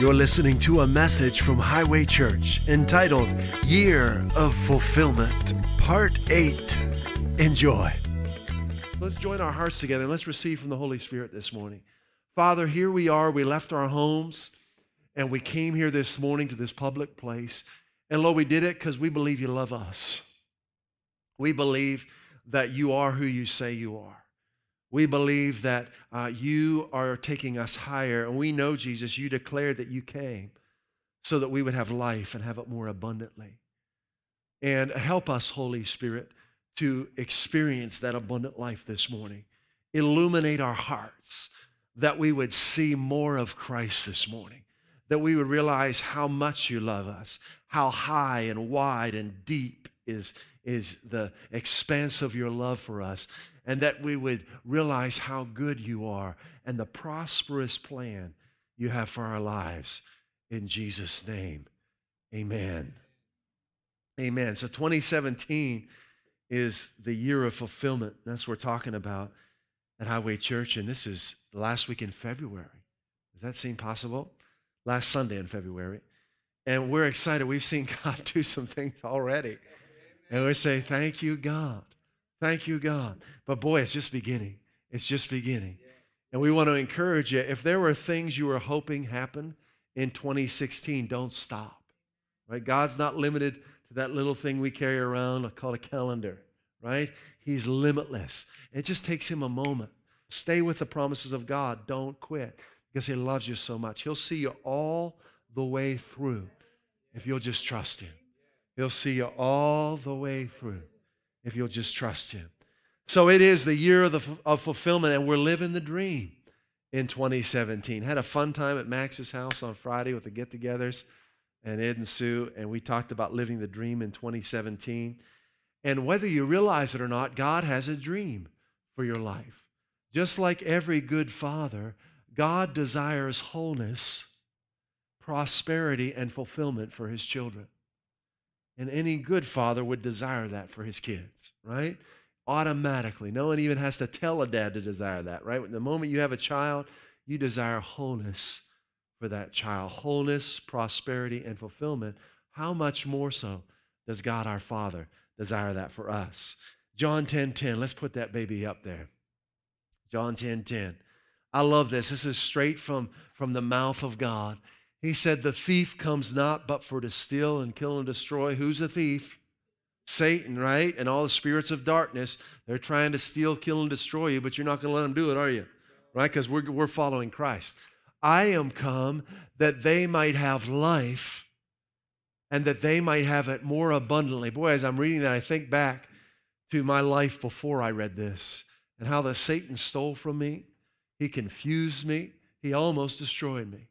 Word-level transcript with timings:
You're 0.00 0.14
listening 0.14 0.60
to 0.60 0.82
a 0.82 0.86
message 0.86 1.40
from 1.40 1.58
Highway 1.58 2.04
Church 2.04 2.68
entitled 2.68 3.28
Year 3.66 4.24
of 4.36 4.54
Fulfillment, 4.54 5.54
Part 5.76 6.30
8. 6.30 6.78
Enjoy. 7.40 7.90
Let's 9.00 9.18
join 9.18 9.40
our 9.40 9.50
hearts 9.50 9.80
together 9.80 10.04
and 10.04 10.10
let's 10.12 10.28
receive 10.28 10.60
from 10.60 10.70
the 10.70 10.76
Holy 10.76 11.00
Spirit 11.00 11.32
this 11.32 11.52
morning. 11.52 11.80
Father, 12.36 12.68
here 12.68 12.92
we 12.92 13.08
are. 13.08 13.32
We 13.32 13.42
left 13.42 13.72
our 13.72 13.88
homes 13.88 14.52
and 15.16 15.32
we 15.32 15.40
came 15.40 15.74
here 15.74 15.90
this 15.90 16.16
morning 16.16 16.46
to 16.46 16.54
this 16.54 16.72
public 16.72 17.16
place. 17.16 17.64
And 18.08 18.22
Lord, 18.22 18.36
we 18.36 18.44
did 18.44 18.62
it 18.62 18.78
because 18.78 19.00
we 19.00 19.08
believe 19.08 19.40
you 19.40 19.48
love 19.48 19.72
us. 19.72 20.22
We 21.38 21.50
believe 21.50 22.06
that 22.46 22.70
you 22.70 22.92
are 22.92 23.10
who 23.10 23.26
you 23.26 23.46
say 23.46 23.72
you 23.72 23.98
are. 23.98 24.17
We 24.90 25.06
believe 25.06 25.62
that 25.62 25.88
uh, 26.12 26.30
you 26.34 26.88
are 26.92 27.16
taking 27.16 27.58
us 27.58 27.76
higher. 27.76 28.24
And 28.24 28.36
we 28.36 28.52
know, 28.52 28.76
Jesus, 28.76 29.18
you 29.18 29.28
declared 29.28 29.76
that 29.76 29.88
you 29.88 30.02
came 30.02 30.50
so 31.22 31.38
that 31.38 31.50
we 31.50 31.62
would 31.62 31.74
have 31.74 31.90
life 31.90 32.34
and 32.34 32.42
have 32.44 32.58
it 32.58 32.68
more 32.68 32.88
abundantly. 32.88 33.58
And 34.62 34.90
help 34.90 35.28
us, 35.28 35.50
Holy 35.50 35.84
Spirit, 35.84 36.30
to 36.76 37.08
experience 37.16 37.98
that 37.98 38.14
abundant 38.14 38.58
life 38.58 38.84
this 38.86 39.10
morning. 39.10 39.44
Illuminate 39.92 40.60
our 40.60 40.74
hearts 40.74 41.50
that 41.96 42.18
we 42.18 42.32
would 42.32 42.52
see 42.52 42.94
more 42.94 43.36
of 43.36 43.56
Christ 43.56 44.06
this 44.06 44.28
morning, 44.28 44.62
that 45.08 45.18
we 45.18 45.34
would 45.34 45.48
realize 45.48 46.00
how 46.00 46.28
much 46.28 46.70
you 46.70 46.78
love 46.80 47.08
us, 47.08 47.38
how 47.66 47.90
high 47.90 48.42
and 48.42 48.70
wide 48.70 49.14
and 49.14 49.44
deep 49.44 49.88
is, 50.06 50.32
is 50.64 50.96
the 51.04 51.32
expanse 51.50 52.22
of 52.22 52.34
your 52.34 52.50
love 52.50 52.78
for 52.78 53.02
us, 53.02 53.26
and 53.68 53.82
that 53.82 54.02
we 54.02 54.16
would 54.16 54.44
realize 54.64 55.18
how 55.18 55.44
good 55.44 55.78
you 55.78 56.08
are 56.08 56.36
and 56.64 56.78
the 56.78 56.86
prosperous 56.86 57.76
plan 57.76 58.32
you 58.78 58.88
have 58.88 59.10
for 59.10 59.24
our 59.24 59.38
lives. 59.38 60.00
In 60.50 60.66
Jesus' 60.66 61.28
name, 61.28 61.66
amen. 62.34 62.94
Amen. 64.18 64.56
So 64.56 64.68
2017 64.68 65.86
is 66.48 66.88
the 66.98 67.12
year 67.12 67.44
of 67.44 67.52
fulfillment. 67.52 68.14
That's 68.24 68.48
what 68.48 68.52
we're 68.52 68.62
talking 68.62 68.94
about 68.94 69.32
at 70.00 70.06
Highway 70.06 70.38
Church, 70.38 70.78
and 70.78 70.88
this 70.88 71.06
is 71.06 71.36
the 71.52 71.60
last 71.60 71.88
week 71.88 72.00
in 72.00 72.10
February. 72.10 72.66
Does 73.34 73.42
that 73.42 73.56
seem 73.56 73.76
possible? 73.76 74.32
Last 74.86 75.10
Sunday 75.10 75.36
in 75.36 75.46
February. 75.46 76.00
And 76.64 76.90
we're 76.90 77.04
excited. 77.04 77.46
We've 77.46 77.62
seen 77.62 77.86
God 78.04 78.22
do 78.24 78.42
some 78.42 78.66
things 78.66 78.94
already. 79.04 79.58
And 80.30 80.46
we 80.46 80.54
say, 80.54 80.80
Thank 80.80 81.22
you, 81.22 81.36
God. 81.36 81.82
Thank 82.40 82.66
you, 82.66 82.78
God. 82.78 83.20
But 83.46 83.60
boy, 83.60 83.80
it's 83.80 83.92
just 83.92 84.12
beginning. 84.12 84.58
It's 84.90 85.06
just 85.06 85.28
beginning. 85.28 85.78
And 86.32 86.40
we 86.40 86.50
want 86.50 86.68
to 86.68 86.74
encourage 86.74 87.32
you 87.32 87.40
if 87.40 87.62
there 87.62 87.80
were 87.80 87.94
things 87.94 88.36
you 88.36 88.46
were 88.46 88.58
hoping 88.58 89.04
happen 89.04 89.56
in 89.96 90.10
2016, 90.10 91.06
don't 91.06 91.32
stop. 91.32 91.82
Right? 92.46 92.64
God's 92.64 92.98
not 92.98 93.16
limited 93.16 93.54
to 93.88 93.94
that 93.94 94.10
little 94.10 94.34
thing 94.34 94.60
we 94.60 94.70
carry 94.70 94.98
around 94.98 95.54
called 95.56 95.74
a 95.74 95.78
calendar, 95.78 96.38
right? 96.82 97.10
He's 97.40 97.66
limitless. 97.66 98.46
It 98.72 98.84
just 98.84 99.04
takes 99.04 99.28
him 99.28 99.42
a 99.42 99.48
moment. 99.48 99.90
Stay 100.30 100.60
with 100.60 100.78
the 100.78 100.86
promises 100.86 101.32
of 101.32 101.46
God. 101.46 101.86
Don't 101.86 102.18
quit 102.20 102.58
because 102.92 103.06
he 103.06 103.14
loves 103.14 103.48
you 103.48 103.54
so 103.54 103.78
much. 103.78 104.02
He'll 104.02 104.14
see 104.14 104.36
you 104.36 104.54
all 104.62 105.18
the 105.54 105.64
way 105.64 105.96
through 105.96 106.48
if 107.14 107.26
you'll 107.26 107.38
just 107.38 107.64
trust 107.64 108.00
him. 108.00 108.12
He'll 108.76 108.90
see 108.90 109.14
you 109.14 109.26
all 109.38 109.96
the 109.96 110.14
way 110.14 110.44
through 110.44 110.82
if 111.48 111.56
you'll 111.56 111.66
just 111.66 111.94
trust 111.94 112.32
Him. 112.32 112.50
So 113.08 113.28
it 113.28 113.40
is 113.40 113.64
the 113.64 113.74
year 113.74 114.04
of, 114.04 114.12
the, 114.12 114.22
of 114.44 114.60
fulfillment, 114.60 115.14
and 115.14 115.26
we're 115.26 115.36
living 115.38 115.72
the 115.72 115.80
dream 115.80 116.32
in 116.92 117.06
2017. 117.06 118.02
Had 118.02 118.18
a 118.18 118.22
fun 118.22 118.52
time 118.52 118.78
at 118.78 118.86
Max's 118.86 119.30
house 119.30 119.62
on 119.62 119.74
Friday 119.74 120.14
with 120.14 120.24
the 120.24 120.30
get 120.30 120.50
togethers 120.50 121.04
and 121.64 121.80
Ed 121.80 121.96
and 121.96 122.06
Sue, 122.06 122.52
and 122.56 122.70
we 122.70 122.80
talked 122.80 123.10
about 123.10 123.34
living 123.34 123.58
the 123.58 123.66
dream 123.66 124.02
in 124.02 124.12
2017. 124.12 125.18
And 125.84 126.06
whether 126.06 126.26
you 126.26 126.44
realize 126.44 126.94
it 126.94 127.00
or 127.00 127.08
not, 127.08 127.34
God 127.34 127.64
has 127.64 127.88
a 127.88 127.96
dream 127.96 128.48
for 128.94 129.04
your 129.04 129.16
life. 129.16 129.64
Just 130.12 130.38
like 130.38 130.62
every 130.62 131.00
good 131.00 131.32
father, 131.32 131.94
God 132.34 132.74
desires 132.74 133.40
wholeness, 133.40 134.24
prosperity, 135.20 136.12
and 136.14 136.32
fulfillment 136.32 136.92
for 136.92 137.08
his 137.08 137.24
children. 137.24 137.68
And 138.78 138.88
any 138.88 139.16
good 139.16 139.44
father 139.44 139.84
would 139.84 140.02
desire 140.02 140.46
that 140.48 140.70
for 140.70 140.84
his 140.84 141.00
kids, 141.00 141.52
right? 141.64 141.96
Automatically. 142.46 143.32
No 143.32 143.48
one 143.48 143.58
even 143.58 143.76
has 143.76 143.98
to 143.98 144.06
tell 144.06 144.40
a 144.40 144.46
dad 144.46 144.74
to 144.74 144.80
desire 144.80 145.22
that, 145.22 145.44
right? 145.44 145.60
The 145.70 145.80
moment 145.80 146.12
you 146.12 146.20
have 146.20 146.32
a 146.32 146.36
child, 146.36 146.86
you 147.26 147.38
desire 147.38 147.80
wholeness 147.80 148.60
for 149.18 149.28
that 149.28 149.52
child 149.52 149.90
wholeness, 149.90 150.60
prosperity, 150.60 151.44
and 151.44 151.58
fulfillment. 151.58 152.16
How 152.52 152.72
much 152.72 153.04
more 153.04 153.30
so 153.30 153.62
does 154.06 154.22
God 154.22 154.46
our 154.46 154.60
Father 154.60 155.08
desire 155.36 155.74
that 155.74 155.92
for 155.92 156.08
us? 156.08 156.56
John 156.96 157.26
10 157.26 157.52
10. 157.52 157.80
Let's 157.80 157.94
put 157.94 158.14
that 158.14 158.32
baby 158.32 158.64
up 158.64 158.82
there. 158.84 159.08
John 160.10 160.36
10 160.36 160.64
10. 160.64 160.96
I 161.52 161.62
love 161.62 161.90
this. 161.90 162.10
This 162.10 162.24
is 162.24 162.38
straight 162.38 162.78
from, 162.78 163.10
from 163.34 163.52
the 163.52 163.62
mouth 163.62 164.02
of 164.02 164.18
God. 164.18 164.58
He 165.00 165.12
said, 165.12 165.42
The 165.42 165.52
thief 165.52 165.96
comes 165.96 166.34
not 166.34 166.66
but 166.66 166.82
for 166.84 167.00
to 167.00 167.10
steal 167.10 167.60
and 167.60 167.74
kill 167.74 167.98
and 167.98 168.06
destroy. 168.06 168.54
Who's 168.54 168.80
a 168.80 168.88
thief? 168.88 169.38
Satan, 170.06 170.58
right? 170.58 170.94
And 170.96 171.06
all 171.06 171.22
the 171.22 171.28
spirits 171.28 171.70
of 171.70 171.84
darkness. 171.84 172.38
They're 172.66 172.78
trying 172.78 173.12
to 173.12 173.18
steal, 173.18 173.56
kill, 173.56 173.82
and 173.82 173.90
destroy 173.90 174.28
you, 174.28 174.40
but 174.40 174.56
you're 174.56 174.64
not 174.64 174.80
going 174.80 174.92
to 174.92 174.96
let 174.96 175.02
them 175.02 175.12
do 175.12 175.30
it, 175.30 175.36
are 175.36 175.50
you? 175.50 175.66
Right? 176.14 176.30
Because 176.30 176.48
we're, 176.48 176.70
we're 176.70 176.86
following 176.86 177.30
Christ. 177.30 177.76
I 178.22 178.44
am 178.46 178.70
come 178.70 179.24
that 179.58 179.82
they 179.82 180.06
might 180.06 180.34
have 180.34 180.68
life 180.68 181.44
and 182.50 182.64
that 182.64 182.80
they 182.80 183.00
might 183.00 183.26
have 183.26 183.48
it 183.48 183.62
more 183.62 183.90
abundantly. 183.90 184.48
Boy, 184.48 184.68
as 184.68 184.82
I'm 184.82 184.98
reading 184.98 185.20
that, 185.20 185.32
I 185.32 185.40
think 185.40 185.68
back 185.68 186.08
to 186.70 186.82
my 186.82 187.00
life 187.00 187.40
before 187.40 187.82
I 187.82 187.90
read 187.90 188.16
this 188.16 188.64
and 188.98 189.08
how 189.08 189.20
the 189.20 189.34
Satan 189.34 189.76
stole 189.76 190.14
from 190.14 190.38
me. 190.38 190.64
He 191.18 191.28
confused 191.28 192.06
me. 192.06 192.32
He 192.62 192.72
almost 192.72 193.18
destroyed 193.18 193.70
me. 193.70 193.87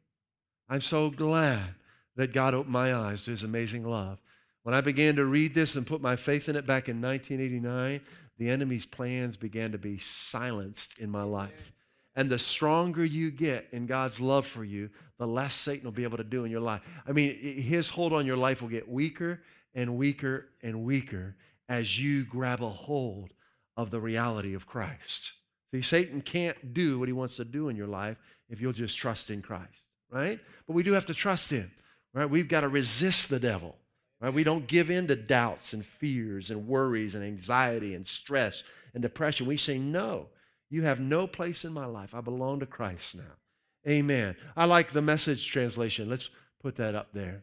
I'm 0.68 0.82
so 0.82 1.10
glad 1.10 1.74
that 2.16 2.32
God 2.32 2.52
opened 2.52 2.72
my 2.72 2.94
eyes 2.94 3.24
to 3.24 3.30
his 3.30 3.44
amazing 3.44 3.84
love. 3.84 4.20
When 4.64 4.74
I 4.74 4.80
began 4.82 5.16
to 5.16 5.24
read 5.24 5.54
this 5.54 5.76
and 5.76 5.86
put 5.86 6.02
my 6.02 6.16
faith 6.16 6.48
in 6.48 6.56
it 6.56 6.66
back 6.66 6.88
in 6.88 7.00
1989, 7.00 8.00
the 8.36 8.50
enemy's 8.50 8.84
plans 8.84 9.36
began 9.36 9.72
to 9.72 9.78
be 9.78 9.96
silenced 9.96 10.98
in 10.98 11.10
my 11.10 11.22
life. 11.22 11.72
And 12.14 12.28
the 12.28 12.38
stronger 12.38 13.04
you 13.04 13.30
get 13.30 13.68
in 13.72 13.86
God's 13.86 14.20
love 14.20 14.46
for 14.46 14.64
you, 14.64 14.90
the 15.18 15.26
less 15.26 15.54
Satan 15.54 15.84
will 15.84 15.92
be 15.92 16.02
able 16.02 16.18
to 16.18 16.24
do 16.24 16.44
in 16.44 16.50
your 16.50 16.60
life. 16.60 16.82
I 17.06 17.12
mean, 17.12 17.34
his 17.34 17.88
hold 17.88 18.12
on 18.12 18.26
your 18.26 18.36
life 18.36 18.60
will 18.60 18.68
get 18.68 18.88
weaker 18.88 19.40
and 19.74 19.96
weaker 19.96 20.48
and 20.62 20.84
weaker 20.84 21.36
as 21.68 21.98
you 21.98 22.24
grab 22.24 22.62
a 22.62 22.68
hold 22.68 23.30
of 23.76 23.90
the 23.90 24.00
reality 24.00 24.54
of 24.54 24.66
Christ. 24.66 25.32
See, 25.70 25.82
Satan 25.82 26.20
can't 26.20 26.74
do 26.74 26.98
what 26.98 27.08
he 27.08 27.12
wants 27.12 27.36
to 27.36 27.44
do 27.44 27.68
in 27.68 27.76
your 27.76 27.86
life 27.86 28.18
if 28.50 28.60
you'll 28.60 28.72
just 28.72 28.98
trust 28.98 29.30
in 29.30 29.40
Christ 29.40 29.87
right? 30.10 30.40
But 30.66 30.74
we 30.74 30.82
do 30.82 30.92
have 30.92 31.06
to 31.06 31.14
trust 31.14 31.50
Him, 31.50 31.70
right? 32.12 32.28
We've 32.28 32.48
got 32.48 32.62
to 32.62 32.68
resist 32.68 33.30
the 33.30 33.40
devil, 33.40 33.76
right? 34.20 34.32
We 34.32 34.44
don't 34.44 34.66
give 34.66 34.90
in 34.90 35.06
to 35.08 35.16
doubts 35.16 35.72
and 35.72 35.84
fears 35.84 36.50
and 36.50 36.66
worries 36.66 37.14
and 37.14 37.24
anxiety 37.24 37.94
and 37.94 38.06
stress 38.06 38.62
and 38.94 39.02
depression. 39.02 39.46
We 39.46 39.56
say, 39.56 39.78
No, 39.78 40.26
you 40.70 40.82
have 40.82 41.00
no 41.00 41.26
place 41.26 41.64
in 41.64 41.72
my 41.72 41.86
life. 41.86 42.14
I 42.14 42.20
belong 42.20 42.60
to 42.60 42.66
Christ 42.66 43.16
now. 43.16 43.36
Amen. 43.88 44.36
I 44.56 44.66
like 44.66 44.90
the 44.90 45.02
message 45.02 45.50
translation. 45.50 46.10
Let's 46.10 46.30
put 46.60 46.76
that 46.76 46.94
up 46.94 47.12
there. 47.12 47.42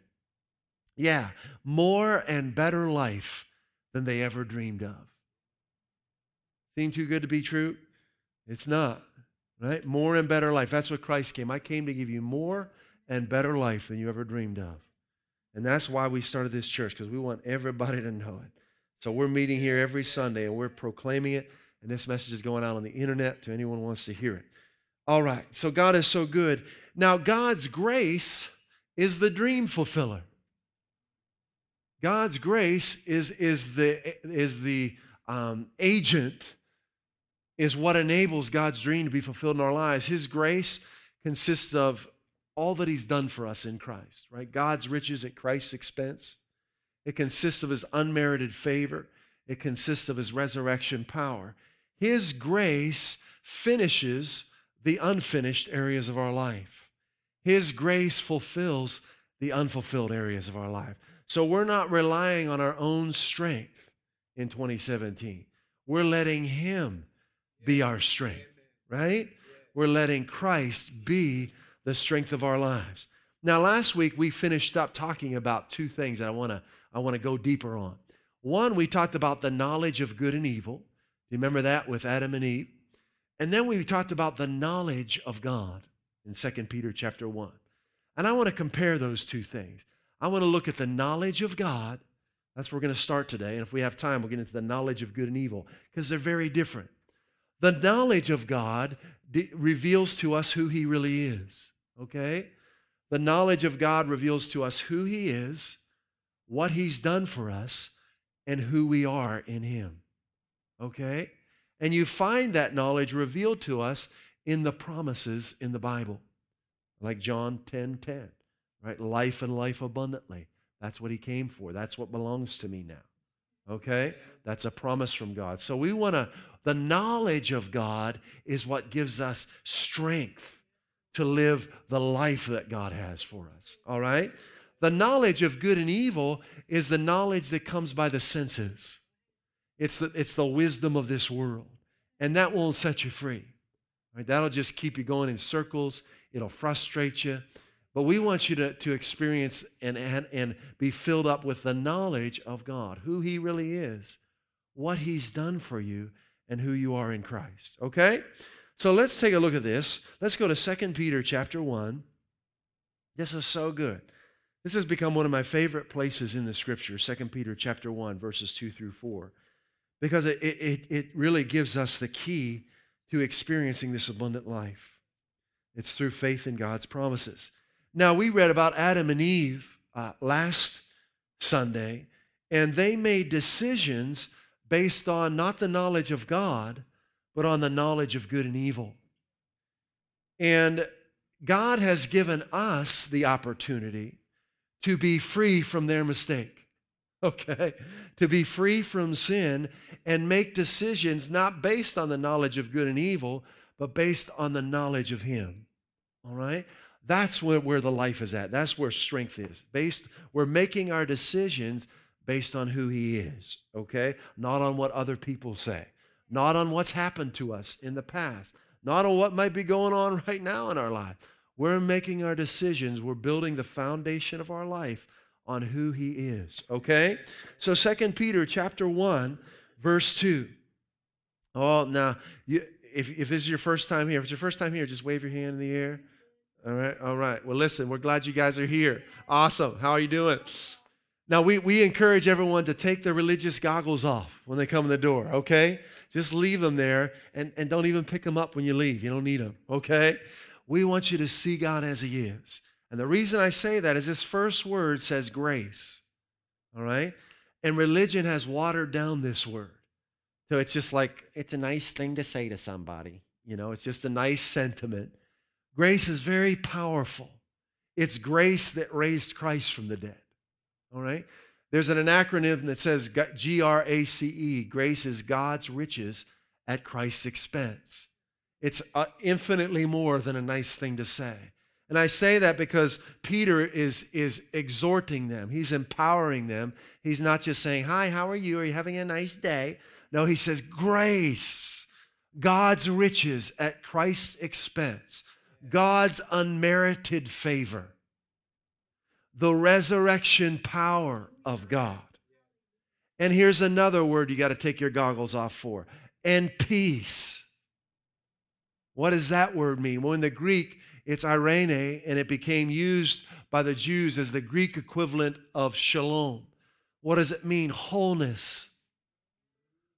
Yeah, 0.96 1.30
more 1.64 2.24
and 2.28 2.56
better 2.56 2.90
life 2.90 3.46
than 3.94 4.06
they 4.06 4.22
ever 4.22 4.44
dreamed 4.44 4.84
of. 4.84 4.96
Seem 6.78 6.92
too 6.92 7.06
good 7.06 7.22
to 7.22 7.28
be 7.28 7.42
true? 7.42 7.78
It's 8.48 8.68
not 8.68 9.02
right? 9.60 9.86
More 9.86 10.16
and 10.16 10.28
better 10.28 10.52
life. 10.52 10.70
That's 10.70 10.92
what 10.92 11.02
Christ 11.02 11.34
came. 11.34 11.50
I 11.50 11.60
came 11.60 11.86
to 11.86 11.94
give 11.94 12.10
you 12.10 12.22
more 12.22 12.72
and 13.08 13.30
better 13.30 13.58
life 13.58 13.88
than 13.88 14.00
you 14.00 14.10
ever 14.10 14.24
dreamed 14.24 14.60
of. 14.60 14.76
And 15.54 15.66
that's 15.66 15.90
why 15.90 16.08
we 16.08 16.22
started 16.22 16.52
this 16.52 16.68
church, 16.68 16.92
because 16.92 17.10
we 17.10 17.18
want 17.18 17.42
everybody 17.46 18.02
to 18.02 18.12
know 18.12 18.42
it. 18.44 18.52
So 19.00 19.12
we're 19.12 19.28
meeting 19.28 19.60
here 19.60 19.78
every 19.78 20.04
Sunday 20.04 20.46
and 20.46 20.56
we're 20.56 20.70
proclaiming 20.70 21.34
it. 21.34 21.52
And 21.82 21.92
this 21.92 22.08
message 22.08 22.34
is 22.34 22.42
going 22.42 22.64
out 22.64 22.76
on 22.76 22.84
the 22.84 22.92
internet 22.92 23.44
to 23.44 23.54
anyone 23.54 23.78
who 23.78 23.86
wants 23.86 24.06
to 24.06 24.14
hear 24.14 24.36
it. 24.36 24.46
All 25.08 25.22
right. 25.22 25.46
So 25.52 25.70
God 25.70 25.96
is 25.96 26.08
so 26.08 26.26
good. 26.26 26.64
Now, 26.96 27.18
God's 27.18 27.68
grace 27.68 28.50
is 28.98 29.20
the 29.20 29.30
dream 29.30 29.68
fulfiller. 29.68 30.24
God's 32.02 32.38
grace 32.40 33.06
is, 33.06 33.32
is 33.32 33.76
the, 33.76 34.02
is 34.28 34.62
the 34.62 34.96
um, 35.28 35.68
agent 35.80 36.55
is 37.58 37.76
what 37.76 37.96
enables 37.96 38.50
God's 38.50 38.82
dream 38.82 39.06
to 39.06 39.12
be 39.12 39.22
fulfilled 39.22 39.56
in 39.56 39.62
our 39.62 39.74
lives. 39.74 40.08
His 40.08 40.28
grace 40.28 40.80
consists 41.24 41.74
of 41.74 42.08
all 42.56 42.76
that 42.76 42.88
He's 42.88 43.06
done 43.06 43.28
for 43.28 43.48
us 43.48 43.66
in 43.66 43.80
Christ, 43.80 44.28
right? 44.32 44.52
God's 44.52 44.88
riches 44.88 45.26
at 45.26 45.36
Christ's 45.36 45.74
expense. 45.74 46.38
It 47.06 47.16
consists 47.16 47.64
of 47.64 47.70
His 47.70 47.86
unmerited 47.94 48.54
favor, 48.54 49.08
it 49.48 49.60
consists 49.60 50.10
of 50.10 50.18
His 50.18 50.34
resurrection 50.34 51.06
power. 51.06 51.56
His 52.00 52.34
grace 52.34 53.18
finishes 53.44 54.46
the 54.84 55.00
unfinished 55.02 55.70
areas 55.72 56.10
of 56.10 56.18
our 56.18 56.32
life. 56.32 56.90
His 57.44 57.72
grace 57.72 58.20
fulfills 58.20 59.02
the 59.40 59.52
unfulfilled 59.52 60.12
areas 60.12 60.48
of 60.48 60.58
our 60.58 60.70
life. 60.70 60.96
So 61.28 61.46
we're 61.46 61.64
not 61.64 61.92
relying 61.92 62.50
on 62.50 62.60
our 62.60 62.76
own 62.78 63.14
strength 63.14 63.92
in 64.36 64.50
2017. 64.50 65.46
We're 65.88 66.04
letting 66.04 66.46
Him 66.46 67.06
be 67.66 67.82
our 67.82 68.00
strength, 68.00 68.48
right? 68.90 69.30
We're 69.74 69.88
letting 69.88 70.26
Christ 70.26 71.06
be 71.06 71.52
the 71.84 71.94
strength 71.94 72.32
of 72.32 72.44
our 72.44 72.58
lives. 72.58 73.08
Now, 73.44 73.60
last 73.60 73.96
week 73.96 74.18
we 74.18 74.30
finished 74.30 74.78
up 74.78 74.94
talking 74.94 75.36
about 75.36 75.70
two 75.70 75.88
things 75.88 76.20
that 76.20 76.28
I 76.28 76.32
want 76.32 76.52
to 76.52 76.64
I 76.94 77.00
want 77.00 77.14
to 77.16 77.20
go 77.20 77.38
deeper 77.38 77.76
on. 77.76 77.96
One, 78.42 78.74
we 78.74 78.88
talked 78.88 79.16
about 79.16 79.42
the 79.42 79.52
knowledge 79.52 80.00
of 80.00 80.16
good 80.16 80.34
and 80.34 80.46
evil. 80.46 80.78
Do 80.78 80.84
you 81.32 81.38
remember 81.38 81.62
that 81.64 81.90
with 81.90 82.06
Adam 82.06 82.34
and 82.34 82.44
Eve? 82.44 82.70
And 83.38 83.52
then 83.52 83.68
we 83.68 83.84
talked 83.84 84.14
about 84.14 84.38
the 84.38 84.48
knowledge 84.48 85.20
of 85.26 85.42
God 85.42 85.82
in 86.26 86.34
2 86.34 86.52
Peter 86.66 86.94
chapter 86.94 87.28
1. 87.28 87.52
And 88.16 88.26
I 88.26 88.32
want 88.32 88.48
to 88.48 88.56
compare 88.56 88.98
those 88.98 89.26
two 89.26 89.44
things. 89.44 89.84
I 90.22 90.30
want 90.30 90.42
to 90.44 90.48
look 90.48 90.70
at 90.70 90.78
the 90.78 90.88
knowledge 90.88 91.42
of 91.42 91.58
God. 91.58 92.00
That's 92.56 92.72
where 92.72 92.78
we're 92.78 92.84
going 92.84 92.94
to 92.94 93.00
start 93.00 93.28
today. 93.28 93.54
And 93.56 93.62
if 93.62 93.74
we 93.74 93.82
have 93.82 93.98
time, 93.98 94.22
we'll 94.22 94.30
get 94.30 94.40
into 94.40 94.54
the 94.54 94.62
knowledge 94.62 95.02
of 95.02 95.14
good 95.14 95.28
and 95.28 95.36
evil 95.36 95.68
because 95.92 96.08
they're 96.08 96.18
very 96.18 96.48
different. 96.50 96.90
The 97.60 97.72
knowledge 97.72 98.30
of 98.30 98.48
God 98.48 98.98
reveals 99.54 100.16
to 100.18 100.34
us 100.34 100.52
who 100.54 100.68
He 100.68 100.86
really 100.86 101.26
is, 101.26 101.72
okay? 102.02 102.50
The 103.10 103.20
knowledge 103.20 103.64
of 103.64 103.80
God 103.80 104.08
reveals 104.08 104.48
to 104.50 104.64
us 104.64 104.80
who 104.80 105.06
He 105.06 105.30
is, 105.30 105.78
what 106.48 106.72
He's 106.72 107.00
done 107.00 107.26
for 107.26 107.50
us, 107.50 107.92
and 108.48 108.62
who 108.62 108.86
we 108.86 109.06
are 109.06 109.40
in 109.48 109.64
Him, 109.64 110.02
okay? 110.82 111.32
And 111.80 111.94
you 111.94 112.06
find 112.06 112.54
that 112.54 112.74
knowledge 112.74 113.14
revealed 113.14 113.62
to 113.62 113.82
us 113.82 114.10
in 114.46 114.64
the 114.64 114.72
promises 114.72 115.56
in 115.60 115.72
the 115.72 115.80
Bible, 115.80 116.22
like 117.02 117.20
John 117.20 117.60
10 117.66 117.98
10, 117.98 118.30
right? 118.84 119.00
Life 119.00 119.42
and 119.42 119.58
life 119.58 119.82
abundantly. 119.82 120.48
That's 120.82 121.02
what 121.02 121.12
He 121.12 121.18
came 121.18 121.50
for. 121.50 121.74
That's 121.74 121.98
what 121.98 122.12
belongs 122.12 122.58
to 122.60 122.68
me 122.68 122.84
now. 122.88 123.74
Okay? 123.74 124.14
That's 124.44 124.66
a 124.66 124.72
promise 124.72 125.14
from 125.14 125.34
God. 125.34 125.60
So 125.60 125.76
we 125.76 125.94
want 125.94 126.14
to, 126.14 126.30
the 126.66 126.74
knowledge 126.74 127.52
of 127.52 127.72
God 127.72 128.20
is 128.46 128.68
what 128.68 128.90
gives 128.90 129.22
us 129.22 129.48
strength 129.64 130.58
to 131.14 131.24
live 131.24 131.74
the 131.88 132.00
life 132.00 132.48
that 132.48 132.68
God 132.70 132.92
has 132.92 133.24
for 133.24 133.50
us. 133.58 133.78
All 133.88 134.02
right? 134.02 134.32
The 134.82 134.90
knowledge 134.90 135.42
of 135.42 135.60
good 135.60 135.78
and 135.78 135.90
evil 135.90 136.42
is 136.68 136.90
the 136.90 136.98
knowledge 136.98 137.50
that 137.50 137.64
comes 137.64 137.94
by 137.94 138.10
the 138.10 138.20
senses. 138.20 139.00
It's 139.80 140.00
the, 140.00 140.12
it's 140.14 140.34
the 140.34 140.46
wisdom 140.46 140.98
of 140.98 141.08
this 141.08 141.32
world. 141.32 141.68
And 142.20 142.36
that 142.36 142.54
won't 142.54 142.76
set 142.76 143.06
you 143.06 143.12
free. 143.12 143.46
Right? 144.16 144.28
That'll 144.28 144.50
just 144.50 144.76
keep 144.76 144.98
you 144.98 145.04
going 145.04 145.30
in 145.30 145.38
circles. 145.38 146.04
It'll 146.34 146.50
frustrate 146.50 147.24
you. 147.24 147.42
But 147.94 148.04
we 148.04 148.20
want 148.20 148.50
you 148.50 148.56
to, 148.58 148.74
to 148.74 148.92
experience 148.92 149.64
and, 149.82 149.98
and, 149.98 150.28
and 150.34 150.56
be 150.78 150.92
filled 150.92 151.28
up 151.28 151.46
with 151.46 151.64
the 151.64 151.74
knowledge 151.74 152.42
of 152.46 152.66
God, 152.66 153.00
who 153.06 153.22
He 153.22 153.38
really 153.38 153.74
is, 153.74 154.18
what 154.74 154.98
He's 155.00 155.30
done 155.30 155.60
for 155.60 155.80
you, 155.80 156.12
and 156.50 156.62
who 156.62 156.72
you 156.72 156.96
are 156.96 157.12
in 157.12 157.24
Christ. 157.24 157.78
Okay? 157.82 158.24
So 158.78 158.94
let's 158.94 159.20
take 159.20 159.34
a 159.34 159.40
look 159.40 159.56
at 159.56 159.64
this. 159.64 160.02
Let's 160.22 160.36
go 160.36 160.48
to 160.48 160.56
2 160.56 160.90
Peter 160.90 161.24
chapter 161.24 161.62
1. 161.62 162.04
This 163.16 163.34
is 163.34 163.46
so 163.46 163.72
good. 163.72 164.02
This 164.64 164.74
has 164.74 164.84
become 164.84 165.16
one 165.16 165.26
of 165.26 165.32
my 165.32 165.44
favorite 165.44 165.90
places 165.90 166.36
in 166.36 166.46
the 166.46 166.54
scripture, 166.54 166.98
2 166.98 167.28
Peter 167.28 167.56
chapter 167.56 167.92
1, 167.92 168.20
verses 168.20 168.52
2 168.52 168.72
through 168.72 168.94
4, 168.94 169.32
because 170.02 170.26
it, 170.26 170.42
it, 170.42 170.88
it 170.90 171.08
really 171.14 171.44
gives 171.44 171.78
us 171.78 171.98
the 171.98 172.08
key 172.08 172.64
to 173.12 173.20
experiencing 173.20 173.92
this 173.92 174.10
abundant 174.10 174.48
life. 174.48 174.98
It's 175.76 175.92
through 175.92 176.12
faith 176.12 176.48
in 176.48 176.56
God's 176.56 176.88
promises. 176.88 177.52
Now, 177.94 178.14
we 178.14 178.30
read 178.30 178.50
about 178.50 178.76
Adam 178.76 179.10
and 179.10 179.22
Eve 179.22 179.78
uh, 179.94 180.14
last 180.20 180.82
Sunday, 181.40 182.08
and 182.50 182.74
they 182.74 182.96
made 182.96 183.30
decisions 183.30 184.30
based 184.70 185.08
on 185.08 185.36
not 185.36 185.58
the 185.58 185.68
knowledge 185.68 186.12
of 186.12 186.28
God, 186.28 186.84
but 187.36 187.46
on 187.46 187.60
the 187.60 187.70
knowledge 187.70 188.16
of 188.16 188.30
good 188.30 188.46
and 188.46 188.56
evil. 188.56 188.94
And 190.40 190.88
God 191.44 191.80
has 191.80 192.08
given 192.08 192.44
us 192.52 193.08
the 193.08 193.26
opportunity 193.26 194.18
to 194.84 194.98
be 194.98 195.20
free 195.20 195.62
from 195.62 195.88
their 195.88 196.04
mistake, 196.04 196.68
okay? 197.24 197.74
To 198.18 198.28
be 198.28 198.44
free 198.44 198.82
from 198.82 199.16
sin 199.16 199.70
and 200.06 200.30
make 200.30 200.54
decisions 200.54 201.30
not 201.30 201.62
based 201.62 201.98
on 201.98 202.10
the 202.10 202.18
knowledge 202.18 202.58
of 202.58 202.72
good 202.72 202.88
and 202.88 203.00
evil, 203.00 203.44
but 203.78 203.94
based 203.94 204.30
on 204.38 204.54
the 204.54 204.62
knowledge 204.62 205.12
of 205.12 205.24
Him, 205.24 205.66
all 206.24 206.36
right? 206.36 206.66
That's 207.08 207.42
where, 207.42 207.60
where 207.60 207.82
the 207.82 207.92
life 207.92 208.22
is 208.22 208.34
at. 208.34 208.52
That's 208.52 208.78
where 208.78 208.92
strength 208.92 209.38
is. 209.38 209.64
Based, 209.72 210.08
we're 210.34 210.46
making 210.46 210.92
our 210.92 211.06
decisions 211.06 211.88
based 212.26 212.56
on 212.56 212.70
who 212.70 212.90
He 212.90 213.18
is, 213.18 213.58
okay? 213.76 214.16
Not 214.38 214.62
on 214.62 214.78
what 214.78 214.92
other 214.92 215.16
people 215.16 215.56
say, 215.56 215.86
not 216.30 216.56
on 216.56 216.72
what's 216.72 216.92
happened 216.92 217.34
to 217.36 217.54
us 217.54 217.78
in 217.82 217.96
the 217.96 218.04
past, 218.04 218.56
not 218.84 219.06
on 219.06 219.18
what 219.18 219.34
might 219.34 219.54
be 219.54 219.64
going 219.64 219.94
on 219.94 220.22
right 220.28 220.42
now 220.42 220.70
in 220.70 220.78
our 220.78 220.92
life. 220.92 221.16
We're 221.58 221.80
making 221.80 222.24
our 222.24 222.36
decisions, 222.36 223.02
we're 223.02 223.14
building 223.14 223.56
the 223.56 223.64
foundation 223.64 224.42
of 224.42 224.52
our 224.52 224.66
life 224.66 225.08
on 225.48 225.62
who 225.62 225.92
He 225.92 226.12
is, 226.12 226.62
okay? 226.70 227.20
So 227.58 227.74
Second 227.74 228.16
Peter 228.16 228.46
chapter 228.46 228.88
1, 228.88 229.38
verse 229.82 230.16
2. 230.16 230.48
Oh, 231.54 231.86
now, 231.86 232.18
you, 232.46 232.64
if, 232.94 233.10
if 233.10 233.30
this 233.30 233.44
is 233.44 233.50
your 233.50 233.58
first 233.58 233.90
time 233.90 234.10
here, 234.10 234.20
if 234.20 234.26
it's 234.26 234.32
your 234.32 234.38
first 234.38 234.60
time 234.60 234.74
here, 234.74 234.86
just 234.86 235.04
wave 235.04 235.22
your 235.22 235.32
hand 235.32 235.50
in 235.50 235.60
the 235.60 235.76
air. 235.76 236.02
All 236.66 236.74
right, 236.74 237.00
all 237.00 237.18
right. 237.18 237.46
Well, 237.46 237.56
listen, 237.56 237.90
we're 237.90 238.00
glad 238.00 238.26
you 238.26 238.34
guys 238.34 238.58
are 238.58 238.66
here. 238.66 239.04
Awesome. 239.30 239.78
How 239.80 239.92
are 239.92 240.00
you 240.00 240.08
doing? 240.08 240.40
Now, 241.28 241.42
we, 241.42 241.58
we 241.58 241.82
encourage 241.84 242.28
everyone 242.28 242.66
to 242.66 242.74
take 242.74 243.04
their 243.04 243.14
religious 243.14 243.60
goggles 243.60 244.06
off 244.06 244.42
when 244.46 244.60
they 244.60 244.68
come 244.68 244.86
in 244.86 244.90
the 244.90 244.98
door, 244.98 245.28
okay? 245.28 245.80
Just 246.12 246.34
leave 246.34 246.62
them 246.62 246.76
there 246.76 247.14
and, 247.34 247.52
and 247.58 247.70
don't 247.70 247.88
even 247.88 248.04
pick 248.04 248.24
them 248.24 248.38
up 248.38 248.56
when 248.56 248.64
you 248.64 248.76
leave. 248.76 249.04
You 249.04 249.10
don't 249.10 249.24
need 249.24 249.42
them, 249.42 249.58
okay? 249.70 250.18
We 250.68 250.84
want 250.84 251.12
you 251.12 251.18
to 251.18 251.28
see 251.28 251.58
God 251.58 251.84
as 251.84 252.02
He 252.02 252.28
is. 252.28 252.62
And 252.92 253.00
the 253.00 253.08
reason 253.08 253.40
I 253.40 253.50
say 253.50 253.80
that 253.80 253.98
is 253.98 254.06
this 254.06 254.22
first 254.22 254.66
word 254.66 255.02
says 255.02 255.30
grace, 255.32 256.02
all 256.78 256.84
right? 256.84 257.14
And 257.64 257.76
religion 257.76 258.26
has 258.26 258.46
watered 258.46 258.92
down 258.92 259.22
this 259.22 259.48
word. 259.48 259.72
So 260.50 260.60
it's 260.60 260.74
just 260.74 260.94
like, 260.94 261.26
it's 261.34 261.54
a 261.54 261.58
nice 261.58 261.90
thing 261.90 262.16
to 262.16 262.24
say 262.24 262.50
to 262.50 262.58
somebody. 262.58 263.24
You 263.44 263.58
know, 263.58 263.72
it's 263.72 263.82
just 263.82 264.06
a 264.06 264.10
nice 264.10 264.42
sentiment. 264.42 265.16
Grace 265.76 266.08
is 266.08 266.20
very 266.20 266.56
powerful. 266.56 267.30
It's 267.98 268.20
grace 268.20 268.72
that 268.72 268.94
raised 268.94 269.36
Christ 269.36 269.74
from 269.74 269.88
the 269.88 269.98
dead. 269.98 270.22
All 270.96 271.02
right? 271.02 271.26
There's 271.72 271.90
an 271.90 271.98
acronym 272.08 272.66
that 272.68 272.78
says 272.78 273.10
G 273.36 273.62
R 273.62 273.84
A 273.86 274.06
C 274.06 274.28
E. 274.28 274.64
Grace 274.64 275.06
is 275.06 275.22
God's 275.22 275.70
riches 275.70 276.26
at 276.68 276.84
Christ's 276.84 277.26
expense. 277.26 278.08
It's 278.62 278.82
uh, 278.94 279.06
infinitely 279.22 279.86
more 279.86 280.20
than 280.20 280.36
a 280.36 280.42
nice 280.42 280.74
thing 280.74 280.98
to 280.98 281.06
say. 281.06 281.36
And 281.90 282.00
I 282.00 282.08
say 282.08 282.40
that 282.40 282.58
because 282.58 283.00
Peter 283.22 283.64
is, 283.64 284.10
is 284.12 284.48
exhorting 284.54 285.28
them, 285.28 285.50
he's 285.50 285.72
empowering 285.72 286.48
them. 286.48 286.74
He's 287.04 287.22
not 287.22 287.42
just 287.42 287.62
saying, 287.62 287.84
Hi, 287.84 288.10
how 288.10 288.30
are 288.30 288.36
you? 288.36 288.60
Are 288.60 288.66
you 288.66 288.74
having 288.74 288.98
a 288.98 289.06
nice 289.06 289.36
day? 289.36 289.78
No, 290.12 290.26
he 290.26 290.36
says, 290.36 290.62
Grace, 290.62 291.86
God's 292.40 292.90
riches 292.90 293.52
at 293.60 293.84
Christ's 293.84 294.36
expense. 294.36 295.24
God's 295.70 296.22
unmerited 296.32 297.30
favor, 297.30 297.95
the 299.38 299.54
resurrection 299.54 300.60
power 300.64 301.30
of 301.46 301.68
God. 301.70 302.00
And 303.20 303.34
here's 303.34 303.62
another 303.62 304.04
word 304.04 304.30
you 304.30 304.36
got 304.36 304.50
to 304.50 304.56
take 304.56 304.80
your 304.80 304.90
goggles 304.90 305.36
off 305.36 305.54
for 305.54 305.88
and 306.24 306.52
peace. 306.58 307.44
What 308.94 309.12
does 309.12 309.30
that 309.30 309.56
word 309.56 309.80
mean? 309.80 310.02
Well, 310.02 310.14
in 310.14 310.22
the 310.22 310.30
Greek, 310.30 310.80
it's 311.06 311.24
irene, 311.24 311.70
and 312.06 312.18
it 312.18 312.28
became 312.28 312.70
used 312.70 313.26
by 313.52 313.62
the 313.62 313.76
Jews 313.76 314.18
as 314.18 314.32
the 314.32 314.42
Greek 314.42 314.76
equivalent 314.76 315.38
of 315.54 315.76
shalom. 315.76 316.48
What 317.02 317.16
does 317.16 317.32
it 317.32 317.46
mean? 317.46 317.70
Wholeness, 317.70 318.70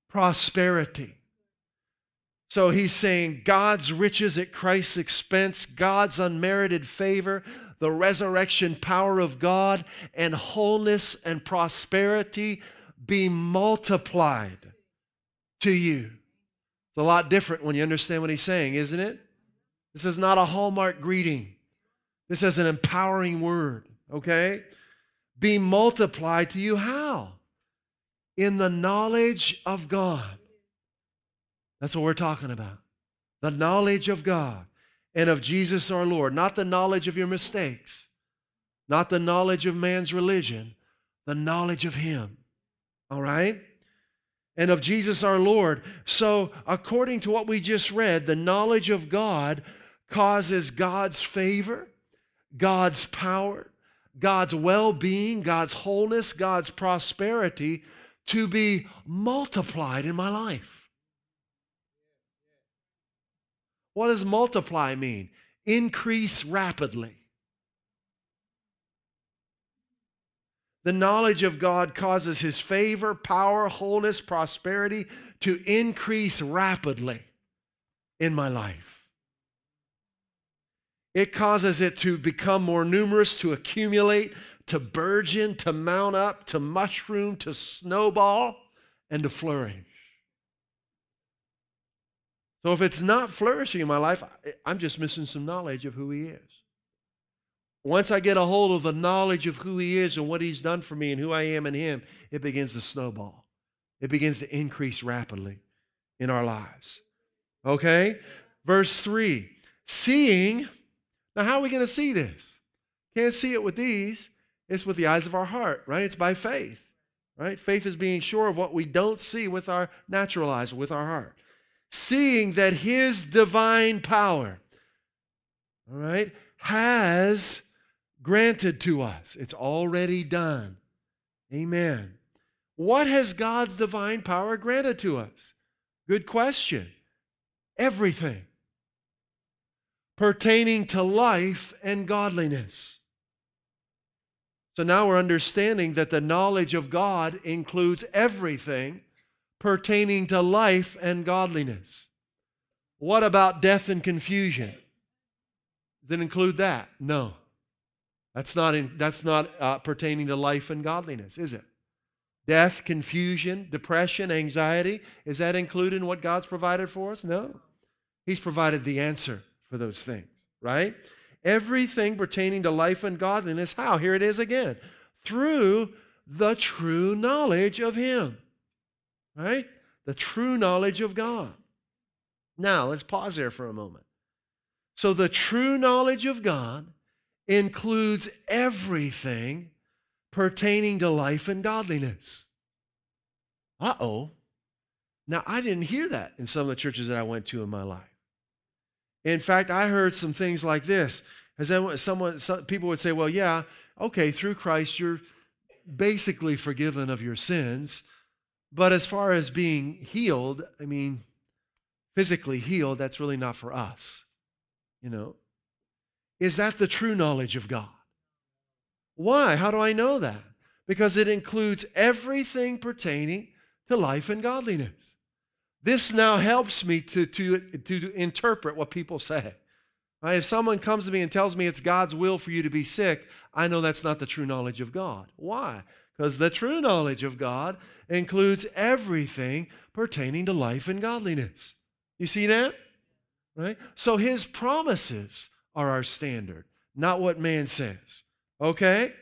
prosperity. 0.10 1.16
So 2.50 2.70
he's 2.70 2.92
saying 2.92 3.42
God's 3.46 3.94
riches 3.94 4.38
at 4.38 4.52
Christ's 4.52 4.98
expense, 4.98 5.66
God's 5.66 6.20
unmerited 6.20 6.88
favor, 6.88 7.44
the 7.80 7.92
resurrection 7.92 8.76
power 8.76 9.20
of 9.20 9.40
God, 9.40 9.86
and 10.14 10.34
wholeness 10.34 11.16
and 11.26 11.44
prosperity 11.44 12.62
be 13.06 13.30
multiplied 13.30 14.74
to 15.62 15.72
you. 15.72 16.12
It's 16.90 16.98
a 16.98 17.04
lot 17.04 17.30
different 17.30 17.64
when 17.64 17.76
you 17.76 17.84
understand 17.84 18.22
what 18.22 18.30
he's 18.30 18.42
saying, 18.42 18.76
isn't 18.76 19.00
it? 19.00 19.20
This 19.94 20.06
is 20.06 20.18
not 20.18 20.38
a 20.38 20.46
hallmark 20.46 21.02
greeting. 21.02 21.56
This 22.30 22.44
is 22.44 22.58
an 22.58 22.68
empowering 22.68 23.42
word, 23.42 23.88
okay? 24.14 24.64
Be 25.40 25.58
multiplied 25.58 26.50
to 26.52 26.60
you 26.60 26.76
how? 26.76 27.34
In 28.36 28.58
the 28.58 28.70
knowledge 28.70 29.62
of 29.66 29.88
God 29.88 30.38
that's 31.80 31.96
what 31.96 32.04
we're 32.04 32.14
talking 32.14 32.52
about. 32.52 32.80
The 33.42 33.52
knowledge 33.52 34.10
of 34.10 34.24
God. 34.24 34.66
And 35.18 35.32
of 35.32 35.42
Jesus 35.42 35.90
our 35.90 36.06
Lord, 36.06 36.36
not 36.36 36.56
the 36.56 36.64
knowledge 36.64 37.08
of 37.08 37.18
your 37.18 37.26
mistakes, 37.26 38.06
not 38.88 39.10
the 39.10 39.18
knowledge 39.18 39.66
of 39.66 39.76
man's 39.76 40.14
religion, 40.14 40.76
the 41.26 41.34
knowledge 41.34 41.86
of 41.86 41.96
Him. 41.96 42.38
All 43.10 43.22
right? 43.22 43.60
And 44.58 44.70
of 44.70 44.80
Jesus 44.80 45.24
our 45.24 45.40
Lord. 45.40 45.82
So, 46.06 46.52
according 46.68 47.22
to 47.22 47.32
what 47.32 47.48
we 47.48 47.60
just 47.60 47.90
read, 47.90 48.28
the 48.28 48.36
knowledge 48.36 48.92
of 48.92 49.10
God 49.10 49.64
causes 50.12 50.70
God's 50.70 51.24
favor, 51.24 51.88
God's 52.56 53.06
power, 53.06 53.72
God's 54.20 54.54
well 54.54 54.94
being, 54.94 55.42
God's 55.42 55.74
wholeness, 55.74 56.32
God's 56.32 56.70
prosperity 56.70 57.84
to 58.28 58.48
be 58.48 58.86
multiplied 59.04 60.06
in 60.06 60.16
my 60.16 60.30
life. 60.30 60.77
What 63.98 64.10
does 64.10 64.24
multiply 64.24 64.94
mean? 64.94 65.32
Increase 65.66 66.46
rapidly. 66.46 67.16
The 70.84 70.94
knowledge 70.94 71.42
of 71.42 71.58
God 71.58 71.96
causes 71.96 72.40
his 72.40 72.60
favor, 72.60 73.16
power, 73.16 73.70
wholeness, 73.70 74.22
prosperity 74.22 75.08
to 75.40 75.64
increase 75.66 76.44
rapidly 76.44 77.22
in 78.20 78.36
my 78.36 78.50
life. 78.50 79.08
It 81.16 81.34
causes 81.34 81.82
it 81.82 81.98
to 81.98 82.20
become 82.20 82.62
more 82.62 82.86
numerous, 82.86 83.36
to 83.40 83.52
accumulate, 83.52 84.32
to 84.68 84.80
burgeon, 84.80 85.56
to 85.56 85.74
mount 85.74 86.16
up, 86.16 86.46
to 86.46 86.60
mushroom, 86.60 87.36
to 87.38 87.52
snowball, 87.52 88.58
and 89.10 89.24
to 89.24 89.30
flourish. 89.32 89.97
So 92.66 92.74
if 92.74 92.82
it's 92.82 93.02
not 93.02 93.30
flourishing 93.30 93.82
in 93.82 93.88
my 93.88 93.98
life, 93.98 94.24
I'm 94.66 94.78
just 94.78 95.00
missing 95.00 95.26
some 95.26 95.46
knowledge 95.46 95.86
of 95.86 95.94
who 95.94 96.12
He 96.12 96.24
is. 96.24 96.62
Once 97.84 98.12
I 98.12 98.20
get 98.20 98.36
a 98.36 98.42
hold 98.42 98.72
of 98.72 98.84
the 98.84 98.92
knowledge 98.92 99.48
of 99.48 99.58
who 99.58 99.78
He 99.78 99.98
is 99.98 100.18
and 100.18 100.28
what 100.28 100.42
He's 100.42 100.62
done 100.62 100.82
for 100.82 100.96
me 100.96 101.12
and 101.12 101.22
who 101.22 101.32
I 101.32 101.44
am 101.44 101.66
in 101.66 101.74
Him, 101.74 102.04
it 102.32 102.42
begins 102.42 102.74
to 102.74 102.82
snowball. 102.82 103.46
It 104.02 104.10
begins 104.10 104.40
to 104.40 104.56
increase 104.56 105.04
rapidly 105.04 105.60
in 106.20 106.30
our 106.30 106.44
lives. 106.44 107.02
Okay? 107.66 108.20
Verse 108.66 109.00
3 109.02 109.50
Seeing, 109.88 110.68
now 111.36 111.44
how 111.44 111.58
are 111.58 111.62
we 111.62 111.70
going 111.70 111.82
to 111.82 111.88
see 111.88 112.14
this? 112.14 112.56
Can't 113.16 113.34
see 113.34 113.54
it 113.54 113.64
with 113.64 113.76
these. 113.76 114.30
It's 114.70 114.86
with 114.86 114.98
the 114.98 115.08
eyes 115.08 115.26
of 115.26 115.34
our 115.34 115.46
heart, 115.46 115.84
right? 115.88 116.04
It's 116.04 116.16
by 116.16 116.34
faith, 116.34 116.84
right? 117.38 117.58
Faith 117.58 117.86
is 117.86 117.96
being 117.96 118.20
sure 118.20 118.48
of 118.48 118.58
what 118.58 118.74
we 118.74 118.84
don't 118.84 119.18
see 119.18 119.48
with 119.48 119.70
our 119.70 119.90
natural 120.10 120.50
eyes, 120.50 120.74
with 120.74 120.92
our 120.92 121.06
heart. 121.06 121.38
Seeing 121.92 122.54
that 122.54 122.74
His 122.74 123.26
divine 123.26 124.02
power, 124.02 124.60
all 125.90 125.98
right, 125.98 126.32
has 126.58 127.62
granted 128.22 128.82
to 128.82 129.02
us. 129.02 129.36
It's 129.40 129.54
already 129.54 130.24
done. 130.24 130.78
Amen. 131.54 132.16
What 132.76 133.08
has 133.08 133.34
God's 133.34 133.78
divine 133.78 134.22
power 134.22 134.58
granted 134.58 135.00
to 135.00 135.18
us? 135.18 135.54
Good 136.08 136.26
question. 136.26 136.92
Everything 137.78 138.44
pertaining 140.18 140.86
to 140.88 141.02
life 141.02 141.74
and 141.84 142.08
godliness. 142.08 143.00
So 144.76 144.84
now 144.84 145.08
we're 145.08 145.18
understanding 145.18 145.94
that 145.94 146.10
the 146.10 146.22
knowledge 146.22 146.74
of 146.74 146.90
God 146.90 147.40
includes 147.44 148.04
everything 148.14 149.02
pertaining 149.60 150.28
to 150.28 150.42
life 150.42 150.98
and 151.02 151.26
godliness. 151.26 152.08
What 153.00 153.24
about 153.24 153.62
death 153.62 153.90
and 153.90 154.04
confusion? 154.04 154.74
Does 156.06 156.18
it 156.18 156.22
include 156.22 156.58
that? 156.58 156.90
No. 157.00 157.34
That's 158.34 158.56
not, 158.56 158.76
in, 158.76 158.92
that's 158.98 159.24
not 159.24 159.50
uh, 159.60 159.80
pertaining 159.80 160.28
to 160.28 160.36
life 160.36 160.70
and 160.70 160.84
godliness, 160.84 161.38
is 161.38 161.54
it? 161.54 161.64
Death, 162.46 162.86
confusion, 162.86 163.68
depression, 163.70 164.32
anxiety, 164.32 165.02
is 165.26 165.40
that 165.40 165.56
included 165.56 165.98
in 165.98 166.06
what 166.06 166.22
God's 166.22 166.46
provided 166.46 166.90
for 166.90 167.12
us? 167.12 167.24
No. 167.24 167.60
He's 168.26 168.40
provided 168.40 168.84
the 168.84 169.00
answer 169.00 169.44
for 169.70 169.78
those 169.78 170.04
things, 170.04 170.28
right? 170.62 170.96
everything 171.48 172.18
pertaining 172.18 172.64
to 172.64 172.72
life 172.72 173.04
and 173.04 173.18
godliness. 173.18 173.74
How? 173.74 173.98
Here 173.98 174.14
it 174.14 174.22
is 174.22 174.38
again. 174.38 174.78
Through 175.24 175.94
the 176.28 176.56
true 176.56 177.16
knowledge 177.16 177.80
of 177.80 177.96
Him. 177.96 178.38
Right? 179.38 179.68
The 180.06 180.16
true 180.16 180.58
knowledge 180.58 181.00
of 181.00 181.14
God. 181.14 181.54
Now, 182.58 182.88
let's 182.88 183.04
pause 183.04 183.36
there 183.36 183.52
for 183.52 183.68
a 183.68 183.74
moment. 183.74 184.06
So, 184.96 185.14
the 185.14 185.30
true 185.30 185.78
knowledge 185.78 186.26
of 186.26 186.42
God 186.42 186.88
includes 187.48 188.30
everything 188.48 189.70
pertaining 190.32 191.00
to 191.00 191.10
life 191.10 191.48
and 191.48 191.64
godliness. 191.64 192.46
Uh 193.80 193.94
oh. 194.00 194.32
Now, 195.28 195.44
I 195.46 195.62
didn't 195.62 195.84
hear 195.84 196.10
that 196.10 196.34
in 196.40 196.48
some 196.48 196.62
of 196.62 196.68
the 196.68 196.76
churches 196.76 197.08
that 197.10 197.18
I 197.18 197.24
went 197.24 197.46
to 197.48 197.62
in 197.62 197.70
my 197.70 197.84
life. 197.84 198.10
In 199.24 199.40
fact, 199.40 199.70
I 199.70 199.90
heard 199.90 200.14
some 200.14 200.34
things 200.34 200.64
like 200.64 200.86
this. 200.86 201.22
As 201.60 201.70
someone, 202.02 202.40
some 202.40 202.66
people 202.66 202.88
would 202.90 203.00
say, 203.00 203.12
well, 203.12 203.30
yeah, 203.30 203.64
okay, 204.00 204.32
through 204.32 204.56
Christ, 204.56 205.00
you're 205.00 205.22
basically 205.96 206.56
forgiven 206.56 207.10
of 207.10 207.22
your 207.22 207.36
sins. 207.36 208.04
But 208.72 208.92
as 208.92 209.06
far 209.06 209.32
as 209.32 209.50
being 209.50 209.94
healed, 209.94 210.64
I 210.80 210.86
mean, 210.86 211.24
physically 212.16 212.60
healed, 212.60 212.98
that's 212.98 213.20
really 213.20 213.38
not 213.38 213.56
for 213.56 213.74
us. 213.74 214.24
You 215.02 215.10
know? 215.10 215.36
Is 216.40 216.58
that 216.58 216.78
the 216.78 216.88
true 216.88 217.16
knowledge 217.16 217.56
of 217.56 217.68
God? 217.68 217.90
Why? 219.16 219.56
How 219.56 219.72
do 219.72 219.80
I 219.80 219.94
know 219.94 220.20
that? 220.20 220.44
Because 220.88 221.18
it 221.18 221.28
includes 221.28 221.86
everything 221.96 222.78
pertaining 222.78 223.50
to 223.88 223.98
life 223.98 224.30
and 224.30 224.44
godliness. 224.44 224.92
This 225.84 226.12
now 226.12 226.38
helps 226.38 226.84
me 226.86 227.02
to, 227.02 227.26
to, 227.26 227.60
to 227.60 228.12
interpret 228.14 228.76
what 228.76 228.92
people 228.92 229.20
say. 229.20 229.56
Right? 230.22 230.38
If 230.38 230.46
someone 230.46 230.80
comes 230.80 231.06
to 231.06 231.12
me 231.12 231.22
and 231.22 231.32
tells 231.32 231.56
me 231.56 231.68
it's 231.68 231.80
God's 231.80 232.16
will 232.16 232.38
for 232.38 232.52
you 232.52 232.64
to 232.64 232.70
be 232.70 232.84
sick, 232.84 233.28
I 233.54 233.68
know 233.68 233.82
that's 233.82 234.04
not 234.04 234.20
the 234.20 234.26
true 234.26 234.46
knowledge 234.46 234.82
of 234.82 234.92
God. 234.92 235.32
Why? 235.36 235.84
Because 236.18 236.38
the 236.38 236.50
true 236.50 236.82
knowledge 236.82 237.24
of 237.24 237.38
God 237.38 237.78
includes 238.10 238.66
everything 238.76 239.68
pertaining 239.94 240.46
to 240.46 240.54
life 240.54 240.88
and 240.88 241.02
godliness. 241.02 241.76
You 242.18 242.28
see 242.28 242.48
that? 242.48 242.74
Right? 243.56 243.78
So 243.96 244.18
his 244.18 244.46
promises 244.46 245.50
are 245.76 245.90
our 245.90 246.04
standard, 246.04 246.66
not 246.96 247.20
what 247.20 247.40
man 247.40 247.68
says. 247.68 248.24
Okay? 248.60 249.14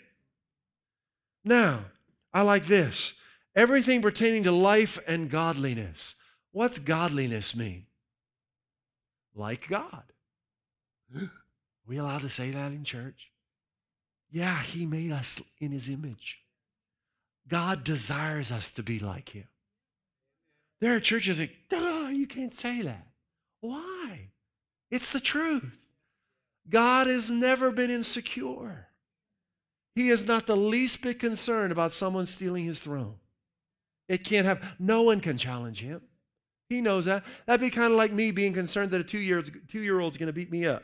Now, 1.43 1.85
I 2.33 2.41
like 2.41 2.67
this. 2.67 3.13
Everything 3.55 4.01
pertaining 4.01 4.43
to 4.43 4.51
life 4.51 4.99
and 5.07 5.29
godliness. 5.29 6.15
What's 6.51 6.79
godliness 6.79 7.55
mean? 7.55 7.85
Like 9.33 9.67
God. 9.67 10.03
We 11.87 11.97
allowed 11.97 12.21
to 12.21 12.31
say 12.31 12.49
that 12.49 12.71
in 12.71 12.83
church? 12.83 13.29
Yeah, 14.31 14.59
He 14.59 14.87
made 14.87 15.11
us 15.11 15.39
in 15.59 15.71
His 15.71 15.87
image. 15.87 16.39
God 17.47 17.83
desires 17.83 18.51
us 18.51 18.71
to 18.71 18.83
be 18.83 18.99
like 18.99 19.29
Him. 19.29 19.47
There 20.81 20.95
are 20.95 20.99
churches 20.99 21.39
that, 21.39 21.49
oh, 21.71 22.09
you 22.09 22.27
can't 22.27 22.53
say 22.53 22.81
that. 22.81 23.07
Why? 23.61 24.29
It's 24.91 25.11
the 25.11 25.19
truth. 25.19 25.63
God 26.69 27.07
has 27.07 27.29
never 27.29 27.71
been 27.71 27.89
insecure. 27.89 28.87
He 29.95 30.09
is 30.09 30.27
not 30.27 30.45
the 30.45 30.57
least 30.57 31.01
bit 31.01 31.19
concerned 31.19 31.71
about 31.71 31.91
someone 31.91 32.25
stealing 32.25 32.65
his 32.65 32.79
throne. 32.79 33.15
It 34.09 34.23
can't 34.23 34.45
have, 34.45 34.75
no 34.77 35.03
one 35.03 35.21
can 35.21 35.37
challenge 35.37 35.81
him. 35.81 36.01
He 36.69 36.81
knows 36.81 37.05
that. 37.05 37.23
That'd 37.45 37.61
be 37.61 37.69
kind 37.69 37.91
of 37.91 37.97
like 37.97 38.11
me 38.11 38.31
being 38.31 38.53
concerned 38.53 38.91
that 38.91 39.01
a 39.01 39.03
two 39.03 39.19
year 39.19 39.41
two 39.41 39.81
year 39.81 39.99
old's 39.99 40.17
going 40.17 40.27
to 40.27 40.33
beat 40.33 40.51
me 40.51 40.65
up, 40.65 40.83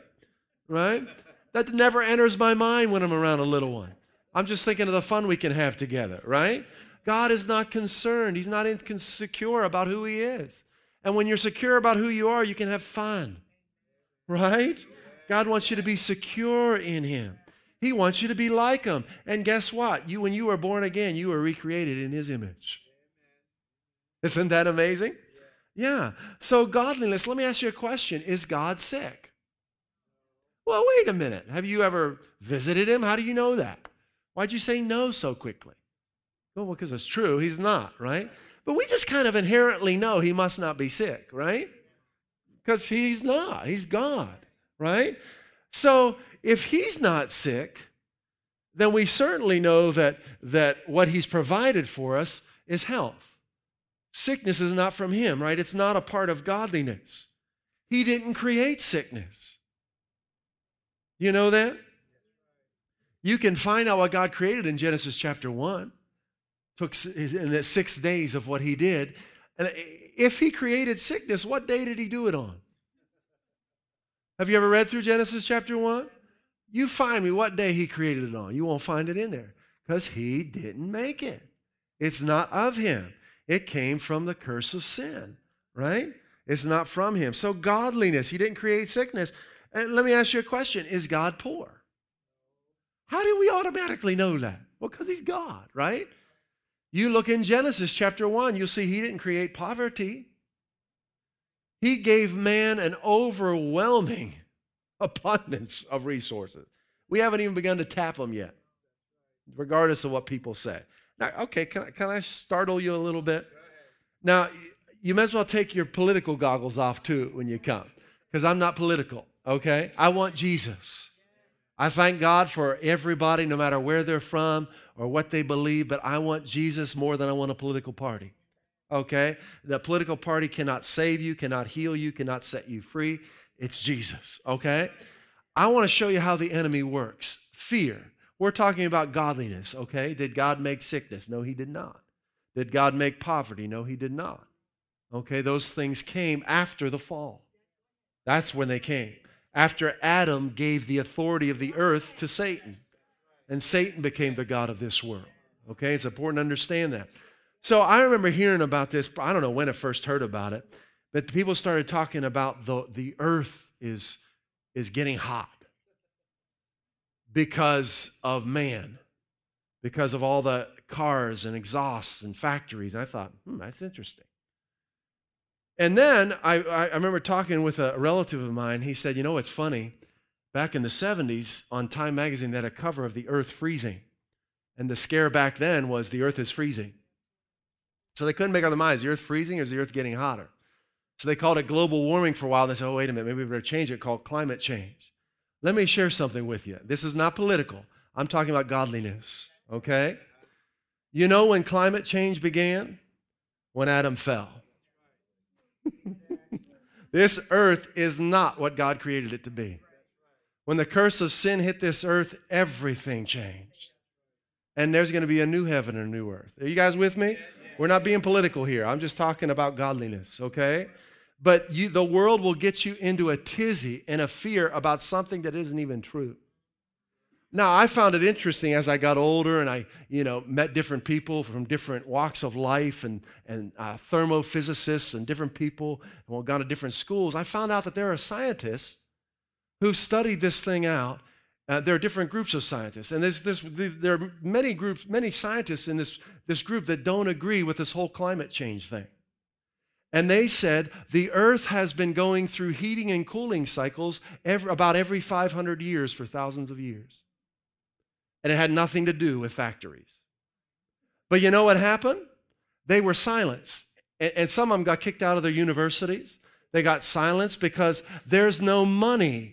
right? 0.68 1.06
That 1.54 1.72
never 1.72 2.02
enters 2.02 2.38
my 2.38 2.54
mind 2.54 2.92
when 2.92 3.02
I'm 3.02 3.12
around 3.12 3.40
a 3.40 3.44
little 3.44 3.72
one. 3.72 3.94
I'm 4.34 4.46
just 4.46 4.64
thinking 4.64 4.86
of 4.86 4.92
the 4.92 5.02
fun 5.02 5.26
we 5.26 5.36
can 5.36 5.52
have 5.52 5.76
together, 5.76 6.22
right? 6.24 6.64
God 7.04 7.30
is 7.30 7.46
not 7.46 7.70
concerned. 7.70 8.36
He's 8.36 8.46
not 8.46 8.66
insecure 8.66 9.62
about 9.62 9.88
who 9.88 10.04
He 10.04 10.20
is. 10.20 10.64
And 11.04 11.16
when 11.16 11.26
you're 11.26 11.36
secure 11.36 11.76
about 11.76 11.96
who 11.96 12.08
you 12.08 12.28
are, 12.28 12.44
you 12.44 12.54
can 12.54 12.68
have 12.68 12.82
fun, 12.82 13.38
right? 14.28 14.84
God 15.28 15.46
wants 15.46 15.70
you 15.70 15.76
to 15.76 15.82
be 15.82 15.96
secure 15.96 16.76
in 16.76 17.04
Him. 17.04 17.38
He 17.80 17.92
wants 17.92 18.22
you 18.22 18.28
to 18.28 18.34
be 18.34 18.48
like 18.48 18.84
Him. 18.84 19.04
And 19.26 19.44
guess 19.44 19.72
what? 19.72 20.08
You, 20.08 20.20
when 20.20 20.32
you 20.32 20.46
were 20.46 20.56
born 20.56 20.84
again, 20.84 21.16
you 21.16 21.28
were 21.28 21.40
recreated 21.40 21.98
in 21.98 22.12
His 22.12 22.30
image. 22.30 22.80
Isn't 24.22 24.48
that 24.48 24.66
amazing? 24.66 25.16
Yeah. 25.74 26.12
So, 26.38 26.66
godliness, 26.66 27.26
let 27.26 27.36
me 27.36 27.44
ask 27.44 27.62
you 27.62 27.68
a 27.68 27.72
question 27.72 28.22
Is 28.22 28.46
God 28.46 28.78
sick? 28.78 29.32
Well, 30.64 30.84
wait 30.96 31.08
a 31.08 31.12
minute. 31.12 31.46
Have 31.50 31.66
you 31.66 31.82
ever 31.82 32.20
visited 32.40 32.88
him? 32.88 33.02
How 33.02 33.16
do 33.16 33.22
you 33.22 33.34
know 33.34 33.56
that? 33.56 33.88
Why'd 34.34 34.52
you 34.52 34.58
say 34.58 34.80
no 34.80 35.10
so 35.10 35.34
quickly? 35.34 35.74
Well, 36.54 36.66
because 36.66 36.92
it's 36.92 37.06
true. 37.06 37.38
He's 37.38 37.58
not, 37.58 37.92
right? 37.98 38.30
But 38.64 38.74
we 38.74 38.86
just 38.86 39.06
kind 39.06 39.26
of 39.26 39.36
inherently 39.36 39.96
know 39.96 40.20
he 40.20 40.32
must 40.32 40.58
not 40.58 40.78
be 40.78 40.88
sick, 40.88 41.28
right? 41.32 41.68
Because 42.62 42.88
he's 42.88 43.22
not. 43.22 43.66
He's 43.66 43.84
God, 43.84 44.46
right? 44.78 45.18
So 45.72 46.16
if 46.42 46.66
he's 46.66 47.00
not 47.00 47.32
sick, 47.32 47.88
then 48.74 48.92
we 48.92 49.04
certainly 49.04 49.60
know 49.60 49.92
that, 49.92 50.18
that 50.42 50.78
what 50.86 51.08
he's 51.08 51.26
provided 51.26 51.88
for 51.88 52.16
us 52.16 52.42
is 52.66 52.84
health. 52.84 53.36
Sickness 54.12 54.60
is 54.60 54.72
not 54.72 54.92
from 54.92 55.12
him, 55.12 55.42
right? 55.42 55.58
It's 55.58 55.74
not 55.74 55.96
a 55.96 56.00
part 56.00 56.30
of 56.30 56.44
godliness. 56.44 57.28
He 57.90 58.04
didn't 58.04 58.34
create 58.34 58.80
sickness. 58.80 59.58
You 61.18 61.32
know 61.32 61.50
that? 61.50 61.76
You 63.22 63.38
can 63.38 63.54
find 63.56 63.88
out 63.88 63.98
what 63.98 64.10
God 64.10 64.32
created 64.32 64.66
in 64.66 64.76
Genesis 64.76 65.16
chapter 65.16 65.50
1. 65.50 65.92
Took 66.76 66.94
in 67.04 67.50
the 67.50 67.62
six 67.62 67.98
days 67.98 68.34
of 68.34 68.48
what 68.48 68.62
he 68.62 68.74
did. 68.74 69.14
And 69.58 69.68
eh, 69.68 69.82
if 70.16 70.38
he 70.38 70.50
created 70.50 70.98
sickness, 70.98 71.44
what 71.44 71.68
day 71.68 71.84
did 71.84 71.98
he 71.98 72.08
do 72.08 72.26
it 72.26 72.34
on? 72.34 72.56
Have 74.38 74.48
you 74.48 74.56
ever 74.56 74.68
read 74.68 74.88
through 74.88 75.02
Genesis 75.02 75.46
chapter 75.46 75.78
1? 75.78 76.08
You 76.70 76.88
find 76.88 77.24
me 77.24 77.30
what 77.30 77.54
day 77.54 77.72
he 77.72 77.86
created 77.86 78.30
it 78.30 78.34
on. 78.34 78.56
You 78.56 78.64
won't 78.64 78.82
find 78.82 79.08
it 79.08 79.16
in 79.16 79.30
there 79.30 79.54
because 79.86 80.08
he 80.08 80.42
didn't 80.42 80.90
make 80.90 81.22
it. 81.22 81.46
It's 82.00 82.22
not 82.22 82.50
of 82.50 82.76
him. 82.76 83.12
It 83.46 83.66
came 83.66 83.98
from 83.98 84.24
the 84.24 84.34
curse 84.34 84.74
of 84.74 84.84
sin, 84.84 85.36
right? 85.74 86.12
It's 86.46 86.64
not 86.64 86.88
from 86.88 87.14
him. 87.14 87.32
So, 87.34 87.52
godliness, 87.52 88.30
he 88.30 88.38
didn't 88.38 88.56
create 88.56 88.88
sickness. 88.88 89.32
And 89.72 89.90
let 89.94 90.04
me 90.04 90.12
ask 90.12 90.32
you 90.32 90.40
a 90.40 90.44
question 90.44 90.86
Is 90.86 91.06
God 91.06 91.38
poor? 91.38 91.81
How 93.12 93.22
do 93.22 93.38
we 93.38 93.50
automatically 93.50 94.16
know 94.16 94.38
that? 94.38 94.58
Well, 94.80 94.88
because 94.88 95.06
he's 95.06 95.20
God, 95.20 95.68
right? 95.74 96.08
You 96.92 97.10
look 97.10 97.28
in 97.28 97.44
Genesis 97.44 97.92
chapter 97.92 98.26
1, 98.26 98.56
you'll 98.56 98.66
see 98.66 98.86
he 98.86 99.02
didn't 99.02 99.18
create 99.18 99.52
poverty. 99.52 100.28
He 101.82 101.98
gave 101.98 102.34
man 102.34 102.78
an 102.78 102.96
overwhelming 103.04 104.36
abundance 105.00 105.82
of 105.90 106.06
resources. 106.06 106.66
We 107.10 107.18
haven't 107.18 107.42
even 107.42 107.52
begun 107.52 107.76
to 107.78 107.84
tap 107.84 108.16
them 108.16 108.32
yet, 108.32 108.54
regardless 109.56 110.04
of 110.04 110.10
what 110.10 110.24
people 110.24 110.54
say. 110.54 110.80
Now, 111.18 111.32
okay, 111.40 111.66
can 111.66 111.82
I, 111.82 111.90
can 111.90 112.08
I 112.08 112.20
startle 112.20 112.80
you 112.80 112.94
a 112.94 112.96
little 112.96 113.20
bit? 113.20 113.46
Now, 114.22 114.48
you 115.02 115.14
may 115.14 115.24
as 115.24 115.34
well 115.34 115.44
take 115.44 115.74
your 115.74 115.84
political 115.84 116.36
goggles 116.36 116.78
off 116.78 117.02
too 117.02 117.30
when 117.34 117.46
you 117.46 117.58
come, 117.58 117.90
because 118.30 118.42
I'm 118.42 118.58
not 118.58 118.74
political, 118.74 119.26
okay? 119.46 119.92
I 119.98 120.08
want 120.08 120.34
Jesus. 120.34 121.10
I 121.82 121.88
thank 121.88 122.20
God 122.20 122.48
for 122.48 122.78
everybody, 122.80 123.44
no 123.44 123.56
matter 123.56 123.80
where 123.80 124.04
they're 124.04 124.20
from 124.20 124.68
or 124.96 125.08
what 125.08 125.30
they 125.30 125.42
believe, 125.42 125.88
but 125.88 125.98
I 126.04 126.18
want 126.18 126.46
Jesus 126.46 126.94
more 126.94 127.16
than 127.16 127.28
I 127.28 127.32
want 127.32 127.50
a 127.50 127.56
political 127.56 127.92
party. 127.92 128.34
Okay? 128.92 129.36
The 129.64 129.80
political 129.80 130.16
party 130.16 130.46
cannot 130.46 130.84
save 130.84 131.20
you, 131.20 131.34
cannot 131.34 131.66
heal 131.66 131.96
you, 131.96 132.12
cannot 132.12 132.44
set 132.44 132.68
you 132.68 132.82
free. 132.82 133.18
It's 133.58 133.82
Jesus. 133.82 134.38
Okay? 134.46 134.90
I 135.56 135.66
want 135.66 135.82
to 135.82 135.88
show 135.88 136.06
you 136.06 136.20
how 136.20 136.36
the 136.36 136.52
enemy 136.52 136.84
works. 136.84 137.38
Fear. 137.52 138.12
We're 138.38 138.52
talking 138.52 138.84
about 138.84 139.10
godliness, 139.10 139.74
okay? 139.74 140.14
Did 140.14 140.36
God 140.36 140.60
make 140.60 140.82
sickness? 140.82 141.28
No, 141.28 141.42
he 141.42 141.52
did 141.52 141.68
not. 141.68 142.00
Did 142.54 142.70
God 142.70 142.94
make 142.94 143.18
poverty? 143.18 143.66
No, 143.66 143.82
he 143.82 143.96
did 143.96 144.12
not. 144.12 144.46
Okay, 145.12 145.40
those 145.40 145.72
things 145.72 146.00
came 146.00 146.44
after 146.46 146.88
the 146.90 147.00
fall. 147.00 147.42
That's 148.24 148.54
when 148.54 148.68
they 148.68 148.78
came. 148.78 149.16
After 149.54 149.96
Adam 150.02 150.50
gave 150.50 150.86
the 150.86 150.98
authority 150.98 151.50
of 151.50 151.58
the 151.58 151.74
earth 151.74 152.16
to 152.16 152.28
Satan. 152.28 152.78
And 153.48 153.62
Satan 153.62 154.00
became 154.00 154.34
the 154.34 154.44
God 154.44 154.70
of 154.70 154.80
this 154.80 155.02
world. 155.02 155.26
Okay, 155.70 155.94
it's 155.94 156.04
important 156.04 156.36
to 156.38 156.40
understand 156.40 156.92
that. 156.92 157.08
So 157.62 157.80
I 157.80 158.00
remember 158.00 158.30
hearing 158.30 158.62
about 158.62 158.90
this, 158.90 159.08
I 159.18 159.32
don't 159.32 159.42
know 159.42 159.50
when 159.50 159.68
I 159.68 159.72
first 159.72 160.06
heard 160.06 160.22
about 160.22 160.52
it, 160.52 160.64
but 161.12 161.28
people 161.32 161.54
started 161.54 161.86
talking 161.86 162.24
about 162.24 162.64
the, 162.66 162.86
the 162.92 163.14
earth 163.18 163.68
is, 163.80 164.18
is 164.74 164.90
getting 164.90 165.18
hot 165.18 165.50
because 167.32 168.18
of 168.24 168.46
man, 168.46 168.98
because 169.82 170.14
of 170.14 170.22
all 170.22 170.42
the 170.42 170.68
cars 170.88 171.44
and 171.44 171.54
exhausts 171.54 172.22
and 172.22 172.36
factories. 172.36 172.94
I 172.94 173.04
thought, 173.04 173.32
hmm, 173.44 173.58
that's 173.58 173.82
interesting. 173.82 174.24
And 175.78 175.96
then 175.96 176.34
I, 176.42 176.56
I 176.62 176.86
remember 176.94 177.20
talking 177.20 177.62
with 177.62 177.78
a 177.78 177.98
relative 177.98 178.42
of 178.42 178.52
mine. 178.52 178.82
He 178.82 178.94
said, 178.94 179.16
You 179.16 179.22
know, 179.22 179.38
it's 179.38 179.48
funny. 179.48 179.94
Back 180.52 180.74
in 180.74 180.82
the 180.82 180.88
70s, 180.88 181.62
on 181.70 181.88
Time 181.88 182.14
magazine, 182.14 182.50
they 182.50 182.58
had 182.58 182.64
a 182.66 182.70
cover 182.70 183.06
of 183.06 183.14
the 183.14 183.26
earth 183.28 183.50
freezing. 183.50 184.00
And 184.76 184.90
the 184.90 184.96
scare 184.96 185.30
back 185.30 185.56
then 185.56 185.88
was 185.88 186.10
the 186.10 186.22
earth 186.22 186.38
is 186.38 186.50
freezing. 186.50 186.94
So 188.14 188.26
they 188.26 188.34
couldn't 188.34 188.52
make 188.52 188.64
up 188.64 188.70
their 188.70 188.76
minds. 188.76 189.00
Is 189.00 189.04
the 189.04 189.12
earth 189.12 189.20
freezing 189.20 189.58
or 189.58 189.62
is 189.62 189.70
the 189.70 189.78
earth 189.78 189.92
getting 189.92 190.12
hotter? 190.12 190.50
So 191.18 191.28
they 191.28 191.36
called 191.36 191.56
it 191.56 191.66
global 191.66 192.04
warming 192.04 192.34
for 192.34 192.46
a 192.46 192.48
while. 192.48 192.64
And 192.64 192.70
they 192.70 192.74
said, 192.74 192.88
oh, 192.88 192.96
wait 192.96 193.08
a 193.08 193.12
minute, 193.12 193.26
maybe 193.26 193.44
we 193.44 193.44
better 193.44 193.60
change 193.60 193.90
it, 193.90 194.00
called 194.00 194.24
climate 194.24 194.60
change. 194.60 195.12
Let 195.62 195.74
me 195.74 195.86
share 195.86 196.10
something 196.10 196.46
with 196.46 196.66
you. 196.66 196.78
This 196.84 197.04
is 197.04 197.14
not 197.14 197.36
political. 197.36 197.86
I'm 198.14 198.26
talking 198.26 198.50
about 198.50 198.66
godliness, 198.66 199.48
okay? 199.72 200.18
You 201.12 201.28
know 201.28 201.46
when 201.46 201.62
climate 201.62 202.04
change 202.04 202.42
began? 202.42 202.98
When 203.72 203.88
Adam 203.88 204.16
fell. 204.16 204.61
this 207.12 207.40
earth 207.50 207.88
is 207.94 208.20
not 208.20 208.58
what 208.58 208.76
God 208.76 209.00
created 209.00 209.32
it 209.32 209.44
to 209.44 209.50
be. 209.50 209.80
When 210.64 210.76
the 210.76 210.86
curse 210.86 211.20
of 211.20 211.32
sin 211.32 211.60
hit 211.60 211.80
this 211.80 212.04
earth, 212.04 212.36
everything 212.50 213.24
changed. 213.24 213.90
And 214.76 214.94
there's 214.94 215.12
going 215.12 215.22
to 215.22 215.28
be 215.28 215.40
a 215.40 215.46
new 215.46 215.64
heaven 215.64 215.96
and 215.96 216.06
a 216.06 216.16
new 216.16 216.30
earth. 216.30 216.52
Are 216.60 216.66
you 216.66 216.74
guys 216.74 216.96
with 216.96 217.16
me? 217.16 217.36
We're 217.78 217.88
not 217.88 218.04
being 218.04 218.20
political 218.20 218.64
here. 218.64 218.84
I'm 218.84 219.00
just 219.00 219.16
talking 219.16 219.50
about 219.50 219.76
godliness, 219.76 220.40
okay? 220.40 220.88
But 221.42 221.72
you, 221.72 221.88
the 221.88 222.04
world 222.04 222.40
will 222.40 222.54
get 222.54 222.84
you 222.84 222.94
into 223.00 223.30
a 223.30 223.36
tizzy 223.36 224.04
and 224.06 224.20
a 224.20 224.28
fear 224.28 224.68
about 224.68 225.02
something 225.02 225.42
that 225.42 225.54
isn't 225.54 225.78
even 225.78 226.00
true. 226.00 226.36
Now, 227.54 227.74
I 227.74 227.86
found 227.86 228.14
it 228.14 228.24
interesting 228.24 228.72
as 228.72 228.88
I 228.88 228.96
got 228.96 229.18
older 229.18 229.60
and 229.60 229.68
I, 229.68 229.84
you 230.08 230.24
know, 230.24 230.42
met 230.46 230.72
different 230.72 231.04
people 231.04 231.44
from 231.44 231.64
different 231.64 232.06
walks 232.06 232.42
of 232.42 232.56
life 232.56 233.04
and, 233.04 233.20
and 233.46 233.72
uh, 233.78 233.98
thermophysicists 234.10 235.14
and 235.14 235.26
different 235.26 235.52
people 235.52 236.00
who 236.26 236.36
have 236.36 236.46
gone 236.46 236.60
to 236.60 236.66
different 236.66 236.94
schools. 236.94 237.34
I 237.34 237.44
found 237.44 237.70
out 237.70 237.84
that 237.84 237.94
there 237.94 238.10
are 238.10 238.16
scientists 238.16 238.96
who 239.82 239.92
studied 239.92 240.40
this 240.40 240.62
thing 240.62 240.86
out. 240.86 241.20
Uh, 241.68 241.80
there 241.80 241.94
are 241.94 241.98
different 241.98 242.30
groups 242.30 242.54
of 242.54 242.64
scientists, 242.64 243.12
and 243.12 243.22
there's, 243.22 243.42
there's, 243.42 243.62
there 243.62 244.14
are 244.14 244.32
many 244.40 244.72
groups, 244.72 245.06
many 245.06 245.30
scientists 245.30 245.88
in 245.88 245.96
this, 245.96 246.18
this 246.46 246.62
group 246.62 246.86
that 246.86 247.04
don't 247.04 247.28
agree 247.28 247.62
with 247.62 247.76
this 247.76 247.92
whole 247.92 248.08
climate 248.08 248.50
change 248.50 248.88
thing. 248.88 249.06
And 250.10 250.28
they 250.28 250.46
said 250.46 250.90
the 251.10 251.30
earth 251.32 251.66
has 251.66 251.92
been 251.92 252.14
going 252.14 252.48
through 252.48 252.70
heating 252.70 253.10
and 253.10 253.26
cooling 253.26 253.66
cycles 253.66 254.20
every, 254.44 254.70
about 254.70 254.96
every 254.96 255.20
500 255.20 255.82
years 255.82 256.12
for 256.12 256.26
thousands 256.26 256.70
of 256.70 256.80
years. 256.80 257.22
And 258.42 258.52
it 258.52 258.56
had 258.56 258.70
nothing 258.70 259.06
to 259.06 259.12
do 259.12 259.38
with 259.38 259.52
factories. 259.52 260.06
But 261.30 261.40
you 261.40 261.50
know 261.50 261.64
what 261.64 261.76
happened? 261.76 262.20
They 262.86 263.00
were 263.00 263.14
silenced. 263.14 263.86
And, 264.20 264.48
some 264.50 264.70
of 264.70 264.78
them 264.78 264.84
got 264.84 265.00
kicked 265.00 265.22
out 265.22 265.36
of 265.36 265.42
their 265.42 265.52
universities. 265.52 266.38
They 266.72 266.82
got 266.82 267.02
silenced 267.02 267.60
because 267.60 268.02
there's 268.26 268.62
no 268.62 268.84
money 268.84 269.52